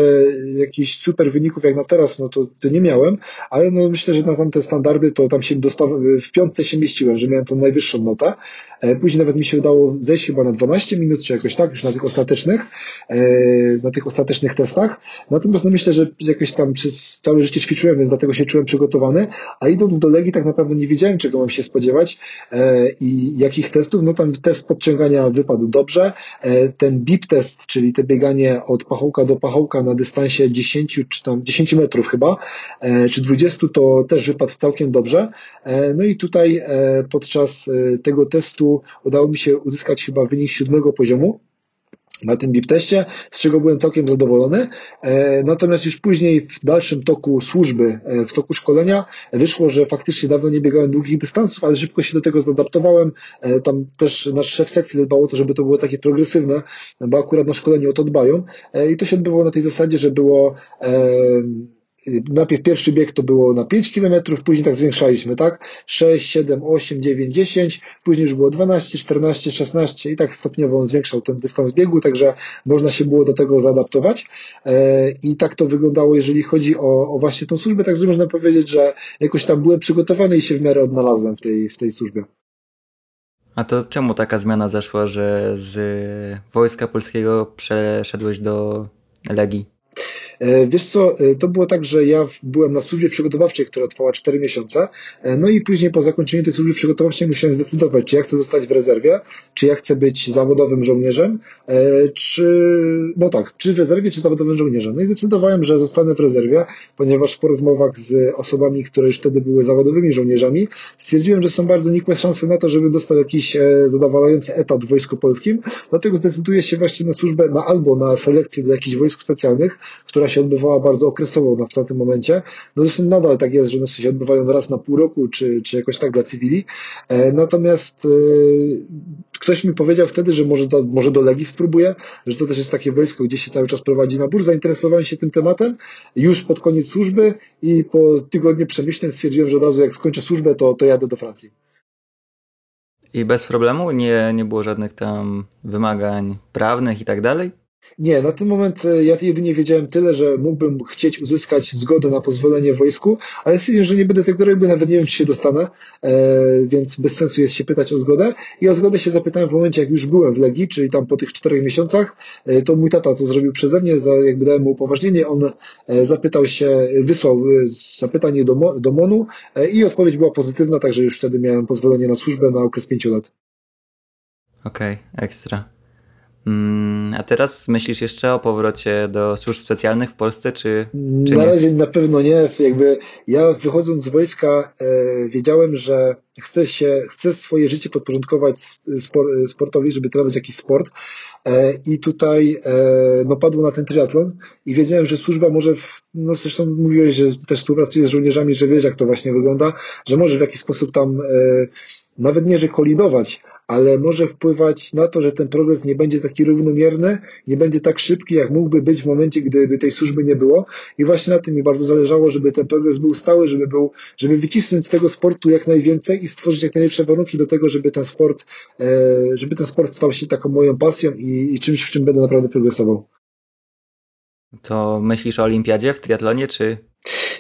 jakichś 0.53 0.97
super 0.97 1.31
wyników 1.31 1.63
jak 1.63 1.75
na 1.75 1.83
teraz, 1.83 2.19
no 2.19 2.29
to, 2.29 2.47
to 2.59 2.69
nie 2.69 2.81
miałem, 2.81 3.17
ale 3.49 3.71
no 3.71 3.89
myślę, 3.89 4.13
że 4.13 4.23
na 4.23 4.35
tamte 4.35 4.61
standardy 4.61 5.11
to 5.11 5.27
tam 5.27 5.41
się 5.41 5.55
dostaw, 5.55 5.89
w 6.21 6.31
piątce 6.31 6.63
się 6.63 6.77
mieściłem, 6.77 7.17
że 7.17 7.27
miałem 7.27 7.45
tą 7.45 7.55
najwyższą 7.55 8.03
notę. 8.03 8.33
E, 8.81 8.95
później 8.95 9.19
nawet 9.19 9.35
mi 9.35 9.45
się 9.45 9.57
udało 9.57 9.95
zejść 9.99 10.27
chyba 10.27 10.43
na 10.43 10.51
12 10.51 10.97
minut, 10.97 11.21
czy 11.21 11.33
jakoś 11.33 11.55
tak, 11.55 11.71
już 11.71 11.83
na 11.83 11.91
tych 11.91 12.05
ostatecznych, 12.05 12.61
e, 13.09 13.17
na 13.83 13.91
tych 13.91 14.07
ostatecznych 14.07 14.55
testach. 14.55 15.01
Natomiast 15.31 15.65
no 15.65 15.71
myślę, 15.71 15.93
że 15.93 16.07
jakoś 16.19 16.51
tam 16.51 16.73
przez 16.73 17.19
całe 17.23 17.39
życie 17.39 17.59
ćwiczyłem, 17.59 17.97
więc 17.97 18.09
dlatego 18.09 18.33
się 18.33 18.45
czułem 18.45 18.65
przygotowany, 18.65 19.27
a 19.59 19.69
idąc 19.69 19.99
do 19.99 20.09
Legii 20.09 20.31
tak 20.31 20.45
naprawdę 20.45 20.75
nie 20.75 20.87
wiedziałem, 20.87 21.17
czego 21.17 21.39
mam 21.39 21.49
się 21.49 21.63
spodziewać 21.63 22.17
e, 22.51 22.89
i 22.91 23.37
jakich 23.37 23.69
testów. 23.69 24.03
No 24.03 24.13
tam 24.13 24.33
test 24.33 24.67
podciągania 24.67 25.29
wypadł 25.29 25.67
dobrze. 25.67 26.13
Ten 26.77 26.99
BIP 26.99 27.25
test, 27.27 27.65
czyli 27.65 27.93
te 27.93 28.03
bieganie 28.03 28.63
od 28.65 28.83
pachołka 28.83 29.25
do 29.25 29.35
pachołka 29.35 29.83
na 29.83 29.95
dystansie 29.95 30.34
10 30.49 30.99
czy 31.09 31.23
tam 31.23 31.43
10 31.43 31.73
metrów 31.73 32.07
chyba, 32.07 32.37
czy 33.11 33.21
20 33.21 33.67
to 33.73 34.03
też 34.09 34.27
wypadł 34.27 34.51
całkiem 34.57 34.91
dobrze. 34.91 35.27
No 35.95 36.03
i 36.03 36.15
tutaj 36.15 36.61
podczas 37.11 37.69
tego 38.03 38.25
testu 38.25 38.81
udało 39.03 39.27
mi 39.27 39.37
się 39.37 39.57
uzyskać 39.57 40.05
chyba 40.05 40.25
wynik 40.25 40.49
siódmego 40.49 40.93
poziomu 40.93 41.39
na 42.23 42.37
tym 42.37 42.51
BIP 42.51 42.65
teście, 42.65 43.05
z 43.31 43.39
czego 43.39 43.59
byłem 43.59 43.79
całkiem 43.79 44.07
zadowolony. 44.07 44.67
E, 45.01 45.43
natomiast 45.43 45.85
już 45.85 45.97
później 45.97 46.47
w 46.47 46.65
dalszym 46.65 47.03
toku 47.03 47.41
służby, 47.41 47.99
e, 48.05 48.25
w 48.25 48.33
toku 48.33 48.53
szkolenia 48.53 49.05
wyszło, 49.33 49.69
że 49.69 49.85
faktycznie 49.85 50.29
dawno 50.29 50.49
nie 50.49 50.61
biegałem 50.61 50.91
długich 50.91 51.17
dystansów, 51.17 51.63
ale 51.63 51.75
szybko 51.75 52.01
się 52.01 52.13
do 52.13 52.21
tego 52.21 52.41
zadaptowałem. 52.41 53.11
E, 53.41 53.61
tam 53.61 53.85
też 53.97 54.25
nasz 54.25 54.47
szef 54.47 54.69
sekcji 54.69 54.99
zadbał 54.99 55.23
o 55.23 55.27
to, 55.27 55.37
żeby 55.37 55.53
to 55.53 55.63
było 55.63 55.77
takie 55.77 55.97
progresywne, 55.97 56.61
bo 57.01 57.19
akurat 57.19 57.47
na 57.47 57.53
szkoleniu 57.53 57.89
o 57.89 57.93
to 57.93 58.03
dbają. 58.03 58.43
I 58.91 58.97
to 58.97 59.05
się 59.05 59.15
odbywało 59.15 59.43
na 59.43 59.51
tej 59.51 59.61
zasadzie, 59.61 59.97
że 59.97 60.11
było 60.11 60.55
najpierw 62.29 62.63
pierwszy 62.63 62.91
bieg 62.91 63.11
to 63.11 63.23
było 63.23 63.53
na 63.53 63.65
5 63.65 63.93
km, 63.93 64.13
później 64.45 64.65
tak 64.65 64.75
zwiększaliśmy, 64.75 65.35
tak? 65.35 65.83
6, 65.85 66.29
7, 66.29 66.63
8, 66.63 67.01
9, 67.01 67.33
10, 67.33 67.81
później 68.03 68.23
już 68.23 68.33
było 68.33 68.49
12, 68.49 68.97
14, 68.97 69.51
16 69.51 70.11
i 70.11 70.15
tak 70.15 70.35
stopniowo 70.35 70.79
on 70.79 70.87
zwiększał 70.87 71.21
ten 71.21 71.39
dystans 71.39 71.71
biegu, 71.71 72.01
także 72.01 72.33
można 72.65 72.91
się 72.91 73.05
było 73.05 73.25
do 73.25 73.33
tego 73.33 73.59
zaadaptować 73.59 74.27
e, 74.65 75.11
i 75.11 75.35
tak 75.35 75.55
to 75.55 75.65
wyglądało, 75.65 76.15
jeżeli 76.15 76.43
chodzi 76.43 76.77
o, 76.77 77.15
o 77.15 77.19
właśnie 77.19 77.47
tą 77.47 77.57
służbę, 77.57 77.83
także 77.83 78.05
można 78.05 78.27
powiedzieć, 78.27 78.69
że 78.69 78.93
jakoś 79.19 79.45
tam 79.45 79.61
byłem 79.61 79.79
przygotowany 79.79 80.37
i 80.37 80.41
się 80.41 80.55
w 80.55 80.61
miarę 80.61 80.81
odnalazłem 80.81 81.37
w 81.37 81.41
tej, 81.41 81.69
w 81.69 81.77
tej 81.77 81.91
służbie. 81.91 82.23
A 83.55 83.63
to 83.63 83.85
czemu 83.85 84.13
taka 84.13 84.39
zmiana 84.39 84.67
zaszła, 84.67 85.07
że 85.07 85.55
z 85.57 85.77
Wojska 86.53 86.87
Polskiego 86.87 87.53
przeszedłeś 87.55 88.39
do 88.39 88.87
Legii? 89.29 89.74
E, 90.39 90.67
wiesz 90.67 90.85
co, 90.85 91.19
e, 91.19 91.35
to 91.35 91.47
było 91.47 91.65
tak, 91.65 91.85
że 91.85 92.05
ja 92.05 92.27
byłem 92.43 92.71
na 92.71 92.81
służbie 92.81 93.09
przygotowawczej, 93.09 93.65
która 93.65 93.87
trwała 93.87 94.11
4 94.11 94.39
miesiące, 94.39 94.87
e, 95.21 95.37
no 95.37 95.49
i 95.49 95.61
później 95.61 95.91
po 95.91 96.01
zakończeniu 96.01 96.43
tej 96.43 96.53
służby 96.53 96.73
przygotowawczej 96.73 97.27
musiałem 97.27 97.55
zdecydować, 97.55 98.05
czy 98.05 98.15
ja 98.15 98.21
chcę 98.21 98.37
zostać 98.37 98.67
w 98.67 98.71
rezerwie, 98.71 99.19
czy 99.53 99.67
ja 99.67 99.75
chcę 99.75 99.95
być 99.95 100.33
zawodowym 100.33 100.83
żołnierzem, 100.83 101.39
czy, 102.13 102.47
no 103.17 103.29
tak, 103.29 103.53
czy 103.57 103.73
w 103.73 103.79
rezerwie, 103.79 104.11
czy 104.11 104.21
zawodowym 104.21 104.57
żołnierzem. 104.57 104.95
No 104.95 105.01
i 105.01 105.05
zdecydowałem, 105.05 105.63
że 105.63 105.79
zostanę 105.79 106.15
w 106.15 106.19
rezerwie, 106.19 106.65
ponieważ 106.97 107.37
po 107.37 107.47
rozmowach 107.47 107.99
z 107.99 108.35
osobami, 108.35 108.83
które 108.83 109.07
już 109.07 109.17
wtedy 109.17 109.41
były 109.41 109.63
zawodowymi 109.63 110.13
żołnierzami, 110.13 110.67
stwierdziłem, 110.97 111.43
że 111.43 111.49
są 111.49 111.65
bardzo 111.65 111.89
nikłe 111.89 112.15
szanse 112.15 112.47
na 112.47 112.57
to, 112.57 112.69
żeby 112.69 112.89
dostał 112.89 113.17
jakiś 113.17 113.57
zadowalający 113.87 114.55
etat 114.55 114.85
w 114.85 114.89
Wojsku 114.89 115.17
Polskim, 115.17 115.61
dlatego 115.89 116.17
zdecyduję 116.17 116.61
się 116.61 116.77
właśnie 116.77 117.05
na 117.05 117.13
służbę, 117.13 117.49
na 117.49 117.65
albo 117.65 117.95
na 117.95 118.17
selekcję 118.17 118.63
do 118.63 118.73
jakichś 118.73 118.97
wojsk 118.97 119.21
specjalnych, 119.21 119.77
która 120.07 120.24
która 120.25 120.33
się 120.33 120.41
odbywała 120.41 120.79
bardzo 120.79 121.07
okresowo 121.07 121.55
na, 121.55 121.65
w 121.65 121.73
tamtym 121.73 121.97
momencie. 121.97 122.41
No 122.75 122.83
zresztą 122.83 123.03
nadal 123.03 123.37
tak 123.37 123.53
jest, 123.53 123.71
że 123.71 123.77
one 123.77 123.87
się 123.87 124.09
odbywają 124.09 124.51
raz 124.51 124.69
na 124.69 124.77
pół 124.77 124.97
roku, 124.97 125.27
czy, 125.27 125.61
czy 125.61 125.77
jakoś 125.77 125.97
tak 125.97 126.11
dla 126.11 126.23
cywili. 126.23 126.65
E, 127.07 127.31
natomiast 127.31 128.05
e, 128.05 128.09
ktoś 129.39 129.63
mi 129.63 129.73
powiedział 129.73 130.07
wtedy, 130.07 130.33
że 130.33 130.45
może, 130.45 130.67
może 130.85 131.11
do 131.11 131.21
Legii 131.21 131.45
spróbuję, 131.45 131.95
że 132.27 132.37
to 132.37 132.45
też 132.45 132.57
jest 132.57 132.71
takie 132.71 132.91
wojsko, 132.91 133.23
gdzie 133.23 133.37
się 133.37 133.51
cały 133.51 133.67
czas 133.67 133.81
prowadzi 133.81 134.19
nabór. 134.19 134.43
Zainteresowałem 134.43 135.03
się 135.03 135.17
tym 135.17 135.31
tematem 135.31 135.77
już 136.15 136.43
pod 136.43 136.59
koniec 136.59 136.87
służby 136.87 137.33
i 137.61 137.83
po 137.83 138.21
tygodniu 138.29 138.65
przemyśleń 138.65 139.11
stwierdziłem, 139.11 139.49
że 139.49 139.57
od 139.57 139.63
razu 139.63 139.81
jak 139.81 139.95
skończę 139.95 140.21
służbę, 140.21 140.55
to, 140.55 140.73
to 140.73 140.85
jadę 140.85 141.07
do 141.07 141.15
Francji. 141.15 141.51
I 143.13 143.25
bez 143.25 143.43
problemu? 143.43 143.91
Nie, 143.91 144.31
nie 144.33 144.45
było 144.45 144.63
żadnych 144.63 144.93
tam 144.93 145.45
wymagań 145.63 146.37
prawnych 146.51 147.01
i 147.01 147.05
tak 147.05 147.21
dalej? 147.21 147.64
Nie, 147.99 148.21
na 148.21 148.31
ten 148.31 148.47
moment 148.47 148.85
e, 148.85 149.03
ja 149.03 149.17
jedynie 149.21 149.53
wiedziałem 149.53 149.87
tyle, 149.87 150.13
że 150.13 150.37
mógłbym 150.37 150.83
chcieć 150.83 151.21
uzyskać 151.21 151.71
zgodę 151.71 152.09
na 152.09 152.21
pozwolenie 152.21 152.73
w 152.73 152.77
wojsku, 152.77 153.17
ale 153.43 153.59
stwierdziłem, 153.59 153.85
że 153.85 153.95
nie 153.95 154.05
będę 154.05 154.23
tego 154.23 154.45
robił, 154.45 154.67
nawet 154.67 154.89
nie 154.89 154.97
wiem, 154.97 155.05
czy 155.05 155.11
się 155.11 155.25
dostanę, 155.25 155.67
e, 156.01 156.11
więc 156.67 156.99
bez 156.99 157.15
sensu 157.15 157.41
jest 157.41 157.53
się 157.53 157.63
pytać 157.63 157.93
o 157.93 157.99
zgodę. 157.99 158.33
I 158.61 158.69
o 158.69 158.75
zgodę 158.75 158.99
się 158.99 159.11
zapytałem 159.11 159.49
w 159.49 159.51
momencie, 159.51 159.81
jak 159.81 159.91
już 159.91 160.05
byłem 160.05 160.33
w 160.33 160.37
Legii, 160.37 160.67
czyli 160.67 160.89
tam 160.89 161.07
po 161.07 161.17
tych 161.17 161.33
czterech 161.33 161.63
miesiącach, 161.63 162.15
e, 162.45 162.61
to 162.61 162.75
mój 162.75 162.89
tata 162.89 163.15
to 163.15 163.27
zrobił 163.27 163.53
przeze 163.53 163.81
mnie, 163.81 163.93
jakby 164.25 164.45
dałem 164.45 164.61
mu 164.61 164.69
upoważnienie, 164.69 165.27
on 165.27 165.51
zapytał 166.03 166.45
się, 166.45 166.87
wysłał 167.03 167.43
zapytanie 167.99 168.45
do, 168.45 168.55
do 168.79 168.91
MONU 168.91 169.27
i 169.71 169.83
odpowiedź 169.83 170.17
była 170.17 170.31
pozytywna, 170.31 170.79
także 170.79 171.03
już 171.03 171.17
wtedy 171.17 171.39
miałem 171.39 171.67
pozwolenie 171.67 172.07
na 172.07 172.15
służbę 172.15 172.51
na 172.51 172.59
okres 172.59 172.87
pięciu 172.87 173.11
lat. 173.11 173.31
Okej, 174.63 174.93
okay, 174.93 175.25
ekstra. 175.25 175.74
Mm, 176.45 177.13
a 177.13 177.23
teraz 177.23 177.67
myślisz 177.67 178.01
jeszcze 178.01 178.33
o 178.33 178.39
powrocie 178.39 179.07
do 179.07 179.37
służb 179.37 179.61
specjalnych 179.61 180.09
w 180.09 180.13
Polsce, 180.13 180.51
czy, 180.51 180.85
czy 181.27 181.33
Na 181.35 181.41
nie? 181.41 181.45
razie 181.45 181.71
na 181.71 181.87
pewno 181.87 182.21
nie. 182.21 182.49
Jakby 182.59 182.97
ja 183.27 183.53
wychodząc 183.53 184.03
z 184.03 184.09
wojska 184.09 184.73
e, 184.81 184.85
wiedziałem, 185.29 185.75
że 185.75 186.15
chcę 186.41 186.67
się, 186.67 187.01
chcę 187.09 187.33
swoje 187.33 187.69
życie 187.69 187.89
podporządkować 187.89 188.59
spor, 188.99 189.25
sportowi, 189.47 189.91
żeby 189.91 190.09
trenować 190.09 190.35
jakiś 190.35 190.55
sport. 190.55 190.89
E, 191.45 191.73
I 191.85 191.99
tutaj 191.99 192.61
e, 192.63 192.73
no, 193.25 193.35
padło 193.35 193.63
na 193.63 193.71
ten 193.71 193.85
triatlon 193.85 194.37
i 194.65 194.73
wiedziałem, 194.73 195.05
że 195.05 195.17
służba 195.17 195.49
może, 195.49 195.75
w, 195.75 196.01
no 196.13 196.35
zresztą 196.35 196.65
mówiłeś, 196.65 197.15
że 197.15 197.25
też 197.47 197.59
współpracujesz 197.59 198.09
z 198.09 198.11
żołnierzami, 198.11 198.55
że 198.55 198.67
wiesz 198.67 198.83
jak 198.83 198.95
to 198.95 199.05
właśnie 199.05 199.33
wygląda, 199.33 199.73
że 200.07 200.17
może 200.17 200.37
w 200.37 200.41
jakiś 200.41 200.61
sposób 200.61 200.91
tam 200.91 201.21
e, 201.21 201.67
nawet 202.17 202.45
nie, 202.45 202.57
że 202.57 202.67
kolidować, 202.67 203.41
ale 203.67 203.97
może 203.97 204.27
wpływać 204.27 204.93
na 204.93 205.07
to, 205.07 205.21
że 205.21 205.31
ten 205.31 205.47
progres 205.47 205.85
nie 205.85 205.95
będzie 205.95 206.19
taki 206.19 206.43
równomierny, 206.43 207.17
nie 207.47 207.57
będzie 207.57 207.81
tak 207.81 207.99
szybki, 207.99 208.35
jak 208.35 208.49
mógłby 208.49 208.81
być 208.81 209.03
w 209.03 209.05
momencie, 209.05 209.41
gdyby 209.41 209.77
tej 209.77 209.91
służby 209.91 210.23
nie 210.23 210.35
było. 210.35 210.65
I 210.97 211.05
właśnie 211.05 211.33
na 211.33 211.39
tym 211.39 211.55
mi 211.55 211.63
bardzo 211.63 211.83
zależało, 211.83 212.31
żeby 212.31 212.51
ten 212.51 212.67
progres 212.67 212.97
był 212.97 213.13
stały, 213.13 213.47
żeby 213.47 213.67
był, 213.67 213.91
żeby 214.17 214.37
wycisnąć 214.37 214.85
z 214.85 214.89
tego 214.89 215.09
sportu 215.09 215.49
jak 215.49 215.67
najwięcej 215.67 216.23
i 216.23 216.27
stworzyć 216.27 216.63
jak 216.63 216.75
najlepsze 216.75 217.03
warunki 217.03 217.37
do 217.37 217.47
tego, 217.47 217.69
żeby 217.69 217.91
ten 217.91 218.05
sport, 218.05 218.45
e, 218.79 218.85
żeby 219.33 219.55
ten 219.55 219.67
sport 219.67 219.93
stał 219.93 220.11
się 220.11 220.27
taką 220.27 220.49
moją 220.49 220.77
pasją 220.77 221.11
i, 221.11 221.55
i 221.55 221.59
czymś, 221.59 221.83
w 221.83 221.91
czym 221.91 222.05
będę 222.05 222.21
naprawdę 222.21 222.49
progresował. 222.49 223.07
To 224.61 224.99
myślisz 224.99 225.39
o 225.39 225.43
olimpiadzie 225.43 225.93
w 225.93 226.01
triatlonie, 226.01 226.47
czy 226.47 226.77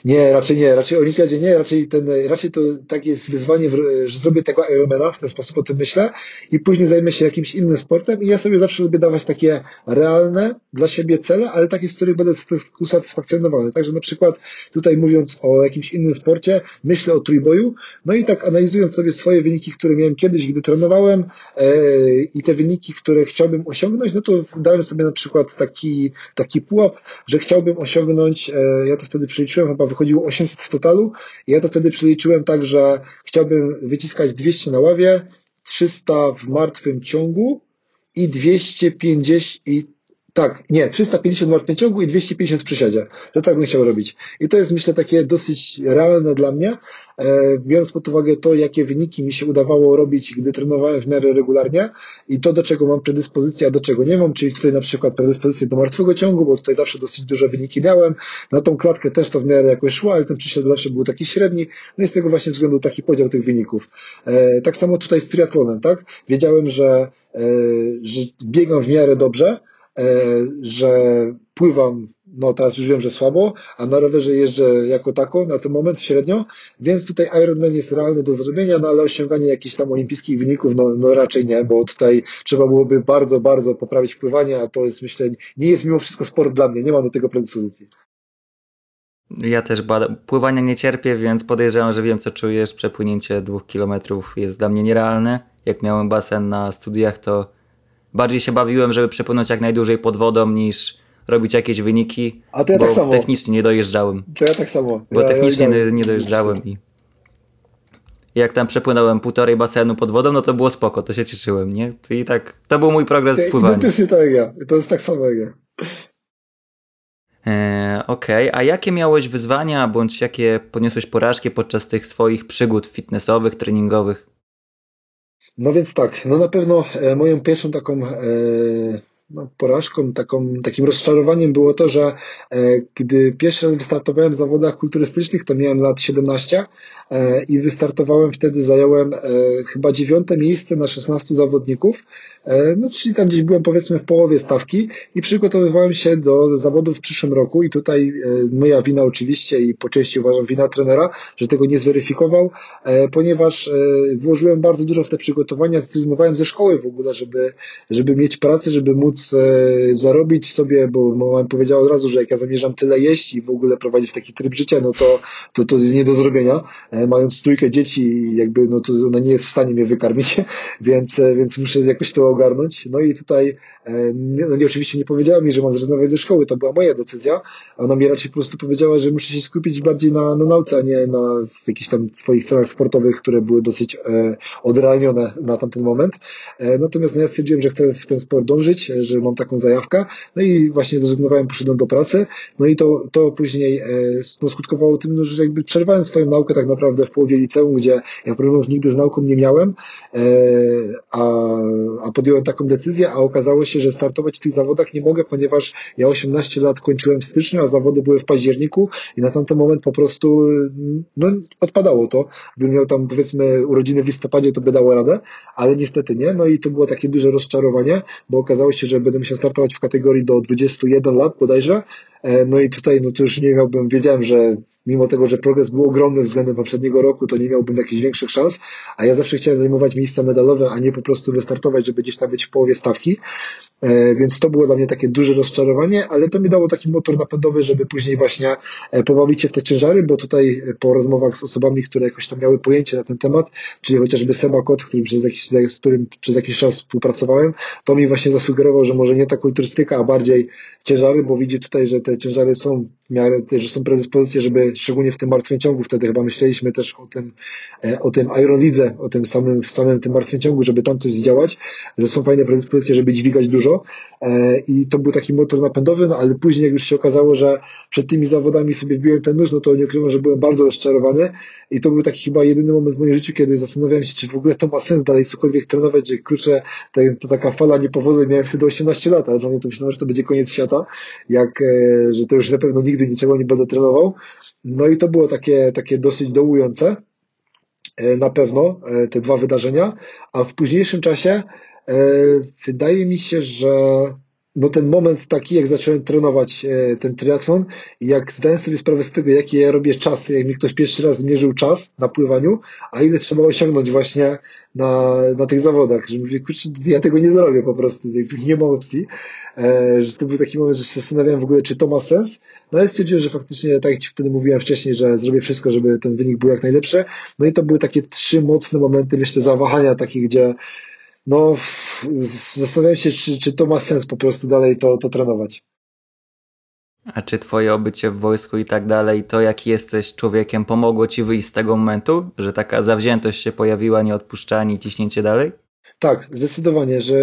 nie, 0.05 0.33
raczej 0.33 0.57
nie, 0.57 0.75
raczej 0.75 0.97
olimpiadzie 0.97 1.39
nie, 1.39 1.57
raczej 1.57 1.87
ten, 1.87 2.07
raczej 2.27 2.51
to 2.51 2.61
tak 2.87 3.05
jest 3.05 3.31
wyzwanie, 3.31 3.69
że 4.05 4.19
zrobię 4.19 4.43
tego 4.43 4.63
Ironmana, 4.75 5.11
w 5.11 5.19
ten 5.19 5.29
sposób 5.29 5.57
o 5.57 5.63
tym 5.63 5.77
myślę 5.77 6.09
i 6.51 6.59
później 6.59 6.87
zajmę 6.87 7.11
się 7.11 7.25
jakimś 7.25 7.55
innym 7.55 7.77
sportem 7.77 8.23
i 8.23 8.27
ja 8.27 8.37
sobie 8.37 8.59
zawsze 8.59 8.83
lubię 8.83 8.99
dawać 8.99 9.25
takie 9.25 9.63
realne 9.87 10.55
dla 10.73 10.87
siebie 10.87 11.17
cele, 11.17 11.51
ale 11.51 11.67
takie, 11.67 11.89
z 11.89 11.95
których 11.95 12.15
będę 12.15 12.33
usatysfakcjonowany. 12.79 13.71
Także 13.71 13.91
na 13.91 13.99
przykład 13.99 14.39
tutaj 14.71 14.97
mówiąc 14.97 15.39
o 15.41 15.63
jakimś 15.63 15.93
innym 15.93 16.15
sporcie, 16.15 16.61
myślę 16.83 17.13
o 17.13 17.19
trójboju, 17.19 17.75
no 18.05 18.13
i 18.13 18.25
tak 18.25 18.47
analizując 18.47 18.95
sobie 18.95 19.11
swoje 19.11 19.41
wyniki, 19.41 19.71
które 19.71 19.95
miałem 19.95 20.15
kiedyś, 20.15 20.47
gdy 20.47 20.61
trenowałem 20.61 21.23
e, 21.57 21.65
i 22.33 22.43
te 22.43 22.53
wyniki, 22.53 22.93
które 22.93 23.25
chciałbym 23.25 23.63
osiągnąć, 23.65 24.13
no 24.13 24.21
to 24.21 24.31
dałem 24.57 24.83
sobie 24.83 25.03
na 25.05 25.11
przykład 25.11 25.55
taki, 25.55 26.11
taki 26.35 26.61
pułap, 26.61 26.95
że 27.27 27.39
chciałbym 27.39 27.77
osiągnąć, 27.77 28.49
e, 28.49 28.87
ja 28.87 28.97
to 28.97 29.05
wtedy 29.05 29.27
przeliczyłem 29.27 29.69
chyba 29.69 29.85
w 29.85 29.94
wychodziło 29.95 30.25
800 30.25 30.61
w 30.61 30.69
totalu. 30.69 31.11
Ja 31.47 31.61
to 31.61 31.67
wtedy 31.67 31.91
przeliczyłem 31.91 32.43
tak, 32.43 32.65
że 32.65 32.99
chciałbym 33.25 33.89
wyciskać 33.89 34.33
200 34.33 34.71
na 34.71 34.79
ławie, 34.79 35.27
300 35.63 36.31
w 36.31 36.47
martwym 36.47 37.01
ciągu 37.01 37.61
i 38.15 38.27
250 38.27 39.61
i 39.65 39.94
tak, 40.35 40.63
nie, 40.69 40.89
350 40.89 41.49
w 41.49 41.51
martwym 41.51 41.75
ciągu 41.75 42.01
i 42.01 42.07
250 42.07 42.61
w 42.61 42.65
przysiadzie, 42.65 43.07
że 43.35 43.41
tak 43.41 43.55
bym 43.55 43.65
chciał 43.65 43.83
robić. 43.83 44.15
I 44.39 44.49
to 44.49 44.57
jest 44.57 44.71
myślę 44.71 44.93
takie 44.93 45.23
dosyć 45.23 45.81
realne 45.85 46.35
dla 46.35 46.51
mnie, 46.51 46.77
e, 47.17 47.57
biorąc 47.59 47.91
pod 47.91 48.07
uwagę 48.07 48.35
to, 48.37 48.53
jakie 48.53 48.85
wyniki 48.85 49.23
mi 49.23 49.33
się 49.33 49.45
udawało 49.45 49.95
robić, 49.95 50.35
gdy 50.37 50.51
trenowałem 50.51 51.01
w 51.01 51.07
miarę 51.07 51.33
regularnie 51.33 51.89
i 52.29 52.39
to, 52.39 52.53
do 52.53 52.63
czego 52.63 52.87
mam 52.87 53.01
predyspozycję, 53.01 53.67
a 53.67 53.71
do 53.71 53.79
czego 53.81 54.03
nie 54.03 54.17
mam, 54.17 54.33
czyli 54.33 54.53
tutaj 54.53 54.73
na 54.73 54.79
przykład 54.79 55.15
predyspozycję 55.15 55.67
do 55.67 55.77
martwego 55.77 56.13
ciągu, 56.13 56.45
bo 56.45 56.57
tutaj 56.57 56.75
zawsze 56.75 56.99
dosyć 56.99 57.25
duże 57.25 57.49
wyniki 57.49 57.81
miałem, 57.81 58.15
na 58.51 58.61
tą 58.61 58.77
klatkę 58.77 59.11
też 59.11 59.29
to 59.29 59.39
w 59.39 59.45
miarę 59.45 59.69
jakoś 59.69 59.93
szło, 59.93 60.13
ale 60.13 60.25
ten 60.25 60.37
przysiad 60.37 60.63
zawsze 60.63 60.89
był 60.89 61.03
taki 61.03 61.25
średni, 61.25 61.67
no 61.97 62.03
i 62.03 62.07
z 62.07 62.13
tego 62.13 62.29
właśnie 62.29 62.51
względu 62.51 62.79
taki 62.79 63.03
podział 63.03 63.29
tych 63.29 63.43
wyników. 63.43 63.89
E, 64.25 64.61
tak 64.61 64.77
samo 64.77 64.97
tutaj 64.97 65.21
z 65.21 65.29
triatlonem, 65.29 65.81
tak? 65.81 66.05
Wiedziałem, 66.29 66.69
że, 66.69 67.11
e, 67.35 67.39
że 68.03 68.21
biegam 68.45 68.81
w 68.81 68.87
miarę 68.87 69.15
dobrze, 69.15 69.59
że 70.61 70.91
pływam, 71.53 72.07
no 72.27 72.53
teraz 72.53 72.77
już 72.77 72.87
wiem, 72.87 73.01
że 73.01 73.09
słabo, 73.09 73.53
a 73.77 73.85
na 73.85 73.99
rowerze 73.99 74.35
jeżdżę 74.35 74.87
jako 74.87 75.13
tako 75.13 75.45
na 75.45 75.59
ten 75.59 75.71
moment 75.71 76.01
średnio, 76.01 76.45
więc 76.79 77.05
tutaj 77.07 77.43
Ironman 77.43 77.73
jest 77.73 77.91
realny 77.91 78.23
do 78.23 78.33
zrobienia, 78.33 78.77
no 78.79 78.87
ale 78.87 79.03
osiąganie 79.03 79.47
jakichś 79.47 79.75
tam 79.75 79.91
olimpijskich 79.91 80.39
wyników, 80.39 80.75
no, 80.75 80.83
no 80.97 81.13
raczej 81.13 81.45
nie, 81.45 81.63
bo 81.63 81.83
tutaj 81.83 82.23
trzeba 82.43 82.67
byłoby 82.67 83.01
bardzo, 83.01 83.39
bardzo 83.39 83.75
poprawić 83.75 84.15
pływanie, 84.15 84.61
a 84.61 84.67
to 84.67 84.85
jest 84.85 85.01
myślę, 85.01 85.29
nie 85.57 85.67
jest 85.67 85.85
mimo 85.85 85.99
wszystko 85.99 86.25
sport 86.25 86.53
dla 86.53 86.67
mnie, 86.67 86.83
nie 86.83 86.91
mam 86.91 87.03
do 87.03 87.09
tego 87.09 87.29
predyspozycji. 87.29 87.87
Ja 89.37 89.61
też 89.61 89.83
pływania 90.25 90.61
nie 90.61 90.75
cierpię, 90.75 91.15
więc 91.15 91.43
podejrzewam, 91.43 91.93
że 91.93 92.01
wiem 92.01 92.19
co 92.19 92.31
czujesz. 92.31 92.73
Przepłynięcie 92.73 93.41
dwóch 93.41 93.65
kilometrów 93.65 94.33
jest 94.37 94.59
dla 94.59 94.69
mnie 94.69 94.83
nierealne. 94.83 95.39
Jak 95.65 95.83
miałem 95.83 96.09
basen 96.09 96.49
na 96.49 96.71
studiach, 96.71 97.17
to 97.17 97.51
bardziej 98.15 98.39
się 98.39 98.51
bawiłem, 98.51 98.93
żeby 98.93 99.07
przepłynąć 99.07 99.49
jak 99.49 99.61
najdłużej 99.61 99.97
pod 99.97 100.17
wodą 100.17 100.49
niż 100.49 100.97
robić 101.27 101.53
jakieś 101.53 101.81
wyniki. 101.81 102.41
A 102.51 102.63
to 102.63 102.73
ja 102.73 102.79
bo 102.79 102.85
tak 102.85 102.95
samo. 102.95 103.11
technicznie 103.11 103.53
nie 103.53 103.63
dojeżdżałem. 103.63 104.23
To 104.35 104.45
ja 104.45 104.55
tak 104.55 104.69
samo. 104.69 105.05
Bo 105.11 105.21
ja, 105.21 105.27
technicznie 105.27 105.67
ja, 105.69 105.77
ja, 105.77 105.89
nie 105.89 106.05
dojeżdżałem 106.05 106.65
i 106.65 106.77
jak 108.35 108.53
tam 108.53 108.67
przepłynąłem 108.67 109.19
półtorej 109.19 109.57
basenu 109.57 109.95
pod 109.95 110.11
wodą, 110.11 110.31
no 110.31 110.41
to 110.41 110.53
było 110.53 110.69
spoko, 110.69 111.01
to 111.01 111.13
się 111.13 111.25
cieszyłem, 111.25 111.73
nie? 111.73 111.93
I 112.09 112.25
tak, 112.25 112.53
to 112.67 112.79
był 112.79 112.91
mój 112.91 113.05
progres 113.05 113.47
w 113.47 113.51
pływaniu. 113.51 113.73
Identycznie 113.73 114.07
tak 114.07 114.31
ja, 114.31 114.53
to 114.67 114.75
jest 114.75 114.89
tak 114.89 115.01
samo 115.01 115.25
jak 115.25 115.37
ja. 115.37 115.53
E, 117.47 118.03
Okej, 118.07 118.49
okay. 118.49 118.59
a 118.59 118.63
jakie 118.63 118.91
miałeś 118.91 119.27
wyzwania, 119.27 119.87
bądź 119.87 120.21
jakie 120.21 120.59
poniosłeś 120.71 121.05
porażki 121.05 121.51
podczas 121.51 121.87
tych 121.87 122.05
swoich 122.05 122.47
przygód 122.47 122.85
fitnessowych, 122.85 123.55
treningowych? 123.55 124.34
No 125.57 125.73
więc 125.73 125.93
tak, 125.93 126.25
no 126.25 126.37
na 126.37 126.47
pewno 126.47 126.83
e, 126.93 127.15
moją 127.15 127.41
pierwszą 127.41 127.71
taką 127.71 128.05
e, 128.05 128.11
no, 129.29 129.49
porażką, 129.57 130.13
taką, 130.13 130.53
takim 130.63 130.85
rozczarowaniem 130.85 131.53
było 131.53 131.73
to, 131.73 131.89
że 131.89 132.13
e, 132.51 132.81
gdy 132.95 133.33
pierwszy 133.37 133.65
raz 133.67 133.75
wystartowałem 133.75 134.31
w 134.31 134.35
zawodach 134.35 134.77
kulturystycznych, 134.77 135.45
to 135.45 135.55
miałem 135.55 135.79
lat 135.79 136.01
17 136.01 136.65
e, 137.11 137.43
i 137.43 137.59
wystartowałem 137.59 138.31
wtedy, 138.31 138.63
zająłem 138.63 139.13
e, 139.13 139.19
chyba 139.67 139.91
dziewiąte 139.91 140.37
miejsce 140.37 140.75
na 140.75 140.87
16 140.87 141.35
zawodników, 141.35 142.03
e, 142.45 142.75
no 142.75 142.89
czyli 142.89 143.15
tam 143.15 143.27
gdzieś 143.27 143.41
byłem 143.41 143.63
powiedzmy 143.63 143.99
w 143.99 144.03
połowie 144.03 144.39
stawki 144.39 144.89
i 145.15 145.21
przygotowywałem 145.21 145.93
się 145.93 146.17
do 146.17 146.57
zawodów 146.57 146.97
w 146.97 147.01
przyszłym 147.01 147.33
roku 147.33 147.63
i 147.63 147.69
tutaj 147.69 148.09
e, 148.09 148.55
moja 148.55 148.81
wina 148.81 149.03
oczywiście 149.03 149.59
i 149.59 149.73
po 149.73 149.89
części 149.89 150.19
uważam 150.19 150.45
wina 150.45 150.67
trenera, 150.67 151.09
że 151.37 151.47
tego 151.47 151.65
nie 151.65 151.77
zweryfikował, 151.77 152.51
e, 152.83 153.07
ponieważ 153.09 153.71
włożyłem 154.17 154.61
bardzo 154.61 154.85
dużo 154.85 155.03
w 155.03 155.09
te 155.09 155.17
przygotowania, 155.17 155.79
zrezygnowałem 155.79 156.35
ze 156.35 156.45
szkoły 156.45 156.79
w 156.79 156.85
ogóle, 156.85 157.13
żeby, 157.13 157.53
żeby 157.89 158.15
mieć 158.15 158.37
pracę, 158.37 158.71
żeby 158.71 158.95
móc 158.95 159.14
móc 159.15 159.33
e, 159.33 159.97
zarobić 159.97 160.53
sobie, 160.53 160.87
bo 160.87 161.15
mama 161.15 161.43
powiedziała 161.43 161.81
od 161.81 161.91
razu, 161.91 162.09
że 162.09 162.19
jak 162.19 162.31
ja 162.31 162.37
zamierzam 162.37 162.73
tyle 162.73 162.99
jeść 162.99 163.35
i 163.35 163.41
w 163.41 163.49
ogóle 163.49 163.77
prowadzić 163.77 164.11
taki 164.11 164.33
tryb 164.33 164.55
życia, 164.55 164.77
no 164.83 164.91
to, 164.91 165.19
to, 165.53 165.65
to 165.65 165.77
jest 165.77 165.95
nie 165.95 166.03
do 166.03 166.13
zrobienia. 166.13 166.63
E, 166.91 167.07
mając 167.07 167.41
trójkę 167.41 167.71
dzieci, 167.71 168.35
jakby, 168.35 168.67
no 168.67 168.79
to 168.79 168.93
ona 169.07 169.19
nie 169.19 169.31
jest 169.31 169.45
w 169.45 169.49
stanie 169.49 169.73
mnie 169.73 169.85
wykarmić, 169.85 170.41
więc, 170.81 171.19
e, 171.19 171.35
więc 171.35 171.57
muszę 171.57 171.79
jakoś 171.79 172.13
to 172.13 172.29
ogarnąć. 172.29 172.85
No 172.85 172.99
i 172.99 173.13
tutaj, 173.13 173.57
no 174.15 174.55
nie, 174.55 174.65
oczywiście 174.65 174.97
nie 174.97 175.05
powiedziała 175.05 175.41
mi, 175.41 175.51
że 175.51 175.61
mam 175.61 175.71
zrezygnować 175.71 176.11
ze 176.11 176.17
szkoły, 176.17 176.45
to 176.45 176.57
była 176.57 176.71
moja 176.71 176.93
decyzja. 176.93 177.41
Ona 177.77 177.95
mi 177.95 178.07
raczej 178.07 178.31
po 178.31 178.33
prostu 178.33 178.57
powiedziała, 178.57 178.99
że 178.99 179.11
muszę 179.11 179.33
się 179.33 179.41
skupić 179.41 179.81
bardziej 179.81 180.11
na, 180.11 180.35
na 180.35 180.45
nauce, 180.45 180.77
a 180.77 180.81
nie 180.81 181.07
na 181.07 181.47
jakichś 181.67 181.89
tam 181.89 182.09
swoich 182.13 182.45
celach 182.45 182.67
sportowych, 182.67 183.15
które 183.17 183.41
były 183.41 183.61
dosyć 183.61 183.97
odrealnione 184.63 185.33
na 185.41 185.57
tamten 185.57 185.83
moment. 185.83 186.13
Natomiast 186.79 187.15
no 187.15 187.21
ja 187.21 187.27
stwierdziłem, 187.27 187.61
że 187.61 187.69
chcę 187.69 187.93
w 187.93 188.05
ten 188.05 188.19
sport 188.19 188.45
dążyć, 188.45 188.91
że 189.05 189.19
mam 189.19 189.35
taką 189.35 189.59
zajawkę. 189.59 190.05
No 190.35 190.41
i 190.41 190.71
właśnie 190.71 190.99
zrezygnowałem, 190.99 191.47
poszedłem 191.47 191.77
do 191.77 191.87
pracy. 191.87 192.25
No 192.59 192.65
i 192.65 192.75
to, 192.75 193.07
to 193.11 193.31
później 193.31 193.81
no, 194.41 194.49
skutkowało 194.49 194.97
tym, 194.97 195.15
no, 195.15 195.23
że 195.23 195.43
jakby 195.43 195.63
przerwałem 195.63 196.05
swoją 196.05 196.25
naukę 196.25 196.53
tak 196.53 196.67
naprawdę 196.67 197.05
w 197.05 197.11
połowie 197.11 197.37
liceum, 197.37 197.73
gdzie 197.73 198.01
ja 198.25 198.35
problemów 198.35 198.67
nigdy 198.67 198.89
z 198.89 198.95
nauką 198.95 199.21
nie 199.21 199.35
miałem, 199.35 199.73
a, 201.11 201.51
a 202.03 202.11
podjąłem 202.11 202.43
taką 202.43 202.65
decyzję, 202.65 203.11
a 203.11 203.15
okazało 203.15 203.65
się, 203.65 203.79
że 203.79 203.91
startować 203.91 204.37
w 204.37 204.41
tych 204.41 204.53
zawodach 204.53 204.93
nie 204.93 205.01
mogę, 205.01 205.23
ponieważ 205.23 205.73
ja 205.97 206.07
18 206.07 206.61
lat 206.61 206.79
kończyłem 206.79 207.21
w 207.21 207.23
styczniu, 207.23 207.61
a 207.61 207.67
zawody 207.67 208.01
były 208.01 208.19
w 208.19 208.25
październiku 208.25 208.89
i 209.17 209.21
na 209.21 209.31
tamten 209.31 209.57
moment 209.57 209.83
po 209.83 209.91
prostu 209.91 210.41
no, 211.17 211.27
odpadało 211.59 212.07
to. 212.07 212.25
Gdybym 212.57 212.75
miał 212.75 212.85
tam 212.85 213.07
powiedzmy 213.07 213.67
urodziny 213.67 214.03
w 214.03 214.05
listopadzie, 214.05 214.51
to 214.51 214.61
by 214.61 214.71
dało 214.71 214.95
radę, 214.95 215.19
ale 215.55 215.75
niestety 215.75 216.15
nie. 216.15 216.33
No 216.33 216.45
i 216.45 216.59
to 216.59 216.69
było 216.69 216.87
takie 216.87 217.09
duże 217.09 217.31
rozczarowanie, 217.31 218.01
bo 218.29 218.37
okazało 218.37 218.71
się, 218.71 218.87
że 218.87 218.94
będę 218.99 219.19
musiał 219.19 219.37
startować 219.37 219.75
w 219.75 219.79
kategorii 219.79 220.25
do 220.25 220.41
21 220.41 221.15
lat 221.15 221.33
bodajże. 221.39 221.83
E, 222.23 222.45
no 222.45 222.59
i 222.59 222.69
tutaj 222.69 223.01
no 223.01 223.11
to 223.11 223.23
już 223.23 223.41
nie 223.41 223.55
miałbym, 223.55 223.87
wiedziałem, 223.87 224.23
że 224.23 224.55
mimo 224.85 225.07
tego, 225.07 225.25
że 225.25 225.37
progres 225.37 225.69
był 225.69 225.83
ogromny 225.83 226.21
względem 226.21 226.55
poprzedniego 226.55 227.01
roku, 227.01 227.27
to 227.27 227.37
nie 227.37 227.49
miałbym 227.49 227.77
jakichś 227.77 228.01
większych 228.01 228.29
szans, 228.29 228.59
a 228.97 229.05
ja 229.05 229.15
zawsze 229.15 229.37
chciałem 229.37 229.59
zajmować 229.59 229.95
miejsca 229.95 230.23
medalowe, 230.23 230.69
a 230.69 230.79
nie 230.79 230.91
po 230.91 231.01
prostu 231.01 231.31
wystartować, 231.31 231.85
żeby 231.85 232.01
gdzieś 232.01 232.17
tam 232.17 232.31
być 232.31 232.45
w 232.45 232.49
połowie 232.49 232.75
stawki. 232.75 233.17
E, 233.81 234.15
więc 234.15 234.39
to 234.39 234.49
było 234.49 234.65
dla 234.67 234.75
mnie 234.75 234.87
takie 234.87 235.07
duże 235.07 235.33
rozczarowanie, 235.33 236.07
ale 236.07 236.29
to 236.29 236.39
mi 236.39 236.49
dało 236.49 236.67
taki 236.67 236.91
motor 236.91 237.17
napędowy, 237.17 237.63
żeby 237.63 237.85
później 237.85 238.17
właśnie 238.17 238.55
e, 238.91 239.03
pobawić 239.03 239.41
się 239.41 239.47
w 239.47 239.51
te 239.51 239.63
ciężary, 239.63 240.03
bo 240.03 240.17
tutaj 240.17 240.61
e, 240.69 240.73
po 240.73 240.93
rozmowach 240.93 241.37
z 241.37 241.43
osobami, 241.43 241.83
które 241.83 242.05
jakoś 242.05 242.27
tam 242.27 242.39
miały 242.39 242.59
pojęcie 242.59 242.97
na 242.97 243.03
ten 243.03 243.17
temat, 243.17 243.51
czyli 243.81 243.99
chociażby 243.99 244.33
Seba 244.33 244.61
Kot, 244.61 244.83
który 244.83 245.03
przez 245.03 245.23
jakiś, 245.23 245.49
z 245.49 245.79
którym 245.79 246.07
przez 246.19 246.35
jakiś 246.35 246.57
czas 246.57 246.75
współpracowałem, 246.75 247.53
to 247.83 247.95
mi 247.95 248.07
właśnie 248.07 248.31
zasugerował, 248.31 248.85
że 248.85 248.93
może 248.93 249.15
nie 249.15 249.25
ta 249.25 249.37
kulturystyka, 249.37 249.97
a 249.97 250.03
bardziej 250.03 250.49
ciężary, 250.83 251.23
bo 251.23 251.37
widzi 251.37 251.59
tutaj, 251.59 251.87
że 251.87 252.01
te 252.01 252.17
ciężary 252.17 252.55
są 252.55 252.87
w 253.09 253.13
miarę, 253.13 253.41
że 253.51 253.69
są 253.69 253.83
predyspozycje, 253.83 254.41
żeby 254.41 254.75
szczególnie 254.75 255.11
w 255.11 255.17
tym 255.17 255.29
martwym 255.29 255.59
ciągu, 255.59 255.83
wtedy 255.83 256.07
chyba 256.07 256.23
myśleliśmy 256.23 256.71
też 256.71 256.95
o 256.95 257.07
tym, 257.07 257.31
o 258.01 258.11
tym 258.11 258.29
Iron 258.43 258.59
Lidze, 258.59 258.95
o 258.99 259.09
tym 259.09 259.25
samym, 259.25 259.61
w 259.61 259.71
samym 259.71 259.99
tym 259.99 260.13
martwym 260.13 260.39
ciągu, 260.39 260.63
żeby 260.63 260.83
tam 260.83 260.99
coś 260.99 261.11
zdziałać, 261.11 261.57
że 261.97 262.07
są 262.07 262.23
fajne 262.23 262.45
predyspozycje, 262.45 262.95
żeby 262.95 263.13
dźwigać 263.13 263.47
dużo, 263.47 263.74
E, 264.21 264.59
i 264.59 264.87
to 264.87 264.99
był 264.99 265.11
taki 265.11 265.33
motor 265.33 265.61
napędowy, 265.61 266.07
no 266.07 266.17
ale 266.17 266.35
później 266.35 266.63
jak 266.63 266.73
już 266.73 266.83
się 266.83 266.95
okazało, 266.95 267.35
że 267.35 267.59
przed 267.89 268.07
tymi 268.07 268.25
zawodami 268.25 268.73
sobie 268.73 268.97
wbiłem 268.97 269.21
ten 269.21 269.37
nóż, 269.37 269.51
no 269.51 269.59
to 269.59 269.75
nie 269.75 269.85
ukrywam, 269.85 270.09
że 270.09 270.19
byłem 270.19 270.39
bardzo 270.39 270.65
rozczarowany 270.65 271.31
i 271.71 271.81
to 271.81 271.91
był 271.91 272.03
taki 272.03 272.23
chyba 272.23 272.43
jedyny 272.43 272.73
moment 272.73 272.95
w 272.95 272.99
moim 272.99 273.13
życiu, 273.13 273.33
kiedy 273.33 273.57
zastanawiałem 273.57 274.03
się, 274.03 274.15
czy 274.15 274.27
w 274.27 274.35
ogóle 274.35 274.55
to 274.55 274.67
ma 274.67 274.79
sens 274.79 275.03
dalej 275.03 275.25
cokolwiek 275.25 275.65
trenować, 275.65 276.09
że 276.09 276.17
kurczę, 276.17 276.61
to 277.19 277.27
taka 277.27 277.51
fala 277.51 277.77
niepowodzeń, 277.77 278.29
miałem 278.29 278.45
wtedy 278.45 278.65
18 278.65 279.09
lat, 279.09 279.29
ale 279.29 279.39
dla 279.39 279.49
mnie 279.49 279.59
to 279.59 279.67
myślałem, 279.67 279.91
że 279.91 279.97
to 279.97 280.05
będzie 280.05 280.23
koniec 280.23 280.51
świata, 280.51 280.85
jak, 281.29 281.61
e, 281.61 282.13
że 282.13 282.25
to 282.25 282.35
już 282.35 282.51
na 282.51 282.57
pewno 282.57 282.81
nigdy 282.81 283.07
niczego 283.07 283.37
nie 283.37 283.45
będę 283.45 283.65
trenował. 283.65 284.13
No 284.65 284.87
i 284.87 284.97
to 284.97 285.07
było 285.07 285.27
takie, 285.27 285.71
takie 285.71 285.97
dosyć 285.97 286.29
dołujące, 286.29 286.95
e, 287.97 288.17
na 288.17 288.29
pewno, 288.29 288.79
te 289.11 289.21
dwa 289.21 289.37
wydarzenia, 289.37 289.93
a 290.33 290.43
w 290.43 290.53
późniejszym 290.53 291.01
czasie 291.01 291.43
wydaje 292.65 293.05
mi 293.05 293.17
się, 293.17 293.41
że 293.41 293.69
no 294.55 294.69
ten 294.69 294.89
moment 294.89 295.27
taki, 295.27 295.55
jak 295.55 295.67
zacząłem 295.67 296.03
trenować 296.03 296.65
e, 296.65 296.95
ten 296.95 297.15
triatlon 297.15 297.65
jak 298.01 298.31
zdałem 298.31 298.59
sobie 298.59 298.77
sprawę 298.77 299.03
z 299.03 299.11
tego, 299.11 299.31
jakie 299.31 299.59
ja 299.59 299.71
robię 299.71 299.95
czasy, 299.95 300.33
jak 300.33 300.47
mi 300.47 300.55
ktoś 300.55 300.73
pierwszy 300.73 301.03
raz 301.03 301.19
zmierzył 301.19 301.53
czas 301.53 301.93
na 301.99 302.07
pływaniu, 302.07 302.59
a 302.91 303.01
ile 303.01 303.19
trzeba 303.19 303.43
osiągnąć 303.43 303.91
właśnie 303.91 304.37
na, 304.75 305.21
na 305.37 305.45
tych 305.45 305.59
zawodach, 305.59 306.07
że 306.07 306.19
mówię, 306.19 306.39
kurczę, 306.39 306.69
ja 306.85 306.99
tego 306.99 307.19
nie 307.19 307.31
zrobię 307.31 307.63
po 307.63 307.73
prostu, 307.73 308.07
nie 308.45 308.55
ma 308.55 308.65
opcji, 308.65 309.05
e, 309.57 310.03
że 310.03 310.13
to 310.13 310.25
był 310.25 310.37
taki 310.37 310.59
moment, 310.59 310.77
że 310.77 310.83
się 310.83 310.99
zastanawiałem 310.99 311.39
w 311.39 311.43
ogóle, 311.43 311.61
czy 311.61 311.75
to 311.75 311.87
ma 311.87 311.99
sens, 311.99 312.41
no 312.71 312.79
ale 312.79 312.87
stwierdziłem, 312.87 313.23
że 313.23 313.29
faktycznie, 313.29 313.79
tak 313.79 313.91
jak 313.91 314.01
Ci 314.01 314.09
wtedy 314.09 314.29
mówiłem 314.29 314.59
wcześniej, 314.59 314.95
że 314.95 315.17
zrobię 315.17 315.41
wszystko, 315.41 315.71
żeby 315.71 315.99
ten 315.99 316.15
wynik 316.15 316.37
był 316.37 316.49
jak 316.49 316.63
najlepszy, 316.63 317.05
no 317.39 317.45
i 317.45 317.53
to 317.53 317.63
były 317.63 317.79
takie 317.79 318.01
trzy 318.01 318.41
mocne 318.41 318.79
momenty, 318.79 319.17
myślę, 319.17 319.41
zawahania 319.41 319.95
takich, 319.95 320.23
gdzie 320.23 320.53
no 321.25 321.55
zastanawiam 322.55 322.95
się, 322.95 323.11
czy, 323.11 323.39
czy 323.39 323.53
to 323.53 323.65
ma 323.65 323.79
sens 323.79 324.05
po 324.05 324.17
prostu 324.17 324.47
dalej 324.47 324.77
to, 324.77 324.97
to 324.97 325.09
trenować. 325.09 325.61
A 327.05 327.21
czy 327.21 327.37
twoje 327.37 327.73
obycie 327.73 328.11
w 328.11 328.19
wojsku 328.19 328.57
i 328.57 328.65
tak 328.65 328.85
dalej, 328.85 329.23
to 329.23 329.41
jaki 329.41 329.69
jesteś 329.69 330.15
człowiekiem, 330.15 330.65
pomogło 330.65 331.07
ci 331.07 331.23
wyjść 331.23 331.47
z 331.47 331.51
tego 331.51 331.77
momentu, 331.77 332.29
że 332.37 332.53
taka 332.53 332.81
zawziętość 332.81 333.41
się 333.41 333.51
pojawiła, 333.51 334.01
nieodpuszczanie 334.01 334.75
i 334.75 334.79
ciśnięcie 334.79 335.23
dalej? 335.23 335.51
Tak, 335.99 336.27
zdecydowanie, 336.33 337.01
że 337.01 337.15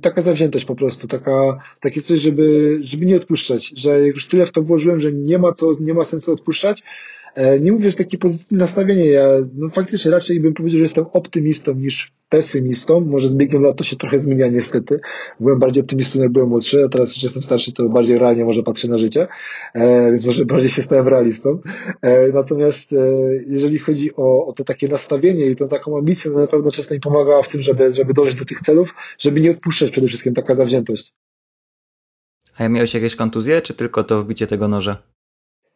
taka 0.00 0.22
zawziętość 0.22 0.64
po 0.64 0.74
prostu, 0.74 1.08
taka, 1.08 1.58
takie 1.80 2.00
coś, 2.00 2.20
żeby, 2.20 2.78
żeby 2.82 3.06
nie 3.06 3.16
odpuszczać, 3.16 3.72
że 3.76 4.00
już 4.00 4.28
tyle 4.28 4.46
w 4.46 4.52
to 4.52 4.62
włożyłem, 4.62 5.00
że 5.00 5.12
nie 5.12 5.38
ma 5.38 5.52
co, 5.52 5.72
nie 5.80 5.94
ma 5.94 6.04
sensu 6.04 6.32
odpuszczać, 6.32 6.82
nie 7.60 7.72
mówię, 7.72 7.90
że 7.90 7.96
takie 7.96 8.18
pozytywne 8.18 8.58
nastawienie. 8.58 9.06
Ja 9.06 9.26
no, 9.54 9.68
faktycznie 9.68 10.10
raczej 10.10 10.40
bym 10.40 10.54
powiedział, 10.54 10.78
że 10.78 10.82
jestem 10.82 11.04
optymistą 11.12 11.74
niż 11.74 12.12
pesymistą. 12.32 13.00
Może 13.00 13.28
z 13.28 13.34
biegiem 13.34 13.62
lat 13.62 13.76
to 13.76 13.84
się 13.84 13.96
trochę 13.96 14.20
zmienia 14.20 14.46
niestety. 14.46 15.00
Byłem 15.40 15.58
bardziej 15.58 15.82
optymistą, 15.82 16.20
jak 16.20 16.32
byłem 16.32 16.48
młodszy, 16.48 16.84
a 16.84 16.88
teraz 16.88 17.14
już 17.14 17.22
jestem 17.22 17.42
starszy, 17.42 17.72
to 17.72 17.88
bardziej 17.88 18.18
realnie 18.18 18.44
może 18.44 18.62
patrzę 18.62 18.88
na 18.88 18.98
życie, 18.98 19.28
e, 19.74 20.10
więc 20.10 20.26
może 20.26 20.44
bardziej 20.44 20.70
się 20.70 20.82
stałem 20.82 21.08
realistą. 21.08 21.58
E, 22.02 22.32
natomiast 22.32 22.92
e, 22.92 22.96
jeżeli 23.46 23.78
chodzi 23.78 24.16
o, 24.16 24.46
o 24.46 24.52
to 24.52 24.64
takie 24.64 24.88
nastawienie 24.88 25.46
i 25.46 25.56
tą 25.56 25.68
taką 25.68 25.98
ambicję, 25.98 26.30
to 26.30 26.38
na 26.38 26.46
pewno 26.46 26.70
często 26.70 26.94
mi 26.94 27.00
pomagała 27.00 27.42
w 27.42 27.48
tym, 27.48 27.62
żeby, 27.62 27.94
żeby 27.94 28.14
dążyć 28.14 28.34
do 28.34 28.44
tych 28.44 28.60
celów, 28.60 28.94
żeby 29.18 29.40
nie 29.40 29.50
odpuszczać 29.50 29.90
przede 29.90 30.08
wszystkim 30.08 30.34
taka 30.34 30.54
zawziętość. 30.54 31.12
A 32.56 32.62
ja 32.62 32.68
miałeś 32.68 32.94
jakieś 32.94 33.16
kontuzje, 33.16 33.62
czy 33.62 33.74
tylko 33.74 34.04
to 34.04 34.22
wbicie 34.24 34.46
tego 34.46 34.68
noża? 34.68 35.11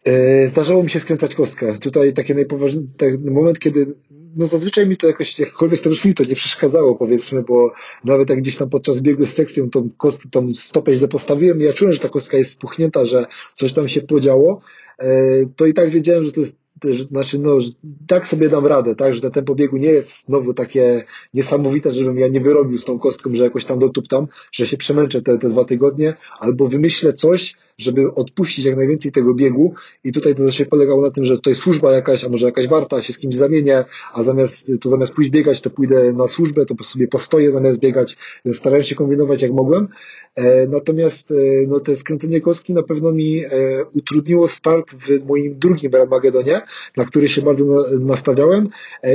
E, 0.06 0.46
zdarzało 0.46 0.82
mi 0.82 0.90
się 0.90 1.00
skręcać 1.00 1.34
kostkę. 1.34 1.78
Tutaj 1.78 2.14
taki 2.14 2.34
najpoważniejszy 2.34 3.18
moment, 3.24 3.58
kiedy 3.58 3.94
no 4.36 4.46
zazwyczaj 4.46 4.88
mi 4.88 4.96
to 4.96 5.06
jakoś, 5.06 5.38
jakkolwiek 5.38 5.80
to 5.80 5.90
już 5.90 6.04
mi 6.04 6.14
to 6.14 6.24
nie 6.24 6.34
przeszkadzało, 6.34 6.94
powiedzmy, 6.94 7.42
bo 7.42 7.72
nawet 8.04 8.30
jak 8.30 8.38
gdzieś 8.38 8.56
tam 8.56 8.70
podczas 8.70 9.00
biegu 9.00 9.26
z 9.26 9.34
sekcją 9.34 9.70
tą 9.70 9.90
kostkę, 9.96 10.28
tą 10.30 10.54
stopę 10.54 10.92
źle 10.92 11.08
postawiłem, 11.08 11.60
ja 11.60 11.72
czułem, 11.72 11.92
że 11.92 12.00
ta 12.00 12.08
kostka 12.08 12.36
jest 12.36 12.50
spuchnięta, 12.50 13.06
że 13.06 13.26
coś 13.54 13.72
tam 13.72 13.88
się 13.88 14.02
podziało, 14.02 14.60
e, 14.98 15.46
to 15.56 15.66
i 15.66 15.74
tak 15.74 15.90
wiedziałem, 15.90 16.24
że 16.24 16.32
to 16.32 16.40
jest 16.40 16.56
znaczy, 16.84 17.38
no, 17.38 17.58
tak 18.06 18.26
sobie 18.26 18.48
dam 18.48 18.66
radę, 18.66 18.94
tak, 18.94 19.14
że 19.14 19.20
ten 19.20 19.30
tempo 19.30 19.54
biegu 19.54 19.76
nie 19.76 19.88
jest 19.88 20.24
znowu 20.26 20.54
takie 20.54 21.04
niesamowite, 21.34 21.94
żebym 21.94 22.18
ja 22.18 22.28
nie 22.28 22.40
wyrobił 22.40 22.78
z 22.78 22.84
tą 22.84 22.98
kostką, 22.98 23.34
że 23.34 23.44
jakoś 23.44 23.64
tam 23.64 23.78
dotuptam, 23.78 24.26
że 24.52 24.66
się 24.66 24.76
przemęczę 24.76 25.22
te, 25.22 25.38
te 25.38 25.50
dwa 25.50 25.64
tygodnie, 25.64 26.14
albo 26.38 26.68
wymyślę 26.68 27.12
coś, 27.12 27.54
żeby 27.78 28.14
odpuścić 28.14 28.64
jak 28.64 28.76
najwięcej 28.76 29.12
tego 29.12 29.34
biegu. 29.34 29.74
I 30.04 30.12
tutaj 30.12 30.34
to 30.34 30.50
się 30.50 30.66
polegało 30.66 31.02
na 31.02 31.10
tym, 31.10 31.24
że 31.24 31.38
to 31.38 31.50
jest 31.50 31.62
służba 31.62 31.92
jakaś, 31.92 32.24
a 32.24 32.28
może 32.28 32.46
jakaś 32.46 32.68
warta, 32.68 33.02
się 33.02 33.12
z 33.12 33.18
kimś 33.18 33.36
zamienię, 33.36 33.84
a 34.12 34.22
zamiast, 34.22 34.72
to 34.80 34.90
zamiast 34.90 35.14
pójść 35.14 35.30
biegać, 35.30 35.60
to 35.60 35.70
pójdę 35.70 36.12
na 36.12 36.28
służbę, 36.28 36.66
to 36.66 36.84
sobie 36.84 37.08
postoję 37.08 37.52
zamiast 37.52 37.78
biegać, 37.78 38.16
starałem 38.52 38.84
się 38.84 38.94
kombinować 38.94 39.42
jak 39.42 39.52
mogłem, 39.52 39.88
e, 40.34 40.66
natomiast 40.66 41.30
e, 41.30 41.34
no, 41.68 41.80
te 41.80 41.96
skręcenie 41.96 42.40
kostki 42.40 42.74
na 42.74 42.82
pewno 42.82 43.12
mi 43.12 43.44
e, 43.44 43.50
utrudniło 43.94 44.48
start 44.48 44.94
w 44.94 45.26
moim 45.26 45.58
drugim 45.58 45.94
Armagedonie, 45.94 46.60
na 46.96 47.04
który 47.04 47.28
się 47.28 47.42
bardzo 47.42 47.64
nastawiałem 48.00 48.68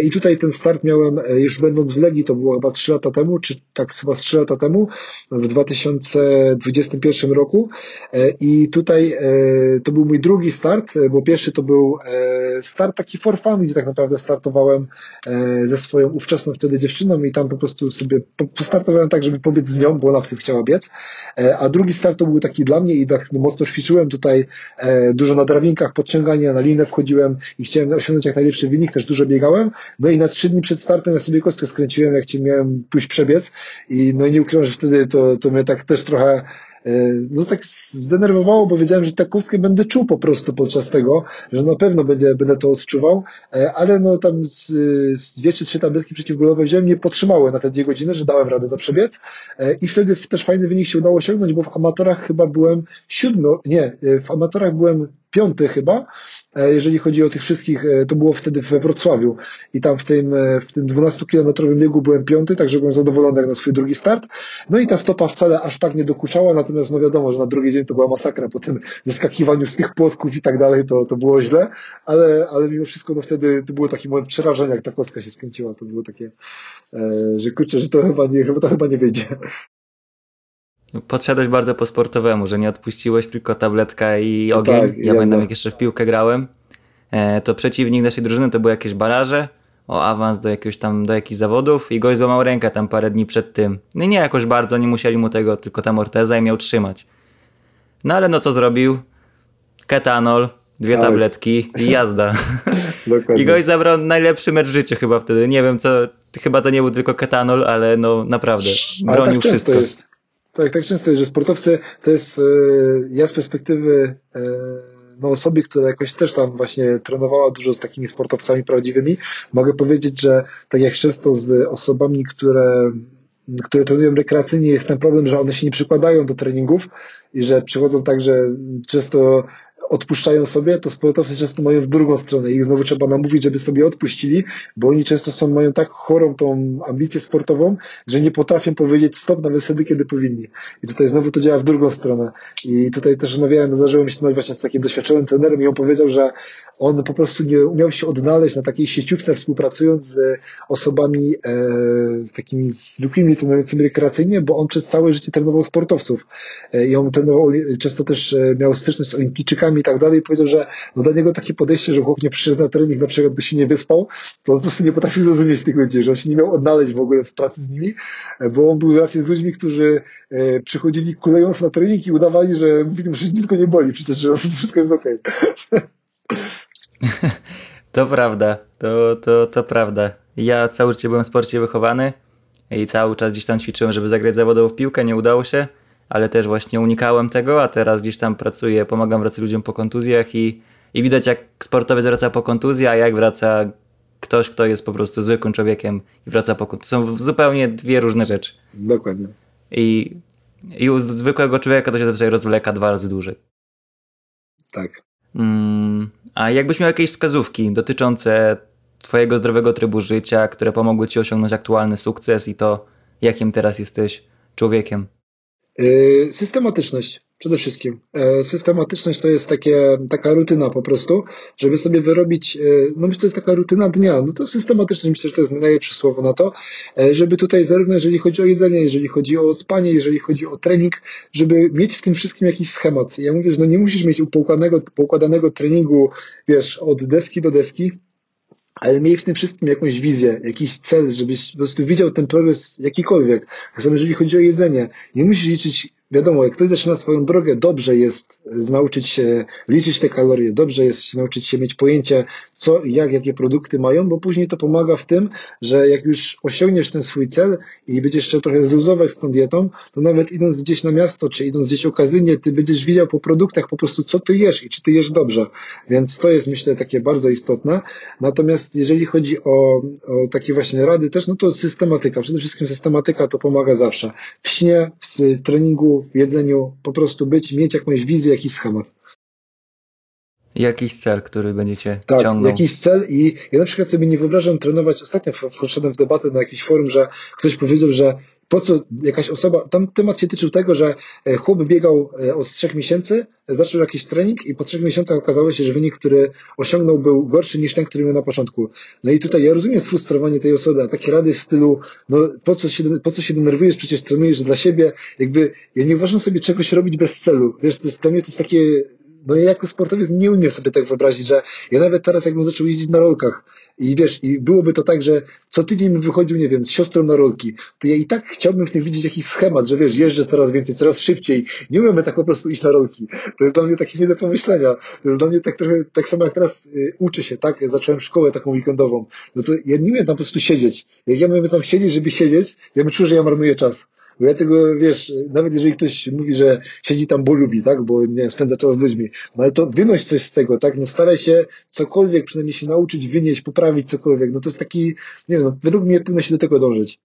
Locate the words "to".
2.24-2.36, 9.80-9.92, 11.52-11.64, 22.20-22.26, 35.08-35.38, 35.38-35.52, 42.58-42.72, 58.06-58.16, 67.86-67.94, 70.86-71.06, 71.06-71.18, 73.68-73.74, 75.74-75.86, 77.90-78.02, 78.60-78.68, 87.42-87.56, 88.50-88.60, 106.62-106.70, 112.04-112.12, 130.80-130.90, 141.32-141.40, 164.44-164.54, 177.92-178.06, 178.78-179.16, 179.16-179.48, 179.48-179.64, 201.92-201.98, 212.56-212.86, 219.20-219.28, 223.22-223.26, 224.34-224.48, 225.36-225.42, 226.34-226.54, 254.48-254.58, 259.92-260.02, 266.20-266.30, 271.36-271.54, 273.28-273.40, 307.78-307.88, 308.22-308.28, 314.74-314.84, 317.80-317.88, 323.38-323.44, 325.04-325.10, 329.44-329.52, 339.52-339.68, 344.40-344.50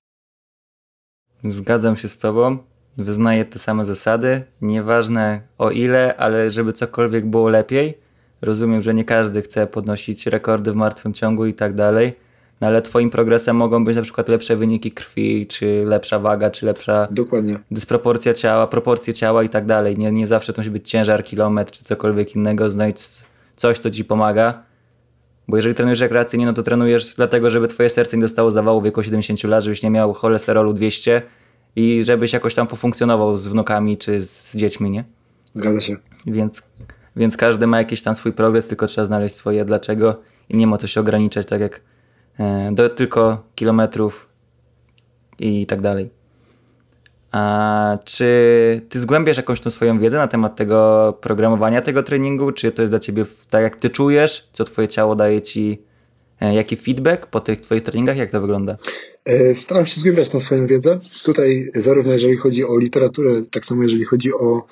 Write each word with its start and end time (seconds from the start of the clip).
Zgadzam 1.45 1.97
się 1.97 2.09
z 2.09 2.19
tobą, 2.19 2.59
wyznaję 2.97 3.45
te 3.45 3.59
same 3.59 3.85
zasady, 3.85 4.43
nieważne 4.63 5.43
o 5.59 5.71
ile, 5.71 6.17
ale 6.17 6.51
żeby 6.51 6.73
cokolwiek 6.73 7.27
było 7.27 7.49
lepiej, 7.49 7.99
rozumiem, 8.43 8.83
że 8.83 8.95
nie 8.95 9.05
każdy 9.05 9.43
chce 9.43 9.67
podnosić 9.67 10.27
rekordy 10.27 10.73
w 10.73 10.75
martwym 10.75 11.13
ciągu 11.13 11.47
i 11.47 11.55
tak 11.55 11.75
dalej, 11.75 12.13
no 12.61 12.67
ale 12.67 12.83
twoim 12.83 13.11
progresem 13.11 13.57
mogą 13.57 13.85
być 13.85 13.97
na 13.97 14.03
przykład 14.03 14.29
lepsze 14.29 14.57
wyniki 14.57 14.93
krwi, 14.93 15.47
czy 15.47 15.83
lepsza 15.87 16.19
waga, 16.19 16.51
czy 16.51 16.67
lepsza 16.67 17.09
Dokładnie. 17.11 17.59
dysproporcja 17.71 18.33
ciała, 18.35 18.67
proporcje 18.67 19.15
ciała 19.15 19.43
i 19.43 19.49
tak 19.49 19.67
dalej. 19.67 19.99
Nie, 19.99 20.13
nie 20.13 20.27
zawsze 20.27 20.53
to 20.53 20.61
musi 20.61 20.71
być 20.71 20.91
ciężar, 20.91 21.25
kilometr, 21.25 21.73
czy 21.73 21.85
cokolwiek 21.85 22.37
innego, 22.37 22.71
znajdź 22.71 23.01
coś, 23.57 23.79
co 23.79 23.91
ci 23.91 24.05
pomaga. 24.05 24.63
Bo 25.49 25.57
jeżeli 25.57 25.75
trenujesz 25.75 26.01
rekreacyjnie, 26.01 26.47
no 26.47 26.53
to 26.53 26.63
trenujesz 26.63 27.15
dlatego, 27.15 27.51
żeby 27.51 27.69
twoje 27.69 27.91
serce 27.91 28.17
nie 28.17 28.21
dostało 28.21 28.51
zawału 28.51 28.81
w 28.81 28.85
wieku 28.85 29.03
70 29.03 29.45
lat, 29.45 29.65
żebyś 29.65 29.83
nie 29.83 29.91
miał 29.91 30.13
cholesterolu 30.13 30.73
200 30.73 31.23
i 31.77 32.03
żebyś 32.05 32.33
jakoś 32.33 32.55
tam 32.55 32.67
pofunkcjonował 32.67 33.37
z 33.37 33.49
wnukami 33.49 33.97
czy 33.97 34.23
z 34.23 34.57
dziećmi, 34.57 34.91
nie? 34.91 35.05
Zgadza 35.55 35.81
się. 35.81 35.97
Więc, 36.27 36.63
więc 37.17 37.37
każdy 37.37 37.67
ma 37.67 37.79
jakiś 37.79 38.03
tam 38.03 38.15
swój 38.15 38.33
progres, 38.33 38.69
tylko 38.69 38.87
trzeba 38.87 39.07
znaleźć 39.07 39.37
swoje 39.37 39.65
dlaczego 39.65 40.21
i 40.49 40.57
nie 40.57 40.67
ma 40.67 40.79
to 40.79 40.87
się 40.87 41.01
ograniczać 41.01 41.47
tak 41.47 41.61
jak 41.61 41.81
do 42.73 42.89
tylko 42.89 43.43
kilometrów 43.55 44.29
i 45.39 45.67
tak 45.67 45.81
dalej. 45.81 46.11
A 47.33 47.99
czy 48.05 48.81
ty 48.89 49.01
zgłębiasz 49.01 49.37
jakąś 49.37 49.61
tą 49.61 49.71
swoją 49.71 49.99
wiedzę 49.99 50.17
na 50.17 50.29
temat 50.29 50.57
tego 50.57 51.19
programowania 51.21 51.81
tego 51.81 52.03
treningu? 52.03 52.53
Czy 52.53 52.73
to 52.73 52.83
jest 52.83 52.93
dla 52.93 52.99
ciebie 52.99 53.25
tak, 53.51 53.63
jak 53.63 53.77
ty 53.77 53.91
czujesz, 53.91 54.49
co 54.53 54.65
twoje 54.65 54.89
ciało 54.89 55.17
daje 55.17 55.43
ci, 55.43 55.83
e, 56.41 56.55
jaki 56.55 56.77
feedback 56.77 57.27
po 57.27 57.41
tych 57.41 57.61
twoich 57.61 57.83
treningach? 57.83 58.17
Jak 58.17 58.31
to 58.31 58.41
wygląda? 58.41 58.77
E, 59.25 59.55
staram 59.55 59.87
się 59.87 60.01
zgłębiać 60.01 60.29
tą 60.29 60.41
swoją 60.41 60.67
wiedzę. 60.67 61.01
Tutaj 61.25 61.71
zarówno 61.75 62.13
jeżeli 62.13 62.37
chodzi 62.37 62.65
o 62.65 62.79
literaturę, 62.79 63.43
tak 63.51 63.65
samo 63.65 63.83
jeżeli 63.83 64.05
chodzi 64.05 64.33
o, 64.33 64.67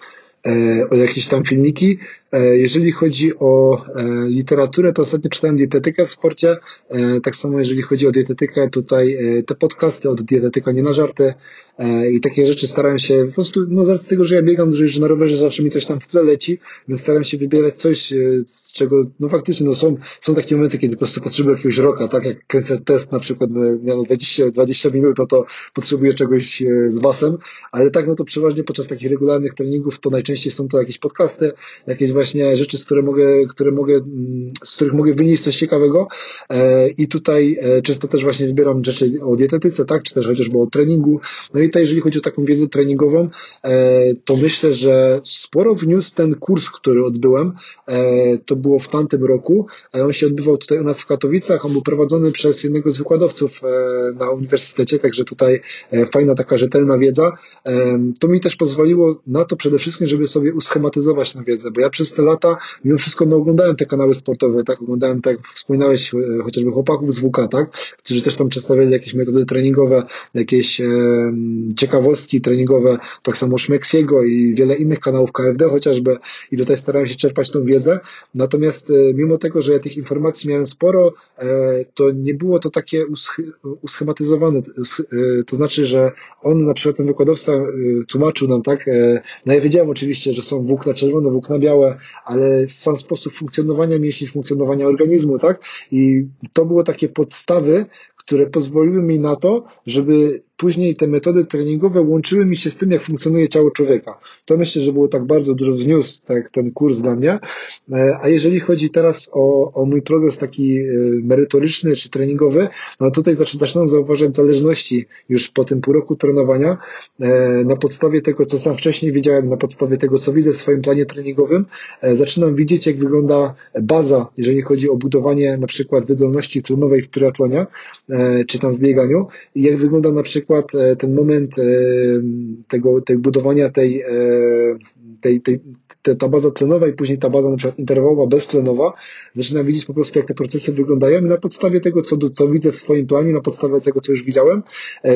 e, 0.46 0.50
o 0.90 0.94
jakieś 0.94 1.28
tam 1.28 1.44
filmiki, 1.44 1.98
E, 1.98 2.23
jeżeli 2.38 2.92
chodzi 2.92 3.38
o 3.38 3.82
e, 3.86 4.04
literaturę, 4.28 4.92
to 4.92 5.02
ostatnio 5.02 5.30
czytałem 5.30 5.56
dietetykę 5.56 6.06
w 6.06 6.10
sporcie. 6.10 6.56
E, 6.88 7.20
tak 7.20 7.36
samo 7.36 7.58
jeżeli 7.58 7.82
chodzi 7.82 8.06
o 8.06 8.10
dietetykę, 8.10 8.70
tutaj 8.70 9.18
te 9.46 9.54
podcasty 9.54 10.10
od 10.10 10.22
dietetyka 10.22 10.72
nie 10.72 10.82
na 10.82 10.94
żarty. 10.94 11.34
I 12.12 12.20
takie 12.20 12.46
rzeczy 12.46 12.68
starałem 12.68 12.98
się, 12.98 13.24
po 13.28 13.34
prostu, 13.34 13.66
no 13.68 13.98
z 13.98 14.08
tego, 14.08 14.24
że 14.24 14.34
ja 14.34 14.42
biegam 14.42 14.70
dużo 14.70 14.86
że 14.86 15.00
na 15.00 15.08
rowerze, 15.08 15.36
zawsze 15.36 15.62
mi 15.62 15.70
coś 15.70 15.86
tam 15.86 16.00
w 16.00 16.06
tle 16.06 16.22
leci, 16.22 16.58
więc 16.88 17.00
staram 17.00 17.24
się 17.24 17.38
wybierać 17.38 17.74
coś, 17.74 18.12
z 18.46 18.72
czego, 18.72 19.06
no 19.20 19.28
faktycznie, 19.28 19.66
no 19.66 19.74
są, 19.74 19.96
są 20.20 20.34
takie 20.34 20.54
momenty, 20.54 20.78
kiedy 20.78 20.94
po 20.94 20.98
prostu 20.98 21.20
potrzebuję 21.20 21.56
jakiegoś 21.56 21.78
roka, 21.78 22.08
tak? 22.08 22.24
Jak 22.24 22.46
kręcę 22.46 22.80
test 22.80 23.12
na 23.12 23.20
przykład 23.20 23.50
na 23.82 24.02
20, 24.04 24.50
20 24.50 24.90
minut, 24.90 25.18
no 25.18 25.26
to 25.26 25.46
potrzebuję 25.74 26.14
czegoś 26.14 26.62
z 26.88 26.98
wasem, 26.98 27.36
ale 27.72 27.90
tak, 27.90 28.06
no 28.06 28.14
to 28.14 28.24
przeważnie 28.24 28.64
podczas 28.64 28.88
takich 28.88 29.10
regularnych 29.10 29.54
treningów 29.54 30.00
to 30.00 30.10
najczęściej 30.10 30.52
są 30.52 30.68
to 30.68 30.78
jakieś 30.78 30.98
podcasty, 30.98 31.52
jakieś 31.86 32.12
właśnie 32.12 32.23
właśnie 32.24 32.56
rzeczy, 32.56 32.78
z, 32.78 32.84
które 32.84 33.02
mogę, 33.02 33.46
które 33.48 33.70
mogę, 33.70 33.94
mm, 33.94 34.48
z 34.64 34.76
których 34.76 34.94
mogę 34.94 35.14
wynieść 35.14 35.42
coś 35.42 35.56
ciekawego 35.56 36.08
e, 36.50 36.88
i 36.88 37.08
tutaj 37.08 37.58
e, 37.60 37.82
często 37.82 38.08
też 38.08 38.22
właśnie 38.22 38.46
wybieram 38.46 38.84
rzeczy 38.84 39.12
o 39.22 39.36
dietetyce, 39.36 39.84
tak, 39.84 40.02
czy 40.02 40.14
też 40.14 40.26
chociażby 40.26 40.58
o 40.58 40.66
treningu. 40.66 41.20
No 41.54 41.60
i 41.60 41.66
tutaj, 41.66 41.82
jeżeli 41.82 42.00
chodzi 42.00 42.18
o 42.18 42.22
taką 42.22 42.44
wiedzę 42.44 42.68
treningową, 42.68 43.28
e, 43.64 44.14
to 44.24 44.36
myślę, 44.36 44.72
że 44.72 45.20
sporo 45.24 45.74
wniósł 45.74 46.14
ten 46.14 46.34
kurs, 46.34 46.70
który 46.70 47.04
odbyłem. 47.04 47.52
To 48.46 48.56
było 48.56 48.78
w 48.78 48.88
tamtym 48.88 49.24
roku. 49.24 49.66
On 49.92 50.12
się 50.12 50.26
odbywał 50.26 50.56
tutaj 50.56 50.78
u 50.78 50.82
nas 50.82 51.00
w 51.00 51.06
Katowicach. 51.06 51.64
On 51.64 51.72
był 51.72 51.82
prowadzony 51.82 52.32
przez 52.32 52.64
jednego 52.64 52.92
z 52.92 52.98
wykładowców 52.98 53.60
na 54.14 54.30
uniwersytecie, 54.30 54.98
także 54.98 55.24
tutaj 55.24 55.60
fajna 56.12 56.34
taka 56.34 56.56
rzetelna 56.56 56.98
wiedza. 56.98 57.32
To 58.20 58.28
mi 58.28 58.40
też 58.40 58.56
pozwoliło 58.56 59.20
na 59.26 59.44
to 59.44 59.56
przede 59.56 59.78
wszystkim, 59.78 60.06
żeby 60.06 60.28
sobie 60.28 60.54
uschematyzować 60.54 61.32
tę 61.32 61.44
wiedzę, 61.46 61.70
bo 61.70 61.80
ja 61.80 61.90
przez 61.90 62.03
te 62.12 62.22
lata, 62.22 62.56
mimo 62.84 62.98
wszystko 62.98 63.26
no, 63.26 63.36
oglądałem 63.36 63.76
te 63.76 63.86
kanały 63.86 64.14
sportowe, 64.14 64.64
tak, 64.64 64.82
oglądałem, 64.82 65.22
tak 65.22 65.36
jak 65.36 65.46
wspominałeś, 65.46 66.14
e, 66.14 66.18
chociażby 66.44 66.70
chłopaków 66.70 67.14
z 67.14 67.20
WK, 67.20 67.36
tak, 67.50 67.70
którzy 67.98 68.22
też 68.22 68.36
tam 68.36 68.48
przedstawiali 68.48 68.90
jakieś 68.90 69.14
metody 69.14 69.46
treningowe, 69.46 70.02
jakieś 70.34 70.80
e, 70.80 70.86
ciekawostki 71.76 72.40
treningowe, 72.40 72.98
tak 73.22 73.36
samo 73.36 73.58
Szmeksiego 73.58 74.22
i 74.22 74.54
wiele 74.54 74.74
innych 74.74 75.00
kanałów 75.00 75.32
KFD 75.32 75.68
chociażby 75.68 76.16
i 76.52 76.56
tutaj 76.56 76.76
starałem 76.76 77.08
się 77.08 77.16
czerpać 77.16 77.50
tą 77.50 77.64
wiedzę, 77.64 78.00
natomiast 78.34 78.90
e, 78.90 79.14
mimo 79.14 79.38
tego, 79.38 79.62
że 79.62 79.72
ja 79.72 79.78
tych 79.78 79.96
informacji 79.96 80.50
miałem 80.50 80.66
sporo, 80.66 81.12
e, 81.38 81.84
to 81.94 82.10
nie 82.10 82.34
było 82.34 82.58
to 82.58 82.70
takie 82.70 83.06
usch 83.06 83.40
uschematyzowane, 83.82 84.58
e, 84.58 85.44
to 85.44 85.56
znaczy, 85.56 85.86
że 85.86 86.12
on 86.42 86.66
na 86.66 86.74
przykład 86.74 86.96
ten 86.96 87.06
wykładowca 87.06 87.52
e, 87.52 87.64
tłumaczył 88.08 88.48
nam, 88.48 88.62
tak, 88.62 88.90
no 89.46 89.54
ja 89.54 89.60
wiedziałem 89.60 89.90
oczywiście, 89.90 90.32
że 90.32 90.42
są 90.42 90.66
włókna 90.66 90.94
czerwone, 90.94 91.30
włókna 91.30 91.58
białe, 91.58 91.93
ale 92.24 92.68
sam 92.68 92.96
sposób 92.96 93.32
funkcjonowania 93.32 93.98
mięśni, 93.98 94.26
funkcjonowania 94.26 94.86
organizmu, 94.86 95.38
tak? 95.38 95.64
I 95.92 96.26
to 96.52 96.64
było 96.64 96.84
takie 96.84 97.08
podstawy, 97.08 97.86
które 98.16 98.46
pozwoliły 98.46 99.02
mi 99.02 99.18
na 99.18 99.36
to, 99.36 99.64
żeby 99.86 100.42
później 100.56 100.96
te 100.96 101.06
metody 101.06 101.44
treningowe 101.44 102.00
łączyły 102.00 102.46
mi 102.46 102.56
się 102.56 102.70
z 102.70 102.76
tym, 102.76 102.90
jak 102.90 103.02
funkcjonuje 103.02 103.48
ciało 103.48 103.70
człowieka. 103.70 104.18
To 104.44 104.56
myślę, 104.56 104.82
że 104.82 104.92
było 104.92 105.08
tak 105.08 105.24
bardzo 105.24 105.54
dużo 105.54 105.72
wzniósł 105.72 106.20
tak, 106.24 106.50
ten 106.50 106.70
kurs 106.70 106.98
dla 106.98 107.14
mnie. 107.14 107.38
E, 107.92 108.18
a 108.22 108.28
jeżeli 108.28 108.60
chodzi 108.60 108.90
teraz 108.90 109.30
o, 109.32 109.72
o 109.72 109.84
mój 109.86 110.02
progres 110.02 110.38
taki 110.38 110.78
e, 110.78 110.84
merytoryczny 111.22 111.96
czy 111.96 112.10
treningowy, 112.10 112.68
no 113.00 113.10
tutaj 113.10 113.34
zaczynam 113.34 113.88
zauważać 113.88 114.36
zależności 114.36 115.06
już 115.28 115.48
po 115.48 115.64
tym 115.64 115.80
pół 115.80 115.94
roku 115.94 116.16
trenowania 116.16 116.78
e, 117.20 117.28
na 117.64 117.76
podstawie 117.76 118.22
tego, 118.22 118.44
co 118.44 118.58
sam 118.58 118.76
wcześniej 118.76 119.12
widziałem, 119.12 119.48
na 119.48 119.56
podstawie 119.56 119.96
tego, 119.96 120.18
co 120.18 120.32
widzę 120.32 120.52
w 120.52 120.56
swoim 120.56 120.82
planie 120.82 121.06
treningowym, 121.06 121.66
zaczynam 122.02 122.54
widzieć, 122.54 122.86
jak 122.86 122.98
wygląda 122.98 123.54
baza, 123.82 124.26
jeżeli 124.36 124.62
chodzi 124.62 124.90
o 124.90 124.96
budowanie 124.96 125.58
na 125.58 125.66
przykład 125.66 126.06
wydolności 126.06 126.62
tlenowej 126.62 127.00
w 127.00 127.08
triatlonie, 127.08 127.66
czy 128.48 128.58
tam 128.58 128.72
w 128.72 128.78
bieganiu 128.78 129.26
jak 129.56 129.76
wygląda 129.76 130.12
na 130.12 130.22
przykład 130.22 130.43
przykład 130.44 130.74
e, 130.74 130.96
ten 130.96 131.14
moment 131.14 131.58
e, 131.58 131.62
tego, 132.68 133.00
tego 133.00 133.20
budowania 133.20 133.70
tej, 133.70 134.00
e, 134.00 134.06
tej, 135.20 135.40
tej, 135.40 135.60
ta 136.18 136.28
baza 136.28 136.50
tlenowa 136.50 136.88
i 136.88 136.92
później 136.92 137.18
ta 137.18 137.30
baza 137.30 137.50
na 137.50 137.56
przykład 137.56 137.78
interwałowa, 137.78 138.26
beztlenowa, 138.26 138.92
zaczynam 139.34 139.66
widzieć 139.66 139.84
po 139.84 139.94
prostu, 139.94 140.18
jak 140.18 140.28
te 140.28 140.34
procesy 140.34 140.72
wyglądają 140.72 141.20
i 141.20 141.24
na 141.24 141.36
podstawie 141.36 141.80
tego, 141.80 142.02
co, 142.02 142.16
co 142.34 142.48
widzę 142.48 142.72
w 142.72 142.76
swoim 142.76 143.06
planie, 143.06 143.32
na 143.32 143.40
podstawie 143.40 143.80
tego, 143.80 144.00
co 144.00 144.12
już 144.12 144.22
widziałem, 144.22 144.62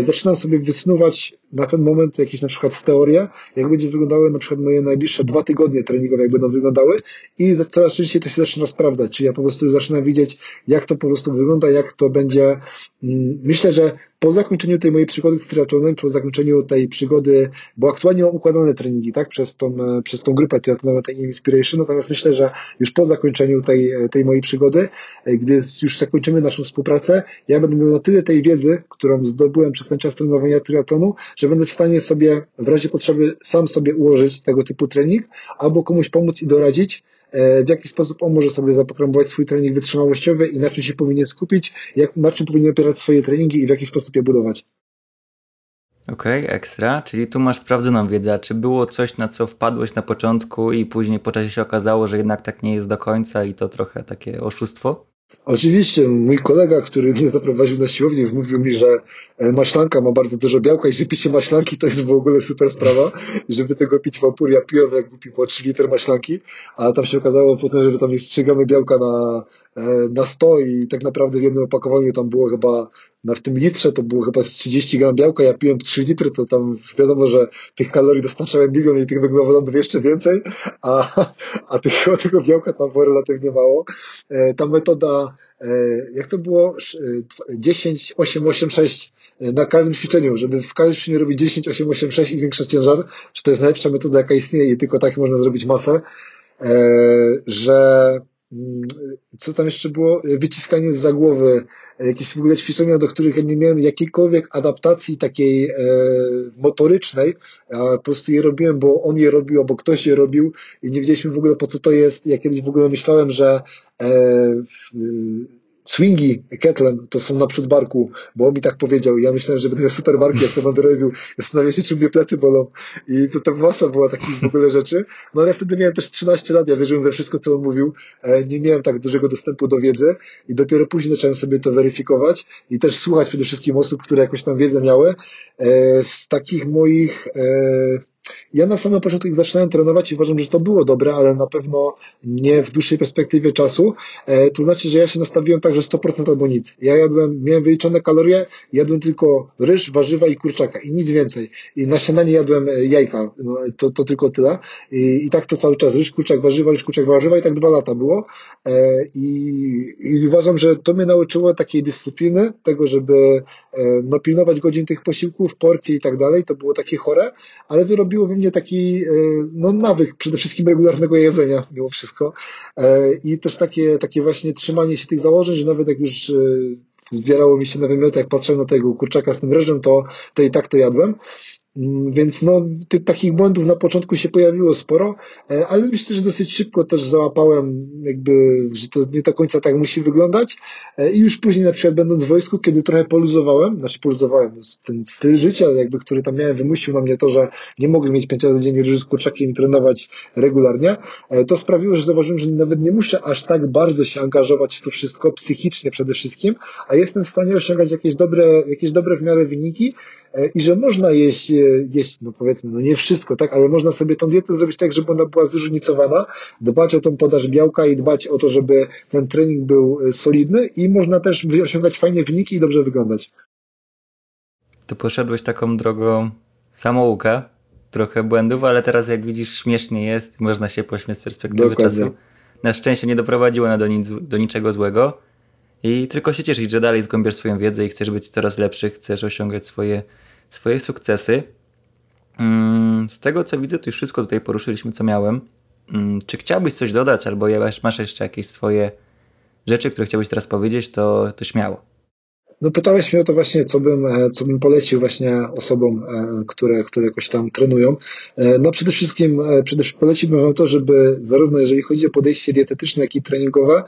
zaczynam 0.00 0.36
sobie 0.36 0.58
wysnuwać 0.58 1.38
na 1.52 1.66
ten 1.66 1.82
moment 1.82 2.18
jakieś 2.18 2.42
na 2.42 2.48
przykład 2.48 2.82
teorie, 2.82 3.28
jak 3.56 3.70
będzie 3.70 3.90
wyglądały 3.90 4.30
na 4.30 4.38
przykład 4.38 4.60
moje 4.60 4.82
najbliższe 4.82 5.24
dwa 5.24 5.44
tygodnie 5.44 5.82
treningowe, 5.82 6.22
jak 6.22 6.32
będą 6.32 6.48
wyglądały 6.48 6.96
i 7.38 7.56
coraz 7.70 7.94
częściej 7.94 8.22
to 8.22 8.28
się 8.28 8.40
zaczyna 8.40 8.66
sprawdzać, 8.66 9.16
czyli 9.16 9.26
ja 9.26 9.32
po 9.32 9.42
prostu 9.42 9.70
zaczynam 9.70 10.04
widzieć, 10.04 10.38
jak 10.68 10.84
to 10.84 10.96
po 10.96 11.06
prostu 11.06 11.32
wygląda, 11.32 11.70
jak 11.70 11.92
to 11.92 12.10
będzie, 12.10 12.60
mm, 13.02 13.40
myślę, 13.44 13.72
że 13.72 13.98
po 14.18 14.30
zakończeniu 14.30 14.78
tej 14.78 14.92
mojej 14.92 15.06
przygody 15.06 15.38
z 15.38 15.46
triatlonem, 15.46 15.94
po 15.94 16.10
zakończeniu 16.10 16.62
tej 16.62 16.88
przygody, 16.88 17.50
bo 17.76 17.88
aktualnie 17.88 18.22
mam 18.22 18.34
układane 18.34 18.74
treningi, 18.74 19.12
tak, 19.12 19.28
przez 19.28 19.56
tą, 19.56 19.66
e, 19.66 20.02
przez 20.02 20.22
tą 20.22 20.34
grupę 20.34 20.60
triatlonową, 20.60 21.02
tej 21.02 21.18
Inspiration, 21.18 21.80
natomiast 21.80 22.10
myślę, 22.10 22.34
że 22.34 22.50
już 22.80 22.90
po 22.90 23.06
zakończeniu 23.06 23.62
tej, 23.62 23.92
e, 23.92 24.08
tej 24.08 24.24
mojej 24.24 24.42
przygody, 24.42 24.88
e, 25.24 25.36
gdy 25.36 25.54
już 25.82 25.98
zakończymy 25.98 26.40
naszą 26.40 26.62
współpracę, 26.62 27.22
ja 27.48 27.60
będę 27.60 27.76
miał 27.76 27.88
na 27.88 27.98
tyle 27.98 28.22
tej 28.22 28.42
wiedzy, 28.42 28.82
którą 28.88 29.26
zdobyłem 29.26 29.72
przez 29.72 29.88
ten 29.88 29.98
czas 29.98 30.14
trenowania 30.14 30.60
triatlonu, 30.60 31.14
że 31.36 31.48
będę 31.48 31.66
w 31.66 31.72
stanie 31.72 32.00
sobie 32.00 32.42
w 32.58 32.68
razie 32.68 32.88
potrzeby 32.88 33.36
sam 33.42 33.68
sobie 33.68 33.94
ułożyć 33.94 34.40
tego 34.40 34.62
typu 34.62 34.88
trening, 34.88 35.28
albo 35.58 35.82
komuś 35.82 36.08
pomóc 36.08 36.42
i 36.42 36.46
doradzić, 36.46 37.04
w 37.32 37.68
jaki 37.68 37.88
sposób 37.88 38.22
on 38.22 38.34
może 38.34 38.50
sobie 38.50 38.72
zaprogramować 38.72 39.28
swój 39.28 39.46
trening 39.46 39.74
wytrzymałościowy 39.74 40.46
i 40.46 40.58
na 40.58 40.70
czym 40.70 40.82
się 40.82 40.94
powinien 40.94 41.26
skupić, 41.26 41.74
jak, 41.96 42.16
na 42.16 42.32
czym 42.32 42.46
powinien 42.46 42.70
opierać 42.70 42.98
swoje 42.98 43.22
treningi 43.22 43.62
i 43.62 43.66
w 43.66 43.70
jaki 43.70 43.86
sposób 43.86 44.16
je 44.16 44.22
budować. 44.22 44.64
Okej, 46.12 46.44
okay, 46.44 46.56
ekstra. 46.56 47.02
Czyli 47.02 47.26
tu 47.26 47.40
masz 47.40 47.58
sprawdzoną 47.58 48.08
wiedzę. 48.08 48.38
Czy 48.38 48.54
było 48.54 48.86
coś, 48.86 49.16
na 49.16 49.28
co 49.28 49.46
wpadłeś 49.46 49.94
na 49.94 50.02
początku 50.02 50.72
i 50.72 50.86
później 50.86 51.20
po 51.20 51.32
czasie 51.32 51.50
się 51.50 51.62
okazało, 51.62 52.06
że 52.06 52.16
jednak 52.16 52.42
tak 52.42 52.62
nie 52.62 52.74
jest 52.74 52.88
do 52.88 52.98
końca 52.98 53.44
i 53.44 53.54
to 53.54 53.68
trochę 53.68 54.04
takie 54.04 54.40
oszustwo? 54.40 55.06
Oczywiście, 55.48 56.08
mój 56.08 56.38
kolega, 56.38 56.80
który 56.82 57.12
mnie 57.12 57.28
zaprowadził 57.28 57.78
na 57.78 57.86
siłownię, 57.86 58.26
mówił 58.32 58.58
mi, 58.58 58.74
że 58.74 58.86
e, 59.38 59.52
maślanka 59.52 60.00
ma 60.00 60.12
bardzo 60.12 60.36
dużo 60.36 60.60
białka 60.60 60.88
i 60.88 60.92
że 60.92 61.06
picie 61.06 61.30
maślanki 61.30 61.78
to 61.78 61.86
jest 61.86 62.04
w 62.04 62.12
ogóle 62.12 62.40
super 62.40 62.70
sprawa. 62.70 63.12
Żeby 63.48 63.74
tego 63.74 63.98
pić 64.00 64.18
w 64.18 64.24
opór, 64.24 64.50
ja 64.50 64.60
piłem 64.60 64.92
jakby 64.92 65.18
pił 65.18 65.32
po 65.32 65.46
3 65.46 65.64
litry 65.64 65.88
maślanki, 65.88 66.40
a 66.76 66.92
tam 66.92 67.06
się 67.06 67.18
okazało 67.18 67.56
potem, 67.56 67.92
że 67.92 67.98
tam 67.98 68.10
jest 68.10 68.30
3 68.30 68.44
gramy 68.44 68.66
białka 68.66 68.98
na, 68.98 69.44
na 70.10 70.24
100 70.24 70.58
i 70.58 70.88
tak 70.88 71.02
naprawdę 71.02 71.38
w 71.38 71.42
jednym 71.42 71.64
opakowaniu 71.64 72.12
tam 72.12 72.28
było 72.28 72.48
chyba 72.48 72.90
na 73.24 73.34
w 73.34 73.40
tym 73.40 73.58
litrze 73.58 73.92
to 73.92 74.02
było 74.02 74.22
chyba 74.22 74.42
z 74.42 74.48
30 74.48 74.98
gram 74.98 75.14
białka, 75.14 75.42
ja 75.42 75.54
piłem 75.54 75.78
3 75.78 76.02
litry, 76.02 76.30
to 76.30 76.46
tam 76.46 76.78
wiadomo, 76.98 77.26
że 77.26 77.48
tych 77.74 77.90
kalorii 77.90 78.22
dostarczałem 78.22 78.72
milion 78.72 78.98
i 78.98 79.06
tych 79.06 79.20
węglowodanów 79.20 79.74
jeszcze 79.74 80.00
więcej, 80.00 80.40
a, 80.82 81.24
a 81.68 81.78
tego, 81.78 82.16
tego 82.22 82.40
białka 82.40 82.72
tam 82.72 82.92
było 82.92 83.04
relatywnie 83.04 83.50
mało. 83.50 83.84
E, 84.28 84.54
ta 84.54 84.66
metoda, 84.66 85.36
e, 85.60 85.68
jak 86.14 86.26
to 86.26 86.38
było? 86.38 86.76
10, 87.58 88.14
8, 88.16 88.46
8, 88.46 88.70
6 88.70 89.12
na 89.40 89.66
każdym 89.66 89.94
ćwiczeniu, 89.94 90.36
żeby 90.36 90.62
w 90.62 90.74
każdym 90.74 90.96
ćwiczeniu 90.96 91.18
robić 91.18 91.38
10, 91.38 91.68
8, 91.68 91.88
8, 91.88 92.12
6 92.12 92.32
i 92.32 92.38
zwiększać 92.38 92.68
ciężar, 92.68 92.96
że 93.34 93.42
to 93.42 93.50
jest 93.50 93.60
najlepsza 93.60 93.90
metoda, 93.90 94.18
jaka 94.18 94.34
istnieje 94.34 94.70
i 94.70 94.76
tylko 94.76 94.98
tak 94.98 95.16
można 95.16 95.38
zrobić 95.38 95.66
masę, 95.66 96.00
e, 96.60 96.78
że 97.46 98.20
co 99.38 99.54
tam 99.54 99.66
jeszcze 99.66 99.88
było? 99.88 100.22
Wyciskanie 100.40 100.94
z 100.94 101.12
głowy, 101.12 101.64
jakieś 102.00 102.34
w 102.34 102.38
ogóle 102.38 102.56
ćwiczenia, 102.56 102.98
do 102.98 103.08
których 103.08 103.36
ja 103.36 103.42
nie 103.42 103.56
miałem 103.56 103.78
jakiejkolwiek 103.78 104.56
adaptacji 104.56 105.18
takiej 105.18 105.70
e, 105.70 105.74
motorycznej, 106.56 107.34
a 107.70 107.78
po 107.78 107.98
prostu 107.98 108.32
je 108.32 108.42
robiłem, 108.42 108.78
bo 108.78 109.02
on 109.02 109.18
je 109.18 109.30
robił, 109.30 109.60
albo 109.60 109.76
ktoś 109.76 110.06
je 110.06 110.14
robił 110.14 110.52
i 110.82 110.90
nie 110.90 111.00
wiedzieliśmy 111.00 111.30
w 111.30 111.38
ogóle 111.38 111.56
po 111.56 111.66
co 111.66 111.78
to 111.78 111.90
jest. 111.90 112.26
Ja 112.26 112.38
kiedyś 112.38 112.62
w 112.62 112.68
ogóle 112.68 112.88
myślałem, 112.88 113.30
że 113.30 113.60
e, 114.00 114.08
swingi 115.90 116.42
ketlem 116.60 117.06
to 117.10 117.20
są 117.20 117.34
naprzód 117.34 117.66
barku, 117.66 118.10
bo 118.36 118.48
on 118.48 118.54
mi 118.54 118.60
tak 118.60 118.76
powiedział 118.76 119.18
ja 119.18 119.32
myślałem, 119.32 119.60
że 119.60 119.68
będę 119.68 119.82
miał 119.82 119.90
super 119.90 120.18
barki, 120.18 120.42
jak 120.42 120.52
to 120.52 120.62
będę 120.62 120.82
robił. 120.82 121.12
Zastanawiam 121.38 121.72
się, 121.72 121.82
czy 121.82 121.96
mnie 121.96 122.10
plecy 122.10 122.36
bolą. 122.36 122.70
I 123.08 123.28
to 123.28 123.40
ta 123.40 123.54
masa 123.54 123.88
była 123.88 124.08
takich 124.08 124.40
w 124.40 124.44
ogóle 124.44 124.70
rzeczy. 124.70 125.04
No 125.34 125.42
ale 125.42 125.54
wtedy 125.54 125.76
miałem 125.76 125.94
też 125.94 126.10
13 126.10 126.54
lat, 126.54 126.68
ja 126.68 126.76
wierzyłem 126.76 127.04
we 127.04 127.12
wszystko, 127.12 127.38
co 127.38 127.54
on 127.54 127.62
mówił. 127.62 127.92
E, 128.22 128.44
nie 128.44 128.60
miałem 128.60 128.82
tak 128.82 128.98
dużego 128.98 129.28
dostępu 129.28 129.68
do 129.68 129.76
wiedzy 129.78 130.16
i 130.48 130.54
dopiero 130.54 130.86
później 130.86 131.16
zacząłem 131.16 131.34
sobie 131.34 131.60
to 131.60 131.72
weryfikować 131.72 132.46
i 132.70 132.78
też 132.78 132.96
słuchać 132.96 133.28
przede 133.28 133.44
wszystkim 133.44 133.76
osób, 133.76 134.02
które 134.02 134.22
jakąś 134.22 134.42
tam 134.42 134.56
wiedzę 134.56 134.80
miały. 134.80 135.14
E, 135.58 136.04
z 136.04 136.28
takich 136.28 136.66
moich 136.66 137.28
e, 137.36 137.98
ja 138.54 138.66
na 138.66 138.76
samym 138.76 139.00
początku 139.00 139.34
zaczynałem 139.34 139.70
trenować 139.70 140.12
i 140.12 140.14
uważam, 140.14 140.38
że 140.38 140.46
to 140.46 140.60
było 140.60 140.84
dobre, 140.84 141.14
ale 141.14 141.34
na 141.34 141.46
pewno 141.46 141.94
nie 142.24 142.62
w 142.62 142.70
dłuższej 142.70 142.98
perspektywie 142.98 143.52
czasu. 143.52 143.94
E, 144.26 144.50
to 144.50 144.62
znaczy, 144.62 144.88
że 144.88 144.98
ja 144.98 145.06
się 145.06 145.18
nastawiłem 145.18 145.60
tak, 145.60 145.74
że 145.74 145.80
100% 145.80 146.28
albo 146.28 146.46
nic. 146.46 146.76
Ja 146.82 146.96
jadłem, 146.96 147.44
miałem 147.44 147.62
wyliczone 147.64 148.00
kalorie, 148.00 148.46
jadłem 148.72 149.00
tylko 149.00 149.50
ryż, 149.58 149.90
warzywa 149.90 150.26
i 150.26 150.36
kurczaka 150.36 150.78
i 150.78 150.92
nic 150.92 151.10
więcej. 151.10 151.50
I 151.76 151.86
na 151.86 151.98
śniadanie 151.98 152.32
jadłem 152.32 152.68
e, 152.68 152.84
jajka, 152.84 153.30
no, 153.38 153.56
to, 153.76 153.90
to 153.90 154.04
tylko 154.04 154.30
tyle. 154.30 154.58
I, 154.92 155.26
I 155.26 155.30
tak 155.30 155.46
to 155.46 155.56
cały 155.56 155.76
czas, 155.76 155.94
ryż, 155.94 156.12
kurczak, 156.12 156.40
warzywa, 156.40 156.70
ryż, 156.70 156.84
kurczak, 156.84 157.06
warzywa 157.06 157.38
i 157.38 157.42
tak 157.42 157.54
dwa 157.54 157.68
lata 157.68 157.94
było. 157.94 158.26
E, 158.66 159.04
I, 159.14 159.28
i 160.00 160.28
uważam, 160.28 160.58
że 160.58 160.76
to 160.76 160.94
mnie 160.94 161.06
nauczyło 161.06 161.54
takiej 161.54 161.82
dyscypliny, 161.82 162.52
tego, 162.62 162.86
żeby 162.86 163.42
no, 164.04 164.20
pilnować 164.20 164.60
godzin 164.60 164.86
tych 164.86 165.02
posiłków, 165.02 165.56
porcji 165.56 165.94
i 165.94 166.00
tak 166.00 166.16
dalej. 166.16 166.44
To 166.44 166.54
było 166.54 166.74
takie 166.74 166.96
chore, 166.96 167.32
ale 167.68 167.84
wyrobiło 167.84 168.17
we 168.26 168.36
mnie 168.36 168.50
taki 168.50 169.04
e, 169.04 169.10
no, 169.52 169.72
nawyk 169.72 170.16
przede 170.16 170.36
wszystkim 170.36 170.68
regularnego 170.68 171.16
jedzenia 171.16 171.66
mimo 171.72 171.88
wszystko 171.88 172.32
e, 172.76 173.14
i 173.14 173.38
też 173.38 173.56
takie, 173.56 173.98
takie 173.98 174.22
właśnie 174.22 174.52
trzymanie 174.52 174.96
się 174.96 175.06
tych 175.06 175.20
założeń, 175.20 175.56
że 175.56 175.66
nawet 175.66 175.88
jak 175.88 176.00
już 176.00 176.30
e, 176.30 176.34
zbierało 177.10 177.56
mi 177.56 177.66
się 177.66 177.78
na 177.78 177.88
wymioty, 177.88 178.18
jak 178.18 178.28
patrzyłem 178.28 178.60
na 178.60 178.66
tego 178.66 178.94
kurczaka 178.94 179.34
z 179.34 179.40
tym 179.40 179.52
ryżem, 179.52 179.80
to, 179.80 180.04
to 180.34 180.42
i 180.42 180.50
tak 180.50 180.68
to 180.68 180.76
jadłem. 180.76 181.14
Mm, 181.78 182.12
więc 182.12 182.42
no, 182.42 182.66
tych 182.88 183.04
takich 183.04 183.32
błędów 183.32 183.66
na 183.66 183.76
początku 183.76 184.16
się 184.16 184.28
pojawiło 184.28 184.74
sporo, 184.74 185.14
e, 185.50 185.66
ale 185.66 185.86
myślę, 185.86 186.16
że 186.16 186.22
dosyć 186.22 186.54
szybko 186.54 186.84
też 186.84 187.02
załapałem, 187.02 187.88
jakby, 188.02 188.32
że 188.72 188.88
to 188.88 189.00
nie 189.12 189.22
do 189.22 189.32
końca 189.32 189.60
tak 189.60 189.76
musi 189.76 190.02
wyglądać. 190.02 190.56
E, 190.96 191.12
I 191.12 191.18
już 191.18 191.38
później, 191.38 191.64
na 191.64 191.72
przykład 191.72 191.94
będąc 191.94 192.24
w 192.24 192.28
wojsku, 192.28 192.58
kiedy 192.58 192.82
trochę 192.82 193.04
poluzowałem, 193.04 193.78
znaczy 193.78 194.00
poluzowałem, 194.00 194.52
no, 194.56 194.62
ten 194.84 195.04
styl 195.04 195.36
życia, 195.36 195.70
jakby, 195.70 195.98
który 195.98 196.22
tam 196.22 196.34
miałem, 196.34 196.56
wymusił 196.56 196.94
na 196.94 197.00
mnie 197.00 197.16
to, 197.16 197.28
że 197.28 197.48
nie 197.78 197.88
mogłem 197.88 198.12
mieć 198.12 198.26
pięć 198.26 198.44
razy 198.44 198.60
dziennie 198.60 198.82
ryżu 198.82 198.98
z 198.98 199.04
kurczakiem 199.04 199.50
i 199.50 199.54
trenować 199.54 200.10
regularnie, 200.36 200.96
e, 201.30 201.44
to 201.44 201.56
sprawiło, 201.56 201.94
że 201.94 202.02
zauważyłem, 202.02 202.38
że 202.38 202.50
nawet 202.50 202.82
nie 202.82 202.90
muszę 202.90 203.22
aż 203.22 203.44
tak 203.44 203.70
bardzo 203.70 204.04
się 204.04 204.20
angażować 204.20 204.76
w 204.76 204.82
to 204.82 204.90
wszystko, 204.90 205.32
psychicznie 205.32 205.90
przede 205.90 206.14
wszystkim, 206.14 206.54
a 206.88 206.96
jestem 206.96 207.24
w 207.24 207.28
stanie 207.28 207.54
osiągać 207.54 207.92
jakieś 207.92 208.14
dobre, 208.14 208.62
jakieś 208.66 208.92
dobre 208.92 209.16
w 209.16 209.22
miarę 209.22 209.44
wyniki, 209.44 209.94
i 210.54 210.60
że 210.60 210.76
można 210.76 211.10
jeść, 211.10 211.50
e, 211.50 211.54
jeść, 211.92 212.20
no 212.20 212.32
powiedzmy, 212.32 212.70
no 212.70 212.80
nie 212.80 212.96
wszystko, 212.96 213.36
tak, 213.36 213.52
ale 213.52 213.68
można 213.68 213.92
sobie 213.92 214.16
tą 214.16 214.26
dietę 214.26 214.56
zrobić 214.56 214.76
tak, 214.76 214.92
żeby 214.92 215.12
ona 215.12 215.26
była 215.26 215.46
zróżnicowana, 215.46 216.26
dbać 216.60 216.94
o 216.94 217.00
tą 217.00 217.16
podaż 217.16 217.48
białka 217.48 217.86
i 217.86 217.96
dbać 217.96 218.26
o 218.26 218.38
to, 218.38 218.48
żeby 218.48 218.86
ten 219.10 219.28
trening 219.28 219.64
był 219.64 219.98
e, 220.08 220.12
solidny 220.12 220.66
i 220.66 220.88
można 220.88 221.20
też 221.20 221.46
osiągać 221.62 221.98
fajne 221.98 222.22
wyniki 222.22 222.56
i 222.56 222.60
dobrze 222.60 222.82
wyglądać. 222.82 223.30
Tu 224.86 224.96
poszedłeś 224.96 225.42
taką 225.42 225.76
drogą 225.76 226.30
samouka, 226.70 227.48
trochę 227.90 228.22
błędów, 228.22 228.64
ale 228.64 228.82
teraz 228.82 229.08
jak 229.08 229.26
widzisz 229.26 229.58
śmiesznie 229.58 230.06
jest, 230.06 230.40
można 230.40 230.68
się 230.68 230.84
pośmiać 230.84 231.18
z 231.18 231.22
perspektywy 231.22 231.68
Dokładnie. 231.70 231.98
czasu. 231.98 232.14
Na 232.62 232.72
szczęście 232.72 233.06
nie 233.06 233.16
doprowadziło 233.16 233.66
na 233.66 233.78
do, 233.78 233.86
nic, 233.86 234.10
do 234.20 234.36
niczego 234.36 234.72
złego 234.72 235.18
i 235.82 236.08
tylko 236.08 236.32
się 236.32 236.42
cieszyć, 236.42 236.70
że 236.70 236.80
dalej 236.80 237.02
zgłębiasz 237.02 237.34
swoją 237.34 237.58
wiedzę 237.58 237.84
i 237.84 237.88
chcesz 237.88 238.10
być 238.10 238.28
coraz 238.28 238.58
lepszy, 238.58 238.90
chcesz 238.90 239.24
osiągać 239.24 239.66
swoje 239.66 240.02
swoje 240.50 240.80
sukcesy. 240.80 241.42
Mm, 242.38 243.08
z 243.10 243.20
tego 243.20 243.44
co 243.44 243.58
widzę, 243.58 243.78
to 243.78 243.84
już 243.86 243.96
wszystko 243.96 244.22
tutaj 244.22 244.40
poruszyliśmy, 244.40 244.92
co 244.92 245.04
miałem. 245.04 245.40
Mm, 245.92 246.18
czy 246.26 246.36
chciałbyś 246.36 246.74
coś 246.74 246.92
dodać, 246.92 247.26
albo 247.26 247.46
masz 247.82 247.98
jeszcze 247.98 248.24
jakieś 248.24 248.46
swoje 248.46 248.90
rzeczy, 249.66 249.90
które 249.90 250.06
chciałbyś 250.06 250.28
teraz 250.28 250.46
powiedzieć, 250.46 250.90
to, 250.90 251.32
to 251.36 251.44
śmiało. 251.44 251.88
No 252.60 252.70
pytałeś 252.70 253.12
mnie 253.12 253.22
o 253.22 253.24
to 253.24 253.32
właśnie, 253.32 253.64
co 253.64 253.80
bym, 253.80 254.06
e, 254.06 254.30
co 254.30 254.44
bym 254.44 254.60
polecił 254.60 255.00
właśnie 255.00 255.36
osobom, 255.56 256.04
e, 256.08 256.44
które, 256.46 256.84
które 256.84 257.06
jakoś 257.06 257.28
tam 257.28 257.50
trenują. 257.50 257.96
E, 258.36 258.58
no 258.58 258.70
przede 258.70 258.92
wszystkim, 258.92 259.40
przede 259.64 259.82
wszystkim 259.82 260.00
poleciłbym 260.00 260.40
wam 260.40 260.54
to, 260.54 260.66
żeby 260.66 261.20
zarówno 261.22 261.58
jeżeli 261.58 261.82
chodzi 261.82 262.06
o 262.06 262.10
podejście 262.10 262.52
dietetyczne, 262.52 263.02
jak 263.02 263.14
i 263.14 263.22
treningowe, 263.22 263.82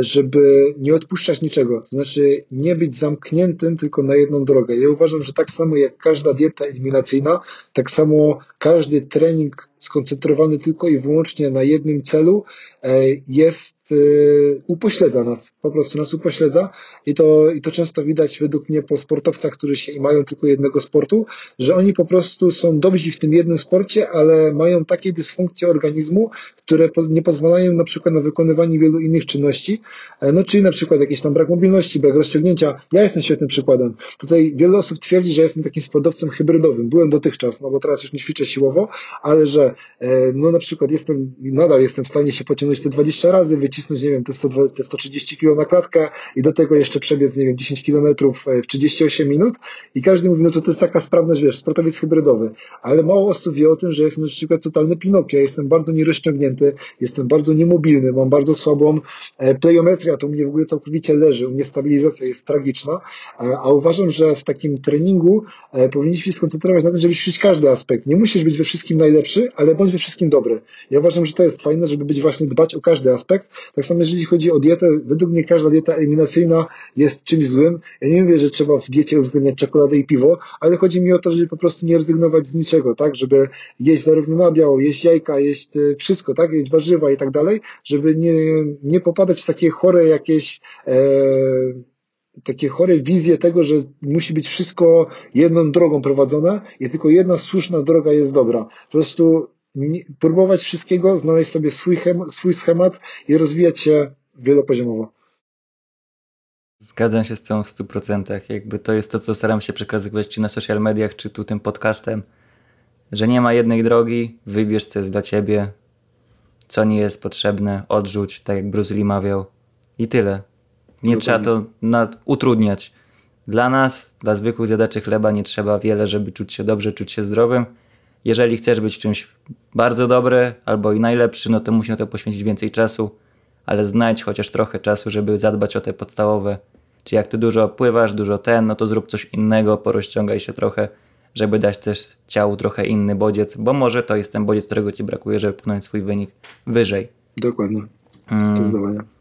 żeby 0.00 0.74
nie 0.78 0.94
odpuszczać 0.94 1.40
niczego, 1.40 1.80
to 1.80 1.88
znaczy 1.88 2.44
nie 2.50 2.76
być 2.76 2.94
zamkniętym 2.94 3.76
tylko 3.76 4.02
na 4.02 4.16
jedną 4.16 4.44
drogę. 4.44 4.76
Ja 4.76 4.90
uważam, 4.90 5.22
że 5.22 5.32
tak 5.32 5.50
samo 5.50 5.76
jak 5.76 5.96
każda 5.96 6.34
dieta 6.34 6.64
eliminacyjna, 6.64 7.40
tak 7.72 7.90
samo 7.90 8.38
każdy 8.58 9.00
trening 9.00 9.67
skoncentrowany 9.78 10.58
tylko 10.58 10.88
i 10.88 10.98
wyłącznie 10.98 11.50
na 11.50 11.62
jednym 11.62 12.02
celu 12.02 12.44
e, 12.82 13.04
jest, 13.28 13.92
e, 13.92 13.96
upośledza 14.66 15.24
nas, 15.24 15.52
po 15.62 15.70
prostu 15.70 15.98
nas 15.98 16.14
upośledza 16.14 16.70
i 17.06 17.14
to, 17.14 17.50
i 17.50 17.60
to 17.60 17.70
często 17.70 18.04
widać 18.04 18.38
według 18.40 18.68
mnie 18.68 18.82
po 18.82 18.96
sportowcach, 18.96 19.52
którzy 19.52 19.76
się 19.76 20.00
mają 20.00 20.24
tylko 20.24 20.46
jednego 20.46 20.80
sportu, 20.80 21.26
że 21.58 21.76
oni 21.76 21.92
po 21.92 22.04
prostu 22.04 22.50
są 22.50 22.80
dobrzy 22.80 23.12
w 23.12 23.18
tym 23.18 23.32
jednym 23.32 23.58
sporcie, 23.58 24.10
ale 24.10 24.52
mają 24.52 24.84
takie 24.84 25.12
dysfunkcje 25.12 25.68
organizmu, 25.68 26.30
które 26.56 26.88
nie 27.08 27.22
pozwalają 27.22 27.72
na 27.72 27.84
przykład 27.84 28.14
na 28.14 28.20
wykonywanie 28.20 28.78
wielu 28.78 29.00
innych 29.00 29.26
czynności, 29.26 29.80
e, 30.20 30.32
no 30.32 30.44
czyli 30.44 30.62
na 30.62 30.70
przykład 30.70 31.00
jakiś 31.00 31.20
tam 31.20 31.32
brak 31.34 31.48
mobilności, 31.48 32.00
brak 32.00 32.14
rozciągnięcia. 32.14 32.80
Ja 32.92 33.02
jestem 33.02 33.22
świetnym 33.22 33.48
przykładem. 33.48 33.94
Tutaj 34.18 34.52
wiele 34.56 34.78
osób 34.78 34.98
twierdzi, 34.98 35.32
że 35.32 35.42
jestem 35.42 35.64
takim 35.64 35.82
sportowcem 35.82 36.28
hybrydowym. 36.30 36.88
Byłem 36.88 37.10
dotychczas, 37.10 37.60
no 37.60 37.70
bo 37.70 37.80
teraz 37.80 38.02
już 38.02 38.12
nie 38.12 38.18
ćwiczę 38.18 38.46
siłowo, 38.46 38.88
ale 39.22 39.46
że 39.46 39.67
E, 40.00 40.32
no 40.34 40.50
na 40.50 40.58
przykład 40.58 40.90
jestem, 40.90 41.34
nadal 41.40 41.82
jestem 41.82 42.04
w 42.04 42.08
stanie 42.08 42.32
się 42.32 42.44
pociągnąć 42.44 42.80
te 42.80 42.88
20 42.88 43.32
razy, 43.32 43.56
wycisnąć, 43.56 44.02
nie 44.02 44.10
wiem, 44.10 44.24
te, 44.24 44.32
100, 44.32 44.48
te 44.76 44.84
130 44.84 45.36
kg 45.36 45.56
na 45.56 45.64
klatkę 45.64 46.08
i 46.36 46.42
do 46.42 46.52
tego 46.52 46.74
jeszcze 46.74 47.00
przebiec, 47.00 47.36
nie 47.36 47.46
wiem, 47.46 47.56
10 47.58 47.84
km 47.84 48.06
e, 48.46 48.62
w 48.62 48.66
38 48.66 49.28
minut. 49.28 49.54
I 49.94 50.02
każdy 50.02 50.28
mówi, 50.28 50.42
no 50.42 50.50
to 50.50 50.60
to 50.60 50.70
jest 50.70 50.80
taka 50.80 51.00
sprawność, 51.00 51.42
wiesz, 51.42 51.58
sportowiec 51.58 51.98
hybrydowy, 51.98 52.50
ale 52.82 53.02
mało 53.02 53.30
osób 53.30 53.54
wie 53.54 53.70
o 53.70 53.76
tym, 53.76 53.92
że 53.92 54.02
jestem 54.02 54.24
na 54.24 54.30
przykład 54.30 54.62
totalny 54.62 54.96
Pinokio, 54.96 55.38
jestem 55.38 55.68
bardzo 55.68 55.92
nierozciągnięty, 55.92 56.72
jestem 57.00 57.28
bardzo 57.28 57.54
niemobilny, 57.54 58.12
mam 58.12 58.28
bardzo 58.28 58.54
słabą 58.54 59.00
e, 59.38 59.54
plejometrię, 59.54 60.16
to 60.16 60.26
u 60.26 60.30
mnie 60.30 60.44
w 60.44 60.48
ogóle 60.48 60.64
całkowicie 60.64 61.14
leży, 61.14 61.48
u 61.48 61.50
mnie 61.50 61.64
stabilizacja 61.64 62.26
jest 62.26 62.46
tragiczna, 62.46 63.00
a 63.62 63.72
uważam, 63.72 64.10
że 64.10 64.34
w 64.34 64.44
takim 64.44 64.78
treningu 64.78 65.44
powinniśmy 65.92 66.32
się 66.32 66.36
skoncentrować 66.36 66.84
na 66.84 66.90
tym, 66.90 67.00
żeby 67.00 67.14
ćwiczyć 67.14 67.38
każdy 67.38 67.70
aspekt. 67.70 68.06
Nie 68.06 68.16
musisz 68.16 68.44
być 68.44 68.58
we 68.58 68.64
wszystkim 68.64 68.98
najlepszy, 68.98 69.48
ale 69.58 69.74
bądź 69.74 69.92
we 69.92 69.98
wszystkim 69.98 70.28
dobry. 70.28 70.60
Ja 70.90 70.98
uważam, 71.00 71.26
że 71.26 71.32
to 71.32 71.42
jest 71.42 71.62
fajne, 71.62 71.86
żeby 71.86 72.04
być 72.04 72.20
właśnie 72.20 72.46
dbać 72.46 72.74
o 72.74 72.80
każdy 72.80 73.12
aspekt. 73.12 73.50
Tak 73.74 73.84
samo 73.84 74.00
jeżeli 74.00 74.24
chodzi 74.24 74.50
o 74.50 74.58
dietę, 74.58 74.86
według 75.04 75.30
mnie 75.30 75.44
każda 75.44 75.70
dieta 75.70 75.94
eliminacyjna 75.94 76.66
jest 76.96 77.24
czymś 77.24 77.46
złym. 77.46 77.80
Ja 78.00 78.08
nie 78.08 78.22
mówię, 78.22 78.38
że 78.38 78.50
trzeba 78.50 78.78
w 78.78 78.90
diecie 78.90 79.20
uwzględniać 79.20 79.54
czekoladę 79.54 79.96
i 79.96 80.06
piwo, 80.06 80.38
ale 80.60 80.76
chodzi 80.76 81.00
mi 81.00 81.12
o 81.12 81.18
to, 81.18 81.32
żeby 81.32 81.48
po 81.48 81.56
prostu 81.56 81.86
nie 81.86 81.98
rezygnować 81.98 82.46
z 82.46 82.54
niczego, 82.54 82.94
tak? 82.94 83.16
Żeby 83.16 83.48
jeść 83.80 84.04
zarówno 84.04 84.36
nabiał, 84.36 84.80
jeść 84.80 85.04
jajka, 85.04 85.40
jeść 85.40 85.76
e, 85.76 85.96
wszystko, 85.96 86.34
tak? 86.34 86.52
Jeść 86.52 86.70
warzywa 86.70 87.10
i 87.10 87.16
tak 87.16 87.30
dalej, 87.30 87.60
żeby 87.84 88.14
nie, 88.14 88.32
nie 88.82 89.00
popadać 89.00 89.42
w 89.42 89.46
takie 89.46 89.70
chore 89.70 90.04
jakieś 90.04 90.60
e, 90.86 90.98
takie 92.44 92.68
chore 92.68 92.98
wizje 92.98 93.38
tego, 93.38 93.64
że 93.64 93.74
musi 94.02 94.34
być 94.34 94.48
wszystko 94.48 95.06
jedną 95.34 95.72
drogą 95.72 96.02
prowadzone 96.02 96.60
i 96.80 96.90
tylko 96.90 97.08
jedna 97.08 97.36
słuszna 97.36 97.82
droga 97.82 98.12
jest 98.12 98.34
dobra. 98.34 98.64
Po 98.64 98.92
prostu 98.92 99.48
próbować 100.18 100.60
wszystkiego, 100.60 101.18
znaleźć 101.18 101.50
sobie 101.50 101.70
swój, 101.70 101.98
swój 102.30 102.54
schemat 102.54 103.00
i 103.28 103.38
rozwijać 103.38 103.80
się 103.80 104.14
wielopoziomowo. 104.38 105.12
Zgadzam 106.78 107.24
się 107.24 107.36
z 107.36 107.42
tą 107.42 107.62
w 107.62 107.68
100%. 107.68 108.40
Jakby 108.48 108.78
to 108.78 108.92
jest 108.92 109.10
to, 109.10 109.20
co 109.20 109.34
staram 109.34 109.60
się 109.60 109.72
przekazywać 109.72 110.28
czy 110.28 110.40
na 110.40 110.48
social 110.48 110.80
mediach, 110.80 111.16
czy 111.16 111.30
tu 111.30 111.44
tym 111.44 111.60
podcastem, 111.60 112.22
że 113.12 113.28
nie 113.28 113.40
ma 113.40 113.52
jednej 113.52 113.82
drogi, 113.82 114.38
wybierz 114.46 114.86
co 114.86 114.98
jest 114.98 115.12
dla 115.12 115.22
ciebie, 115.22 115.72
co 116.68 116.84
nie 116.84 116.98
jest 116.98 117.22
potrzebne, 117.22 117.82
odrzuć, 117.88 118.40
tak 118.40 118.56
jak 118.56 118.70
Bruce 118.70 118.94
Lee 118.94 119.04
mawiał 119.04 119.46
i 119.98 120.08
tyle. 120.08 120.42
Nie 121.02 121.16
trzeba 121.16 121.38
to 121.38 121.64
nad, 121.82 122.18
utrudniać. 122.24 122.92
Dla 123.48 123.70
nas, 123.70 124.14
dla 124.20 124.34
zwykłych 124.34 124.66
zjadaczy 124.66 125.00
chleba 125.00 125.30
nie 125.30 125.42
trzeba 125.42 125.78
wiele, 125.78 126.06
żeby 126.06 126.32
czuć 126.32 126.52
się 126.52 126.64
dobrze, 126.64 126.92
czuć 126.92 127.12
się 127.12 127.24
zdrowym 127.24 127.66
jeżeli 128.24 128.56
chcesz 128.56 128.80
być 128.80 128.96
w 128.96 128.98
czymś 128.98 129.28
bardzo 129.74 130.06
dobry 130.06 130.54
albo 130.64 130.92
i 130.92 131.00
najlepszy, 131.00 131.50
no 131.50 131.60
to 131.60 131.72
musisz 131.72 131.90
na 131.90 131.96
to 131.96 132.06
poświęcić 132.06 132.44
więcej 132.44 132.70
czasu, 132.70 133.10
ale 133.66 133.84
znajdź 133.84 134.22
chociaż 134.22 134.50
trochę 134.50 134.78
czasu, 134.78 135.10
żeby 135.10 135.38
zadbać 135.38 135.76
o 135.76 135.80
te 135.80 135.92
podstawowe. 135.92 136.58
Czy 137.04 137.14
jak 137.14 137.26
ty 137.26 137.38
dużo 137.38 137.68
pływasz, 137.68 138.12
dużo 138.12 138.38
ten, 138.38 138.66
no 138.66 138.74
to 138.74 138.86
zrób 138.86 139.06
coś 139.06 139.24
innego, 139.24 139.76
porozciągaj 139.76 140.40
się 140.40 140.52
trochę, 140.52 140.88
żeby 141.34 141.58
dać 141.58 141.78
też 141.78 142.16
ciału 142.26 142.56
trochę 142.56 142.86
inny 142.86 143.14
bodziec, 143.14 143.56
bo 143.56 143.72
może 143.72 144.02
to 144.02 144.16
jest 144.16 144.32
ten 144.32 144.46
bodziec, 144.46 144.64
którego 144.64 144.92
ci 144.92 145.04
brakuje, 145.04 145.38
żeby 145.38 145.54
pchnąć 145.54 145.84
swój 145.84 146.02
wynik 146.02 146.30
wyżej. 146.66 147.08
Dokładnie. 147.36 147.82
Zdecydowanie. 148.42 149.17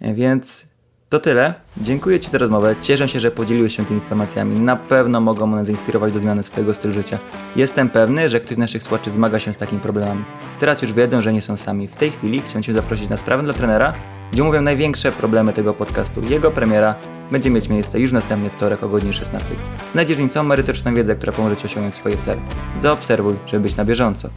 Więc 0.00 0.70
to 1.08 1.18
tyle. 1.18 1.54
Dziękuję 1.76 2.20
Ci 2.20 2.30
za 2.30 2.38
rozmowę. 2.38 2.76
Cieszę 2.82 3.08
się, 3.08 3.20
że 3.20 3.30
podzieliłeś 3.30 3.76
się 3.76 3.84
tymi 3.84 4.00
informacjami. 4.00 4.60
Na 4.60 4.76
pewno 4.76 5.20
mogą 5.20 5.44
one 5.44 5.64
zainspirować 5.64 6.12
do 6.12 6.20
zmiany 6.20 6.42
swojego 6.42 6.74
stylu 6.74 6.94
życia. 6.94 7.18
Jestem 7.56 7.90
pewny, 7.90 8.28
że 8.28 8.40
ktoś 8.40 8.54
z 8.54 8.58
naszych 8.58 8.82
słuchaczy 8.82 9.10
zmaga 9.10 9.38
się 9.38 9.52
z 9.52 9.56
takimi 9.56 9.80
problemami. 9.80 10.24
Teraz 10.60 10.82
już 10.82 10.92
wiedzą, 10.92 11.20
że 11.20 11.32
nie 11.32 11.42
są 11.42 11.56
sami. 11.56 11.88
W 11.88 11.96
tej 11.96 12.10
chwili 12.10 12.42
chciałem 12.42 12.62
Cię 12.62 12.72
zaprosić 12.72 13.08
na 13.08 13.16
sprawę 13.16 13.42
dla 13.42 13.54
trenera, 13.54 13.92
gdzie 14.32 14.42
mówią 14.42 14.62
największe 14.62 15.12
problemy 15.12 15.52
tego 15.52 15.74
podcastu. 15.74 16.22
Jego 16.28 16.50
premiera 16.50 16.94
będzie 17.30 17.50
mieć 17.50 17.68
miejsce 17.68 18.00
już 18.00 18.12
następny 18.12 18.50
wtorek 18.50 18.82
o 18.82 18.88
godzinie 18.88 19.12
16. 19.12 19.48
Znajdziesz 19.92 20.16
w 20.16 20.20
nim 20.20 20.28
całą 20.28 20.46
merytoryczną 20.46 20.94
wiedzę, 20.94 21.14
która 21.14 21.32
pomoże 21.32 21.56
Ci 21.56 21.66
osiągnąć 21.66 21.94
swoje 21.94 22.16
cele. 22.16 22.40
Zaobserwuj, 22.76 23.34
żeby 23.46 23.62
być 23.62 23.76
na 23.76 23.84
bieżąco. 23.84 24.30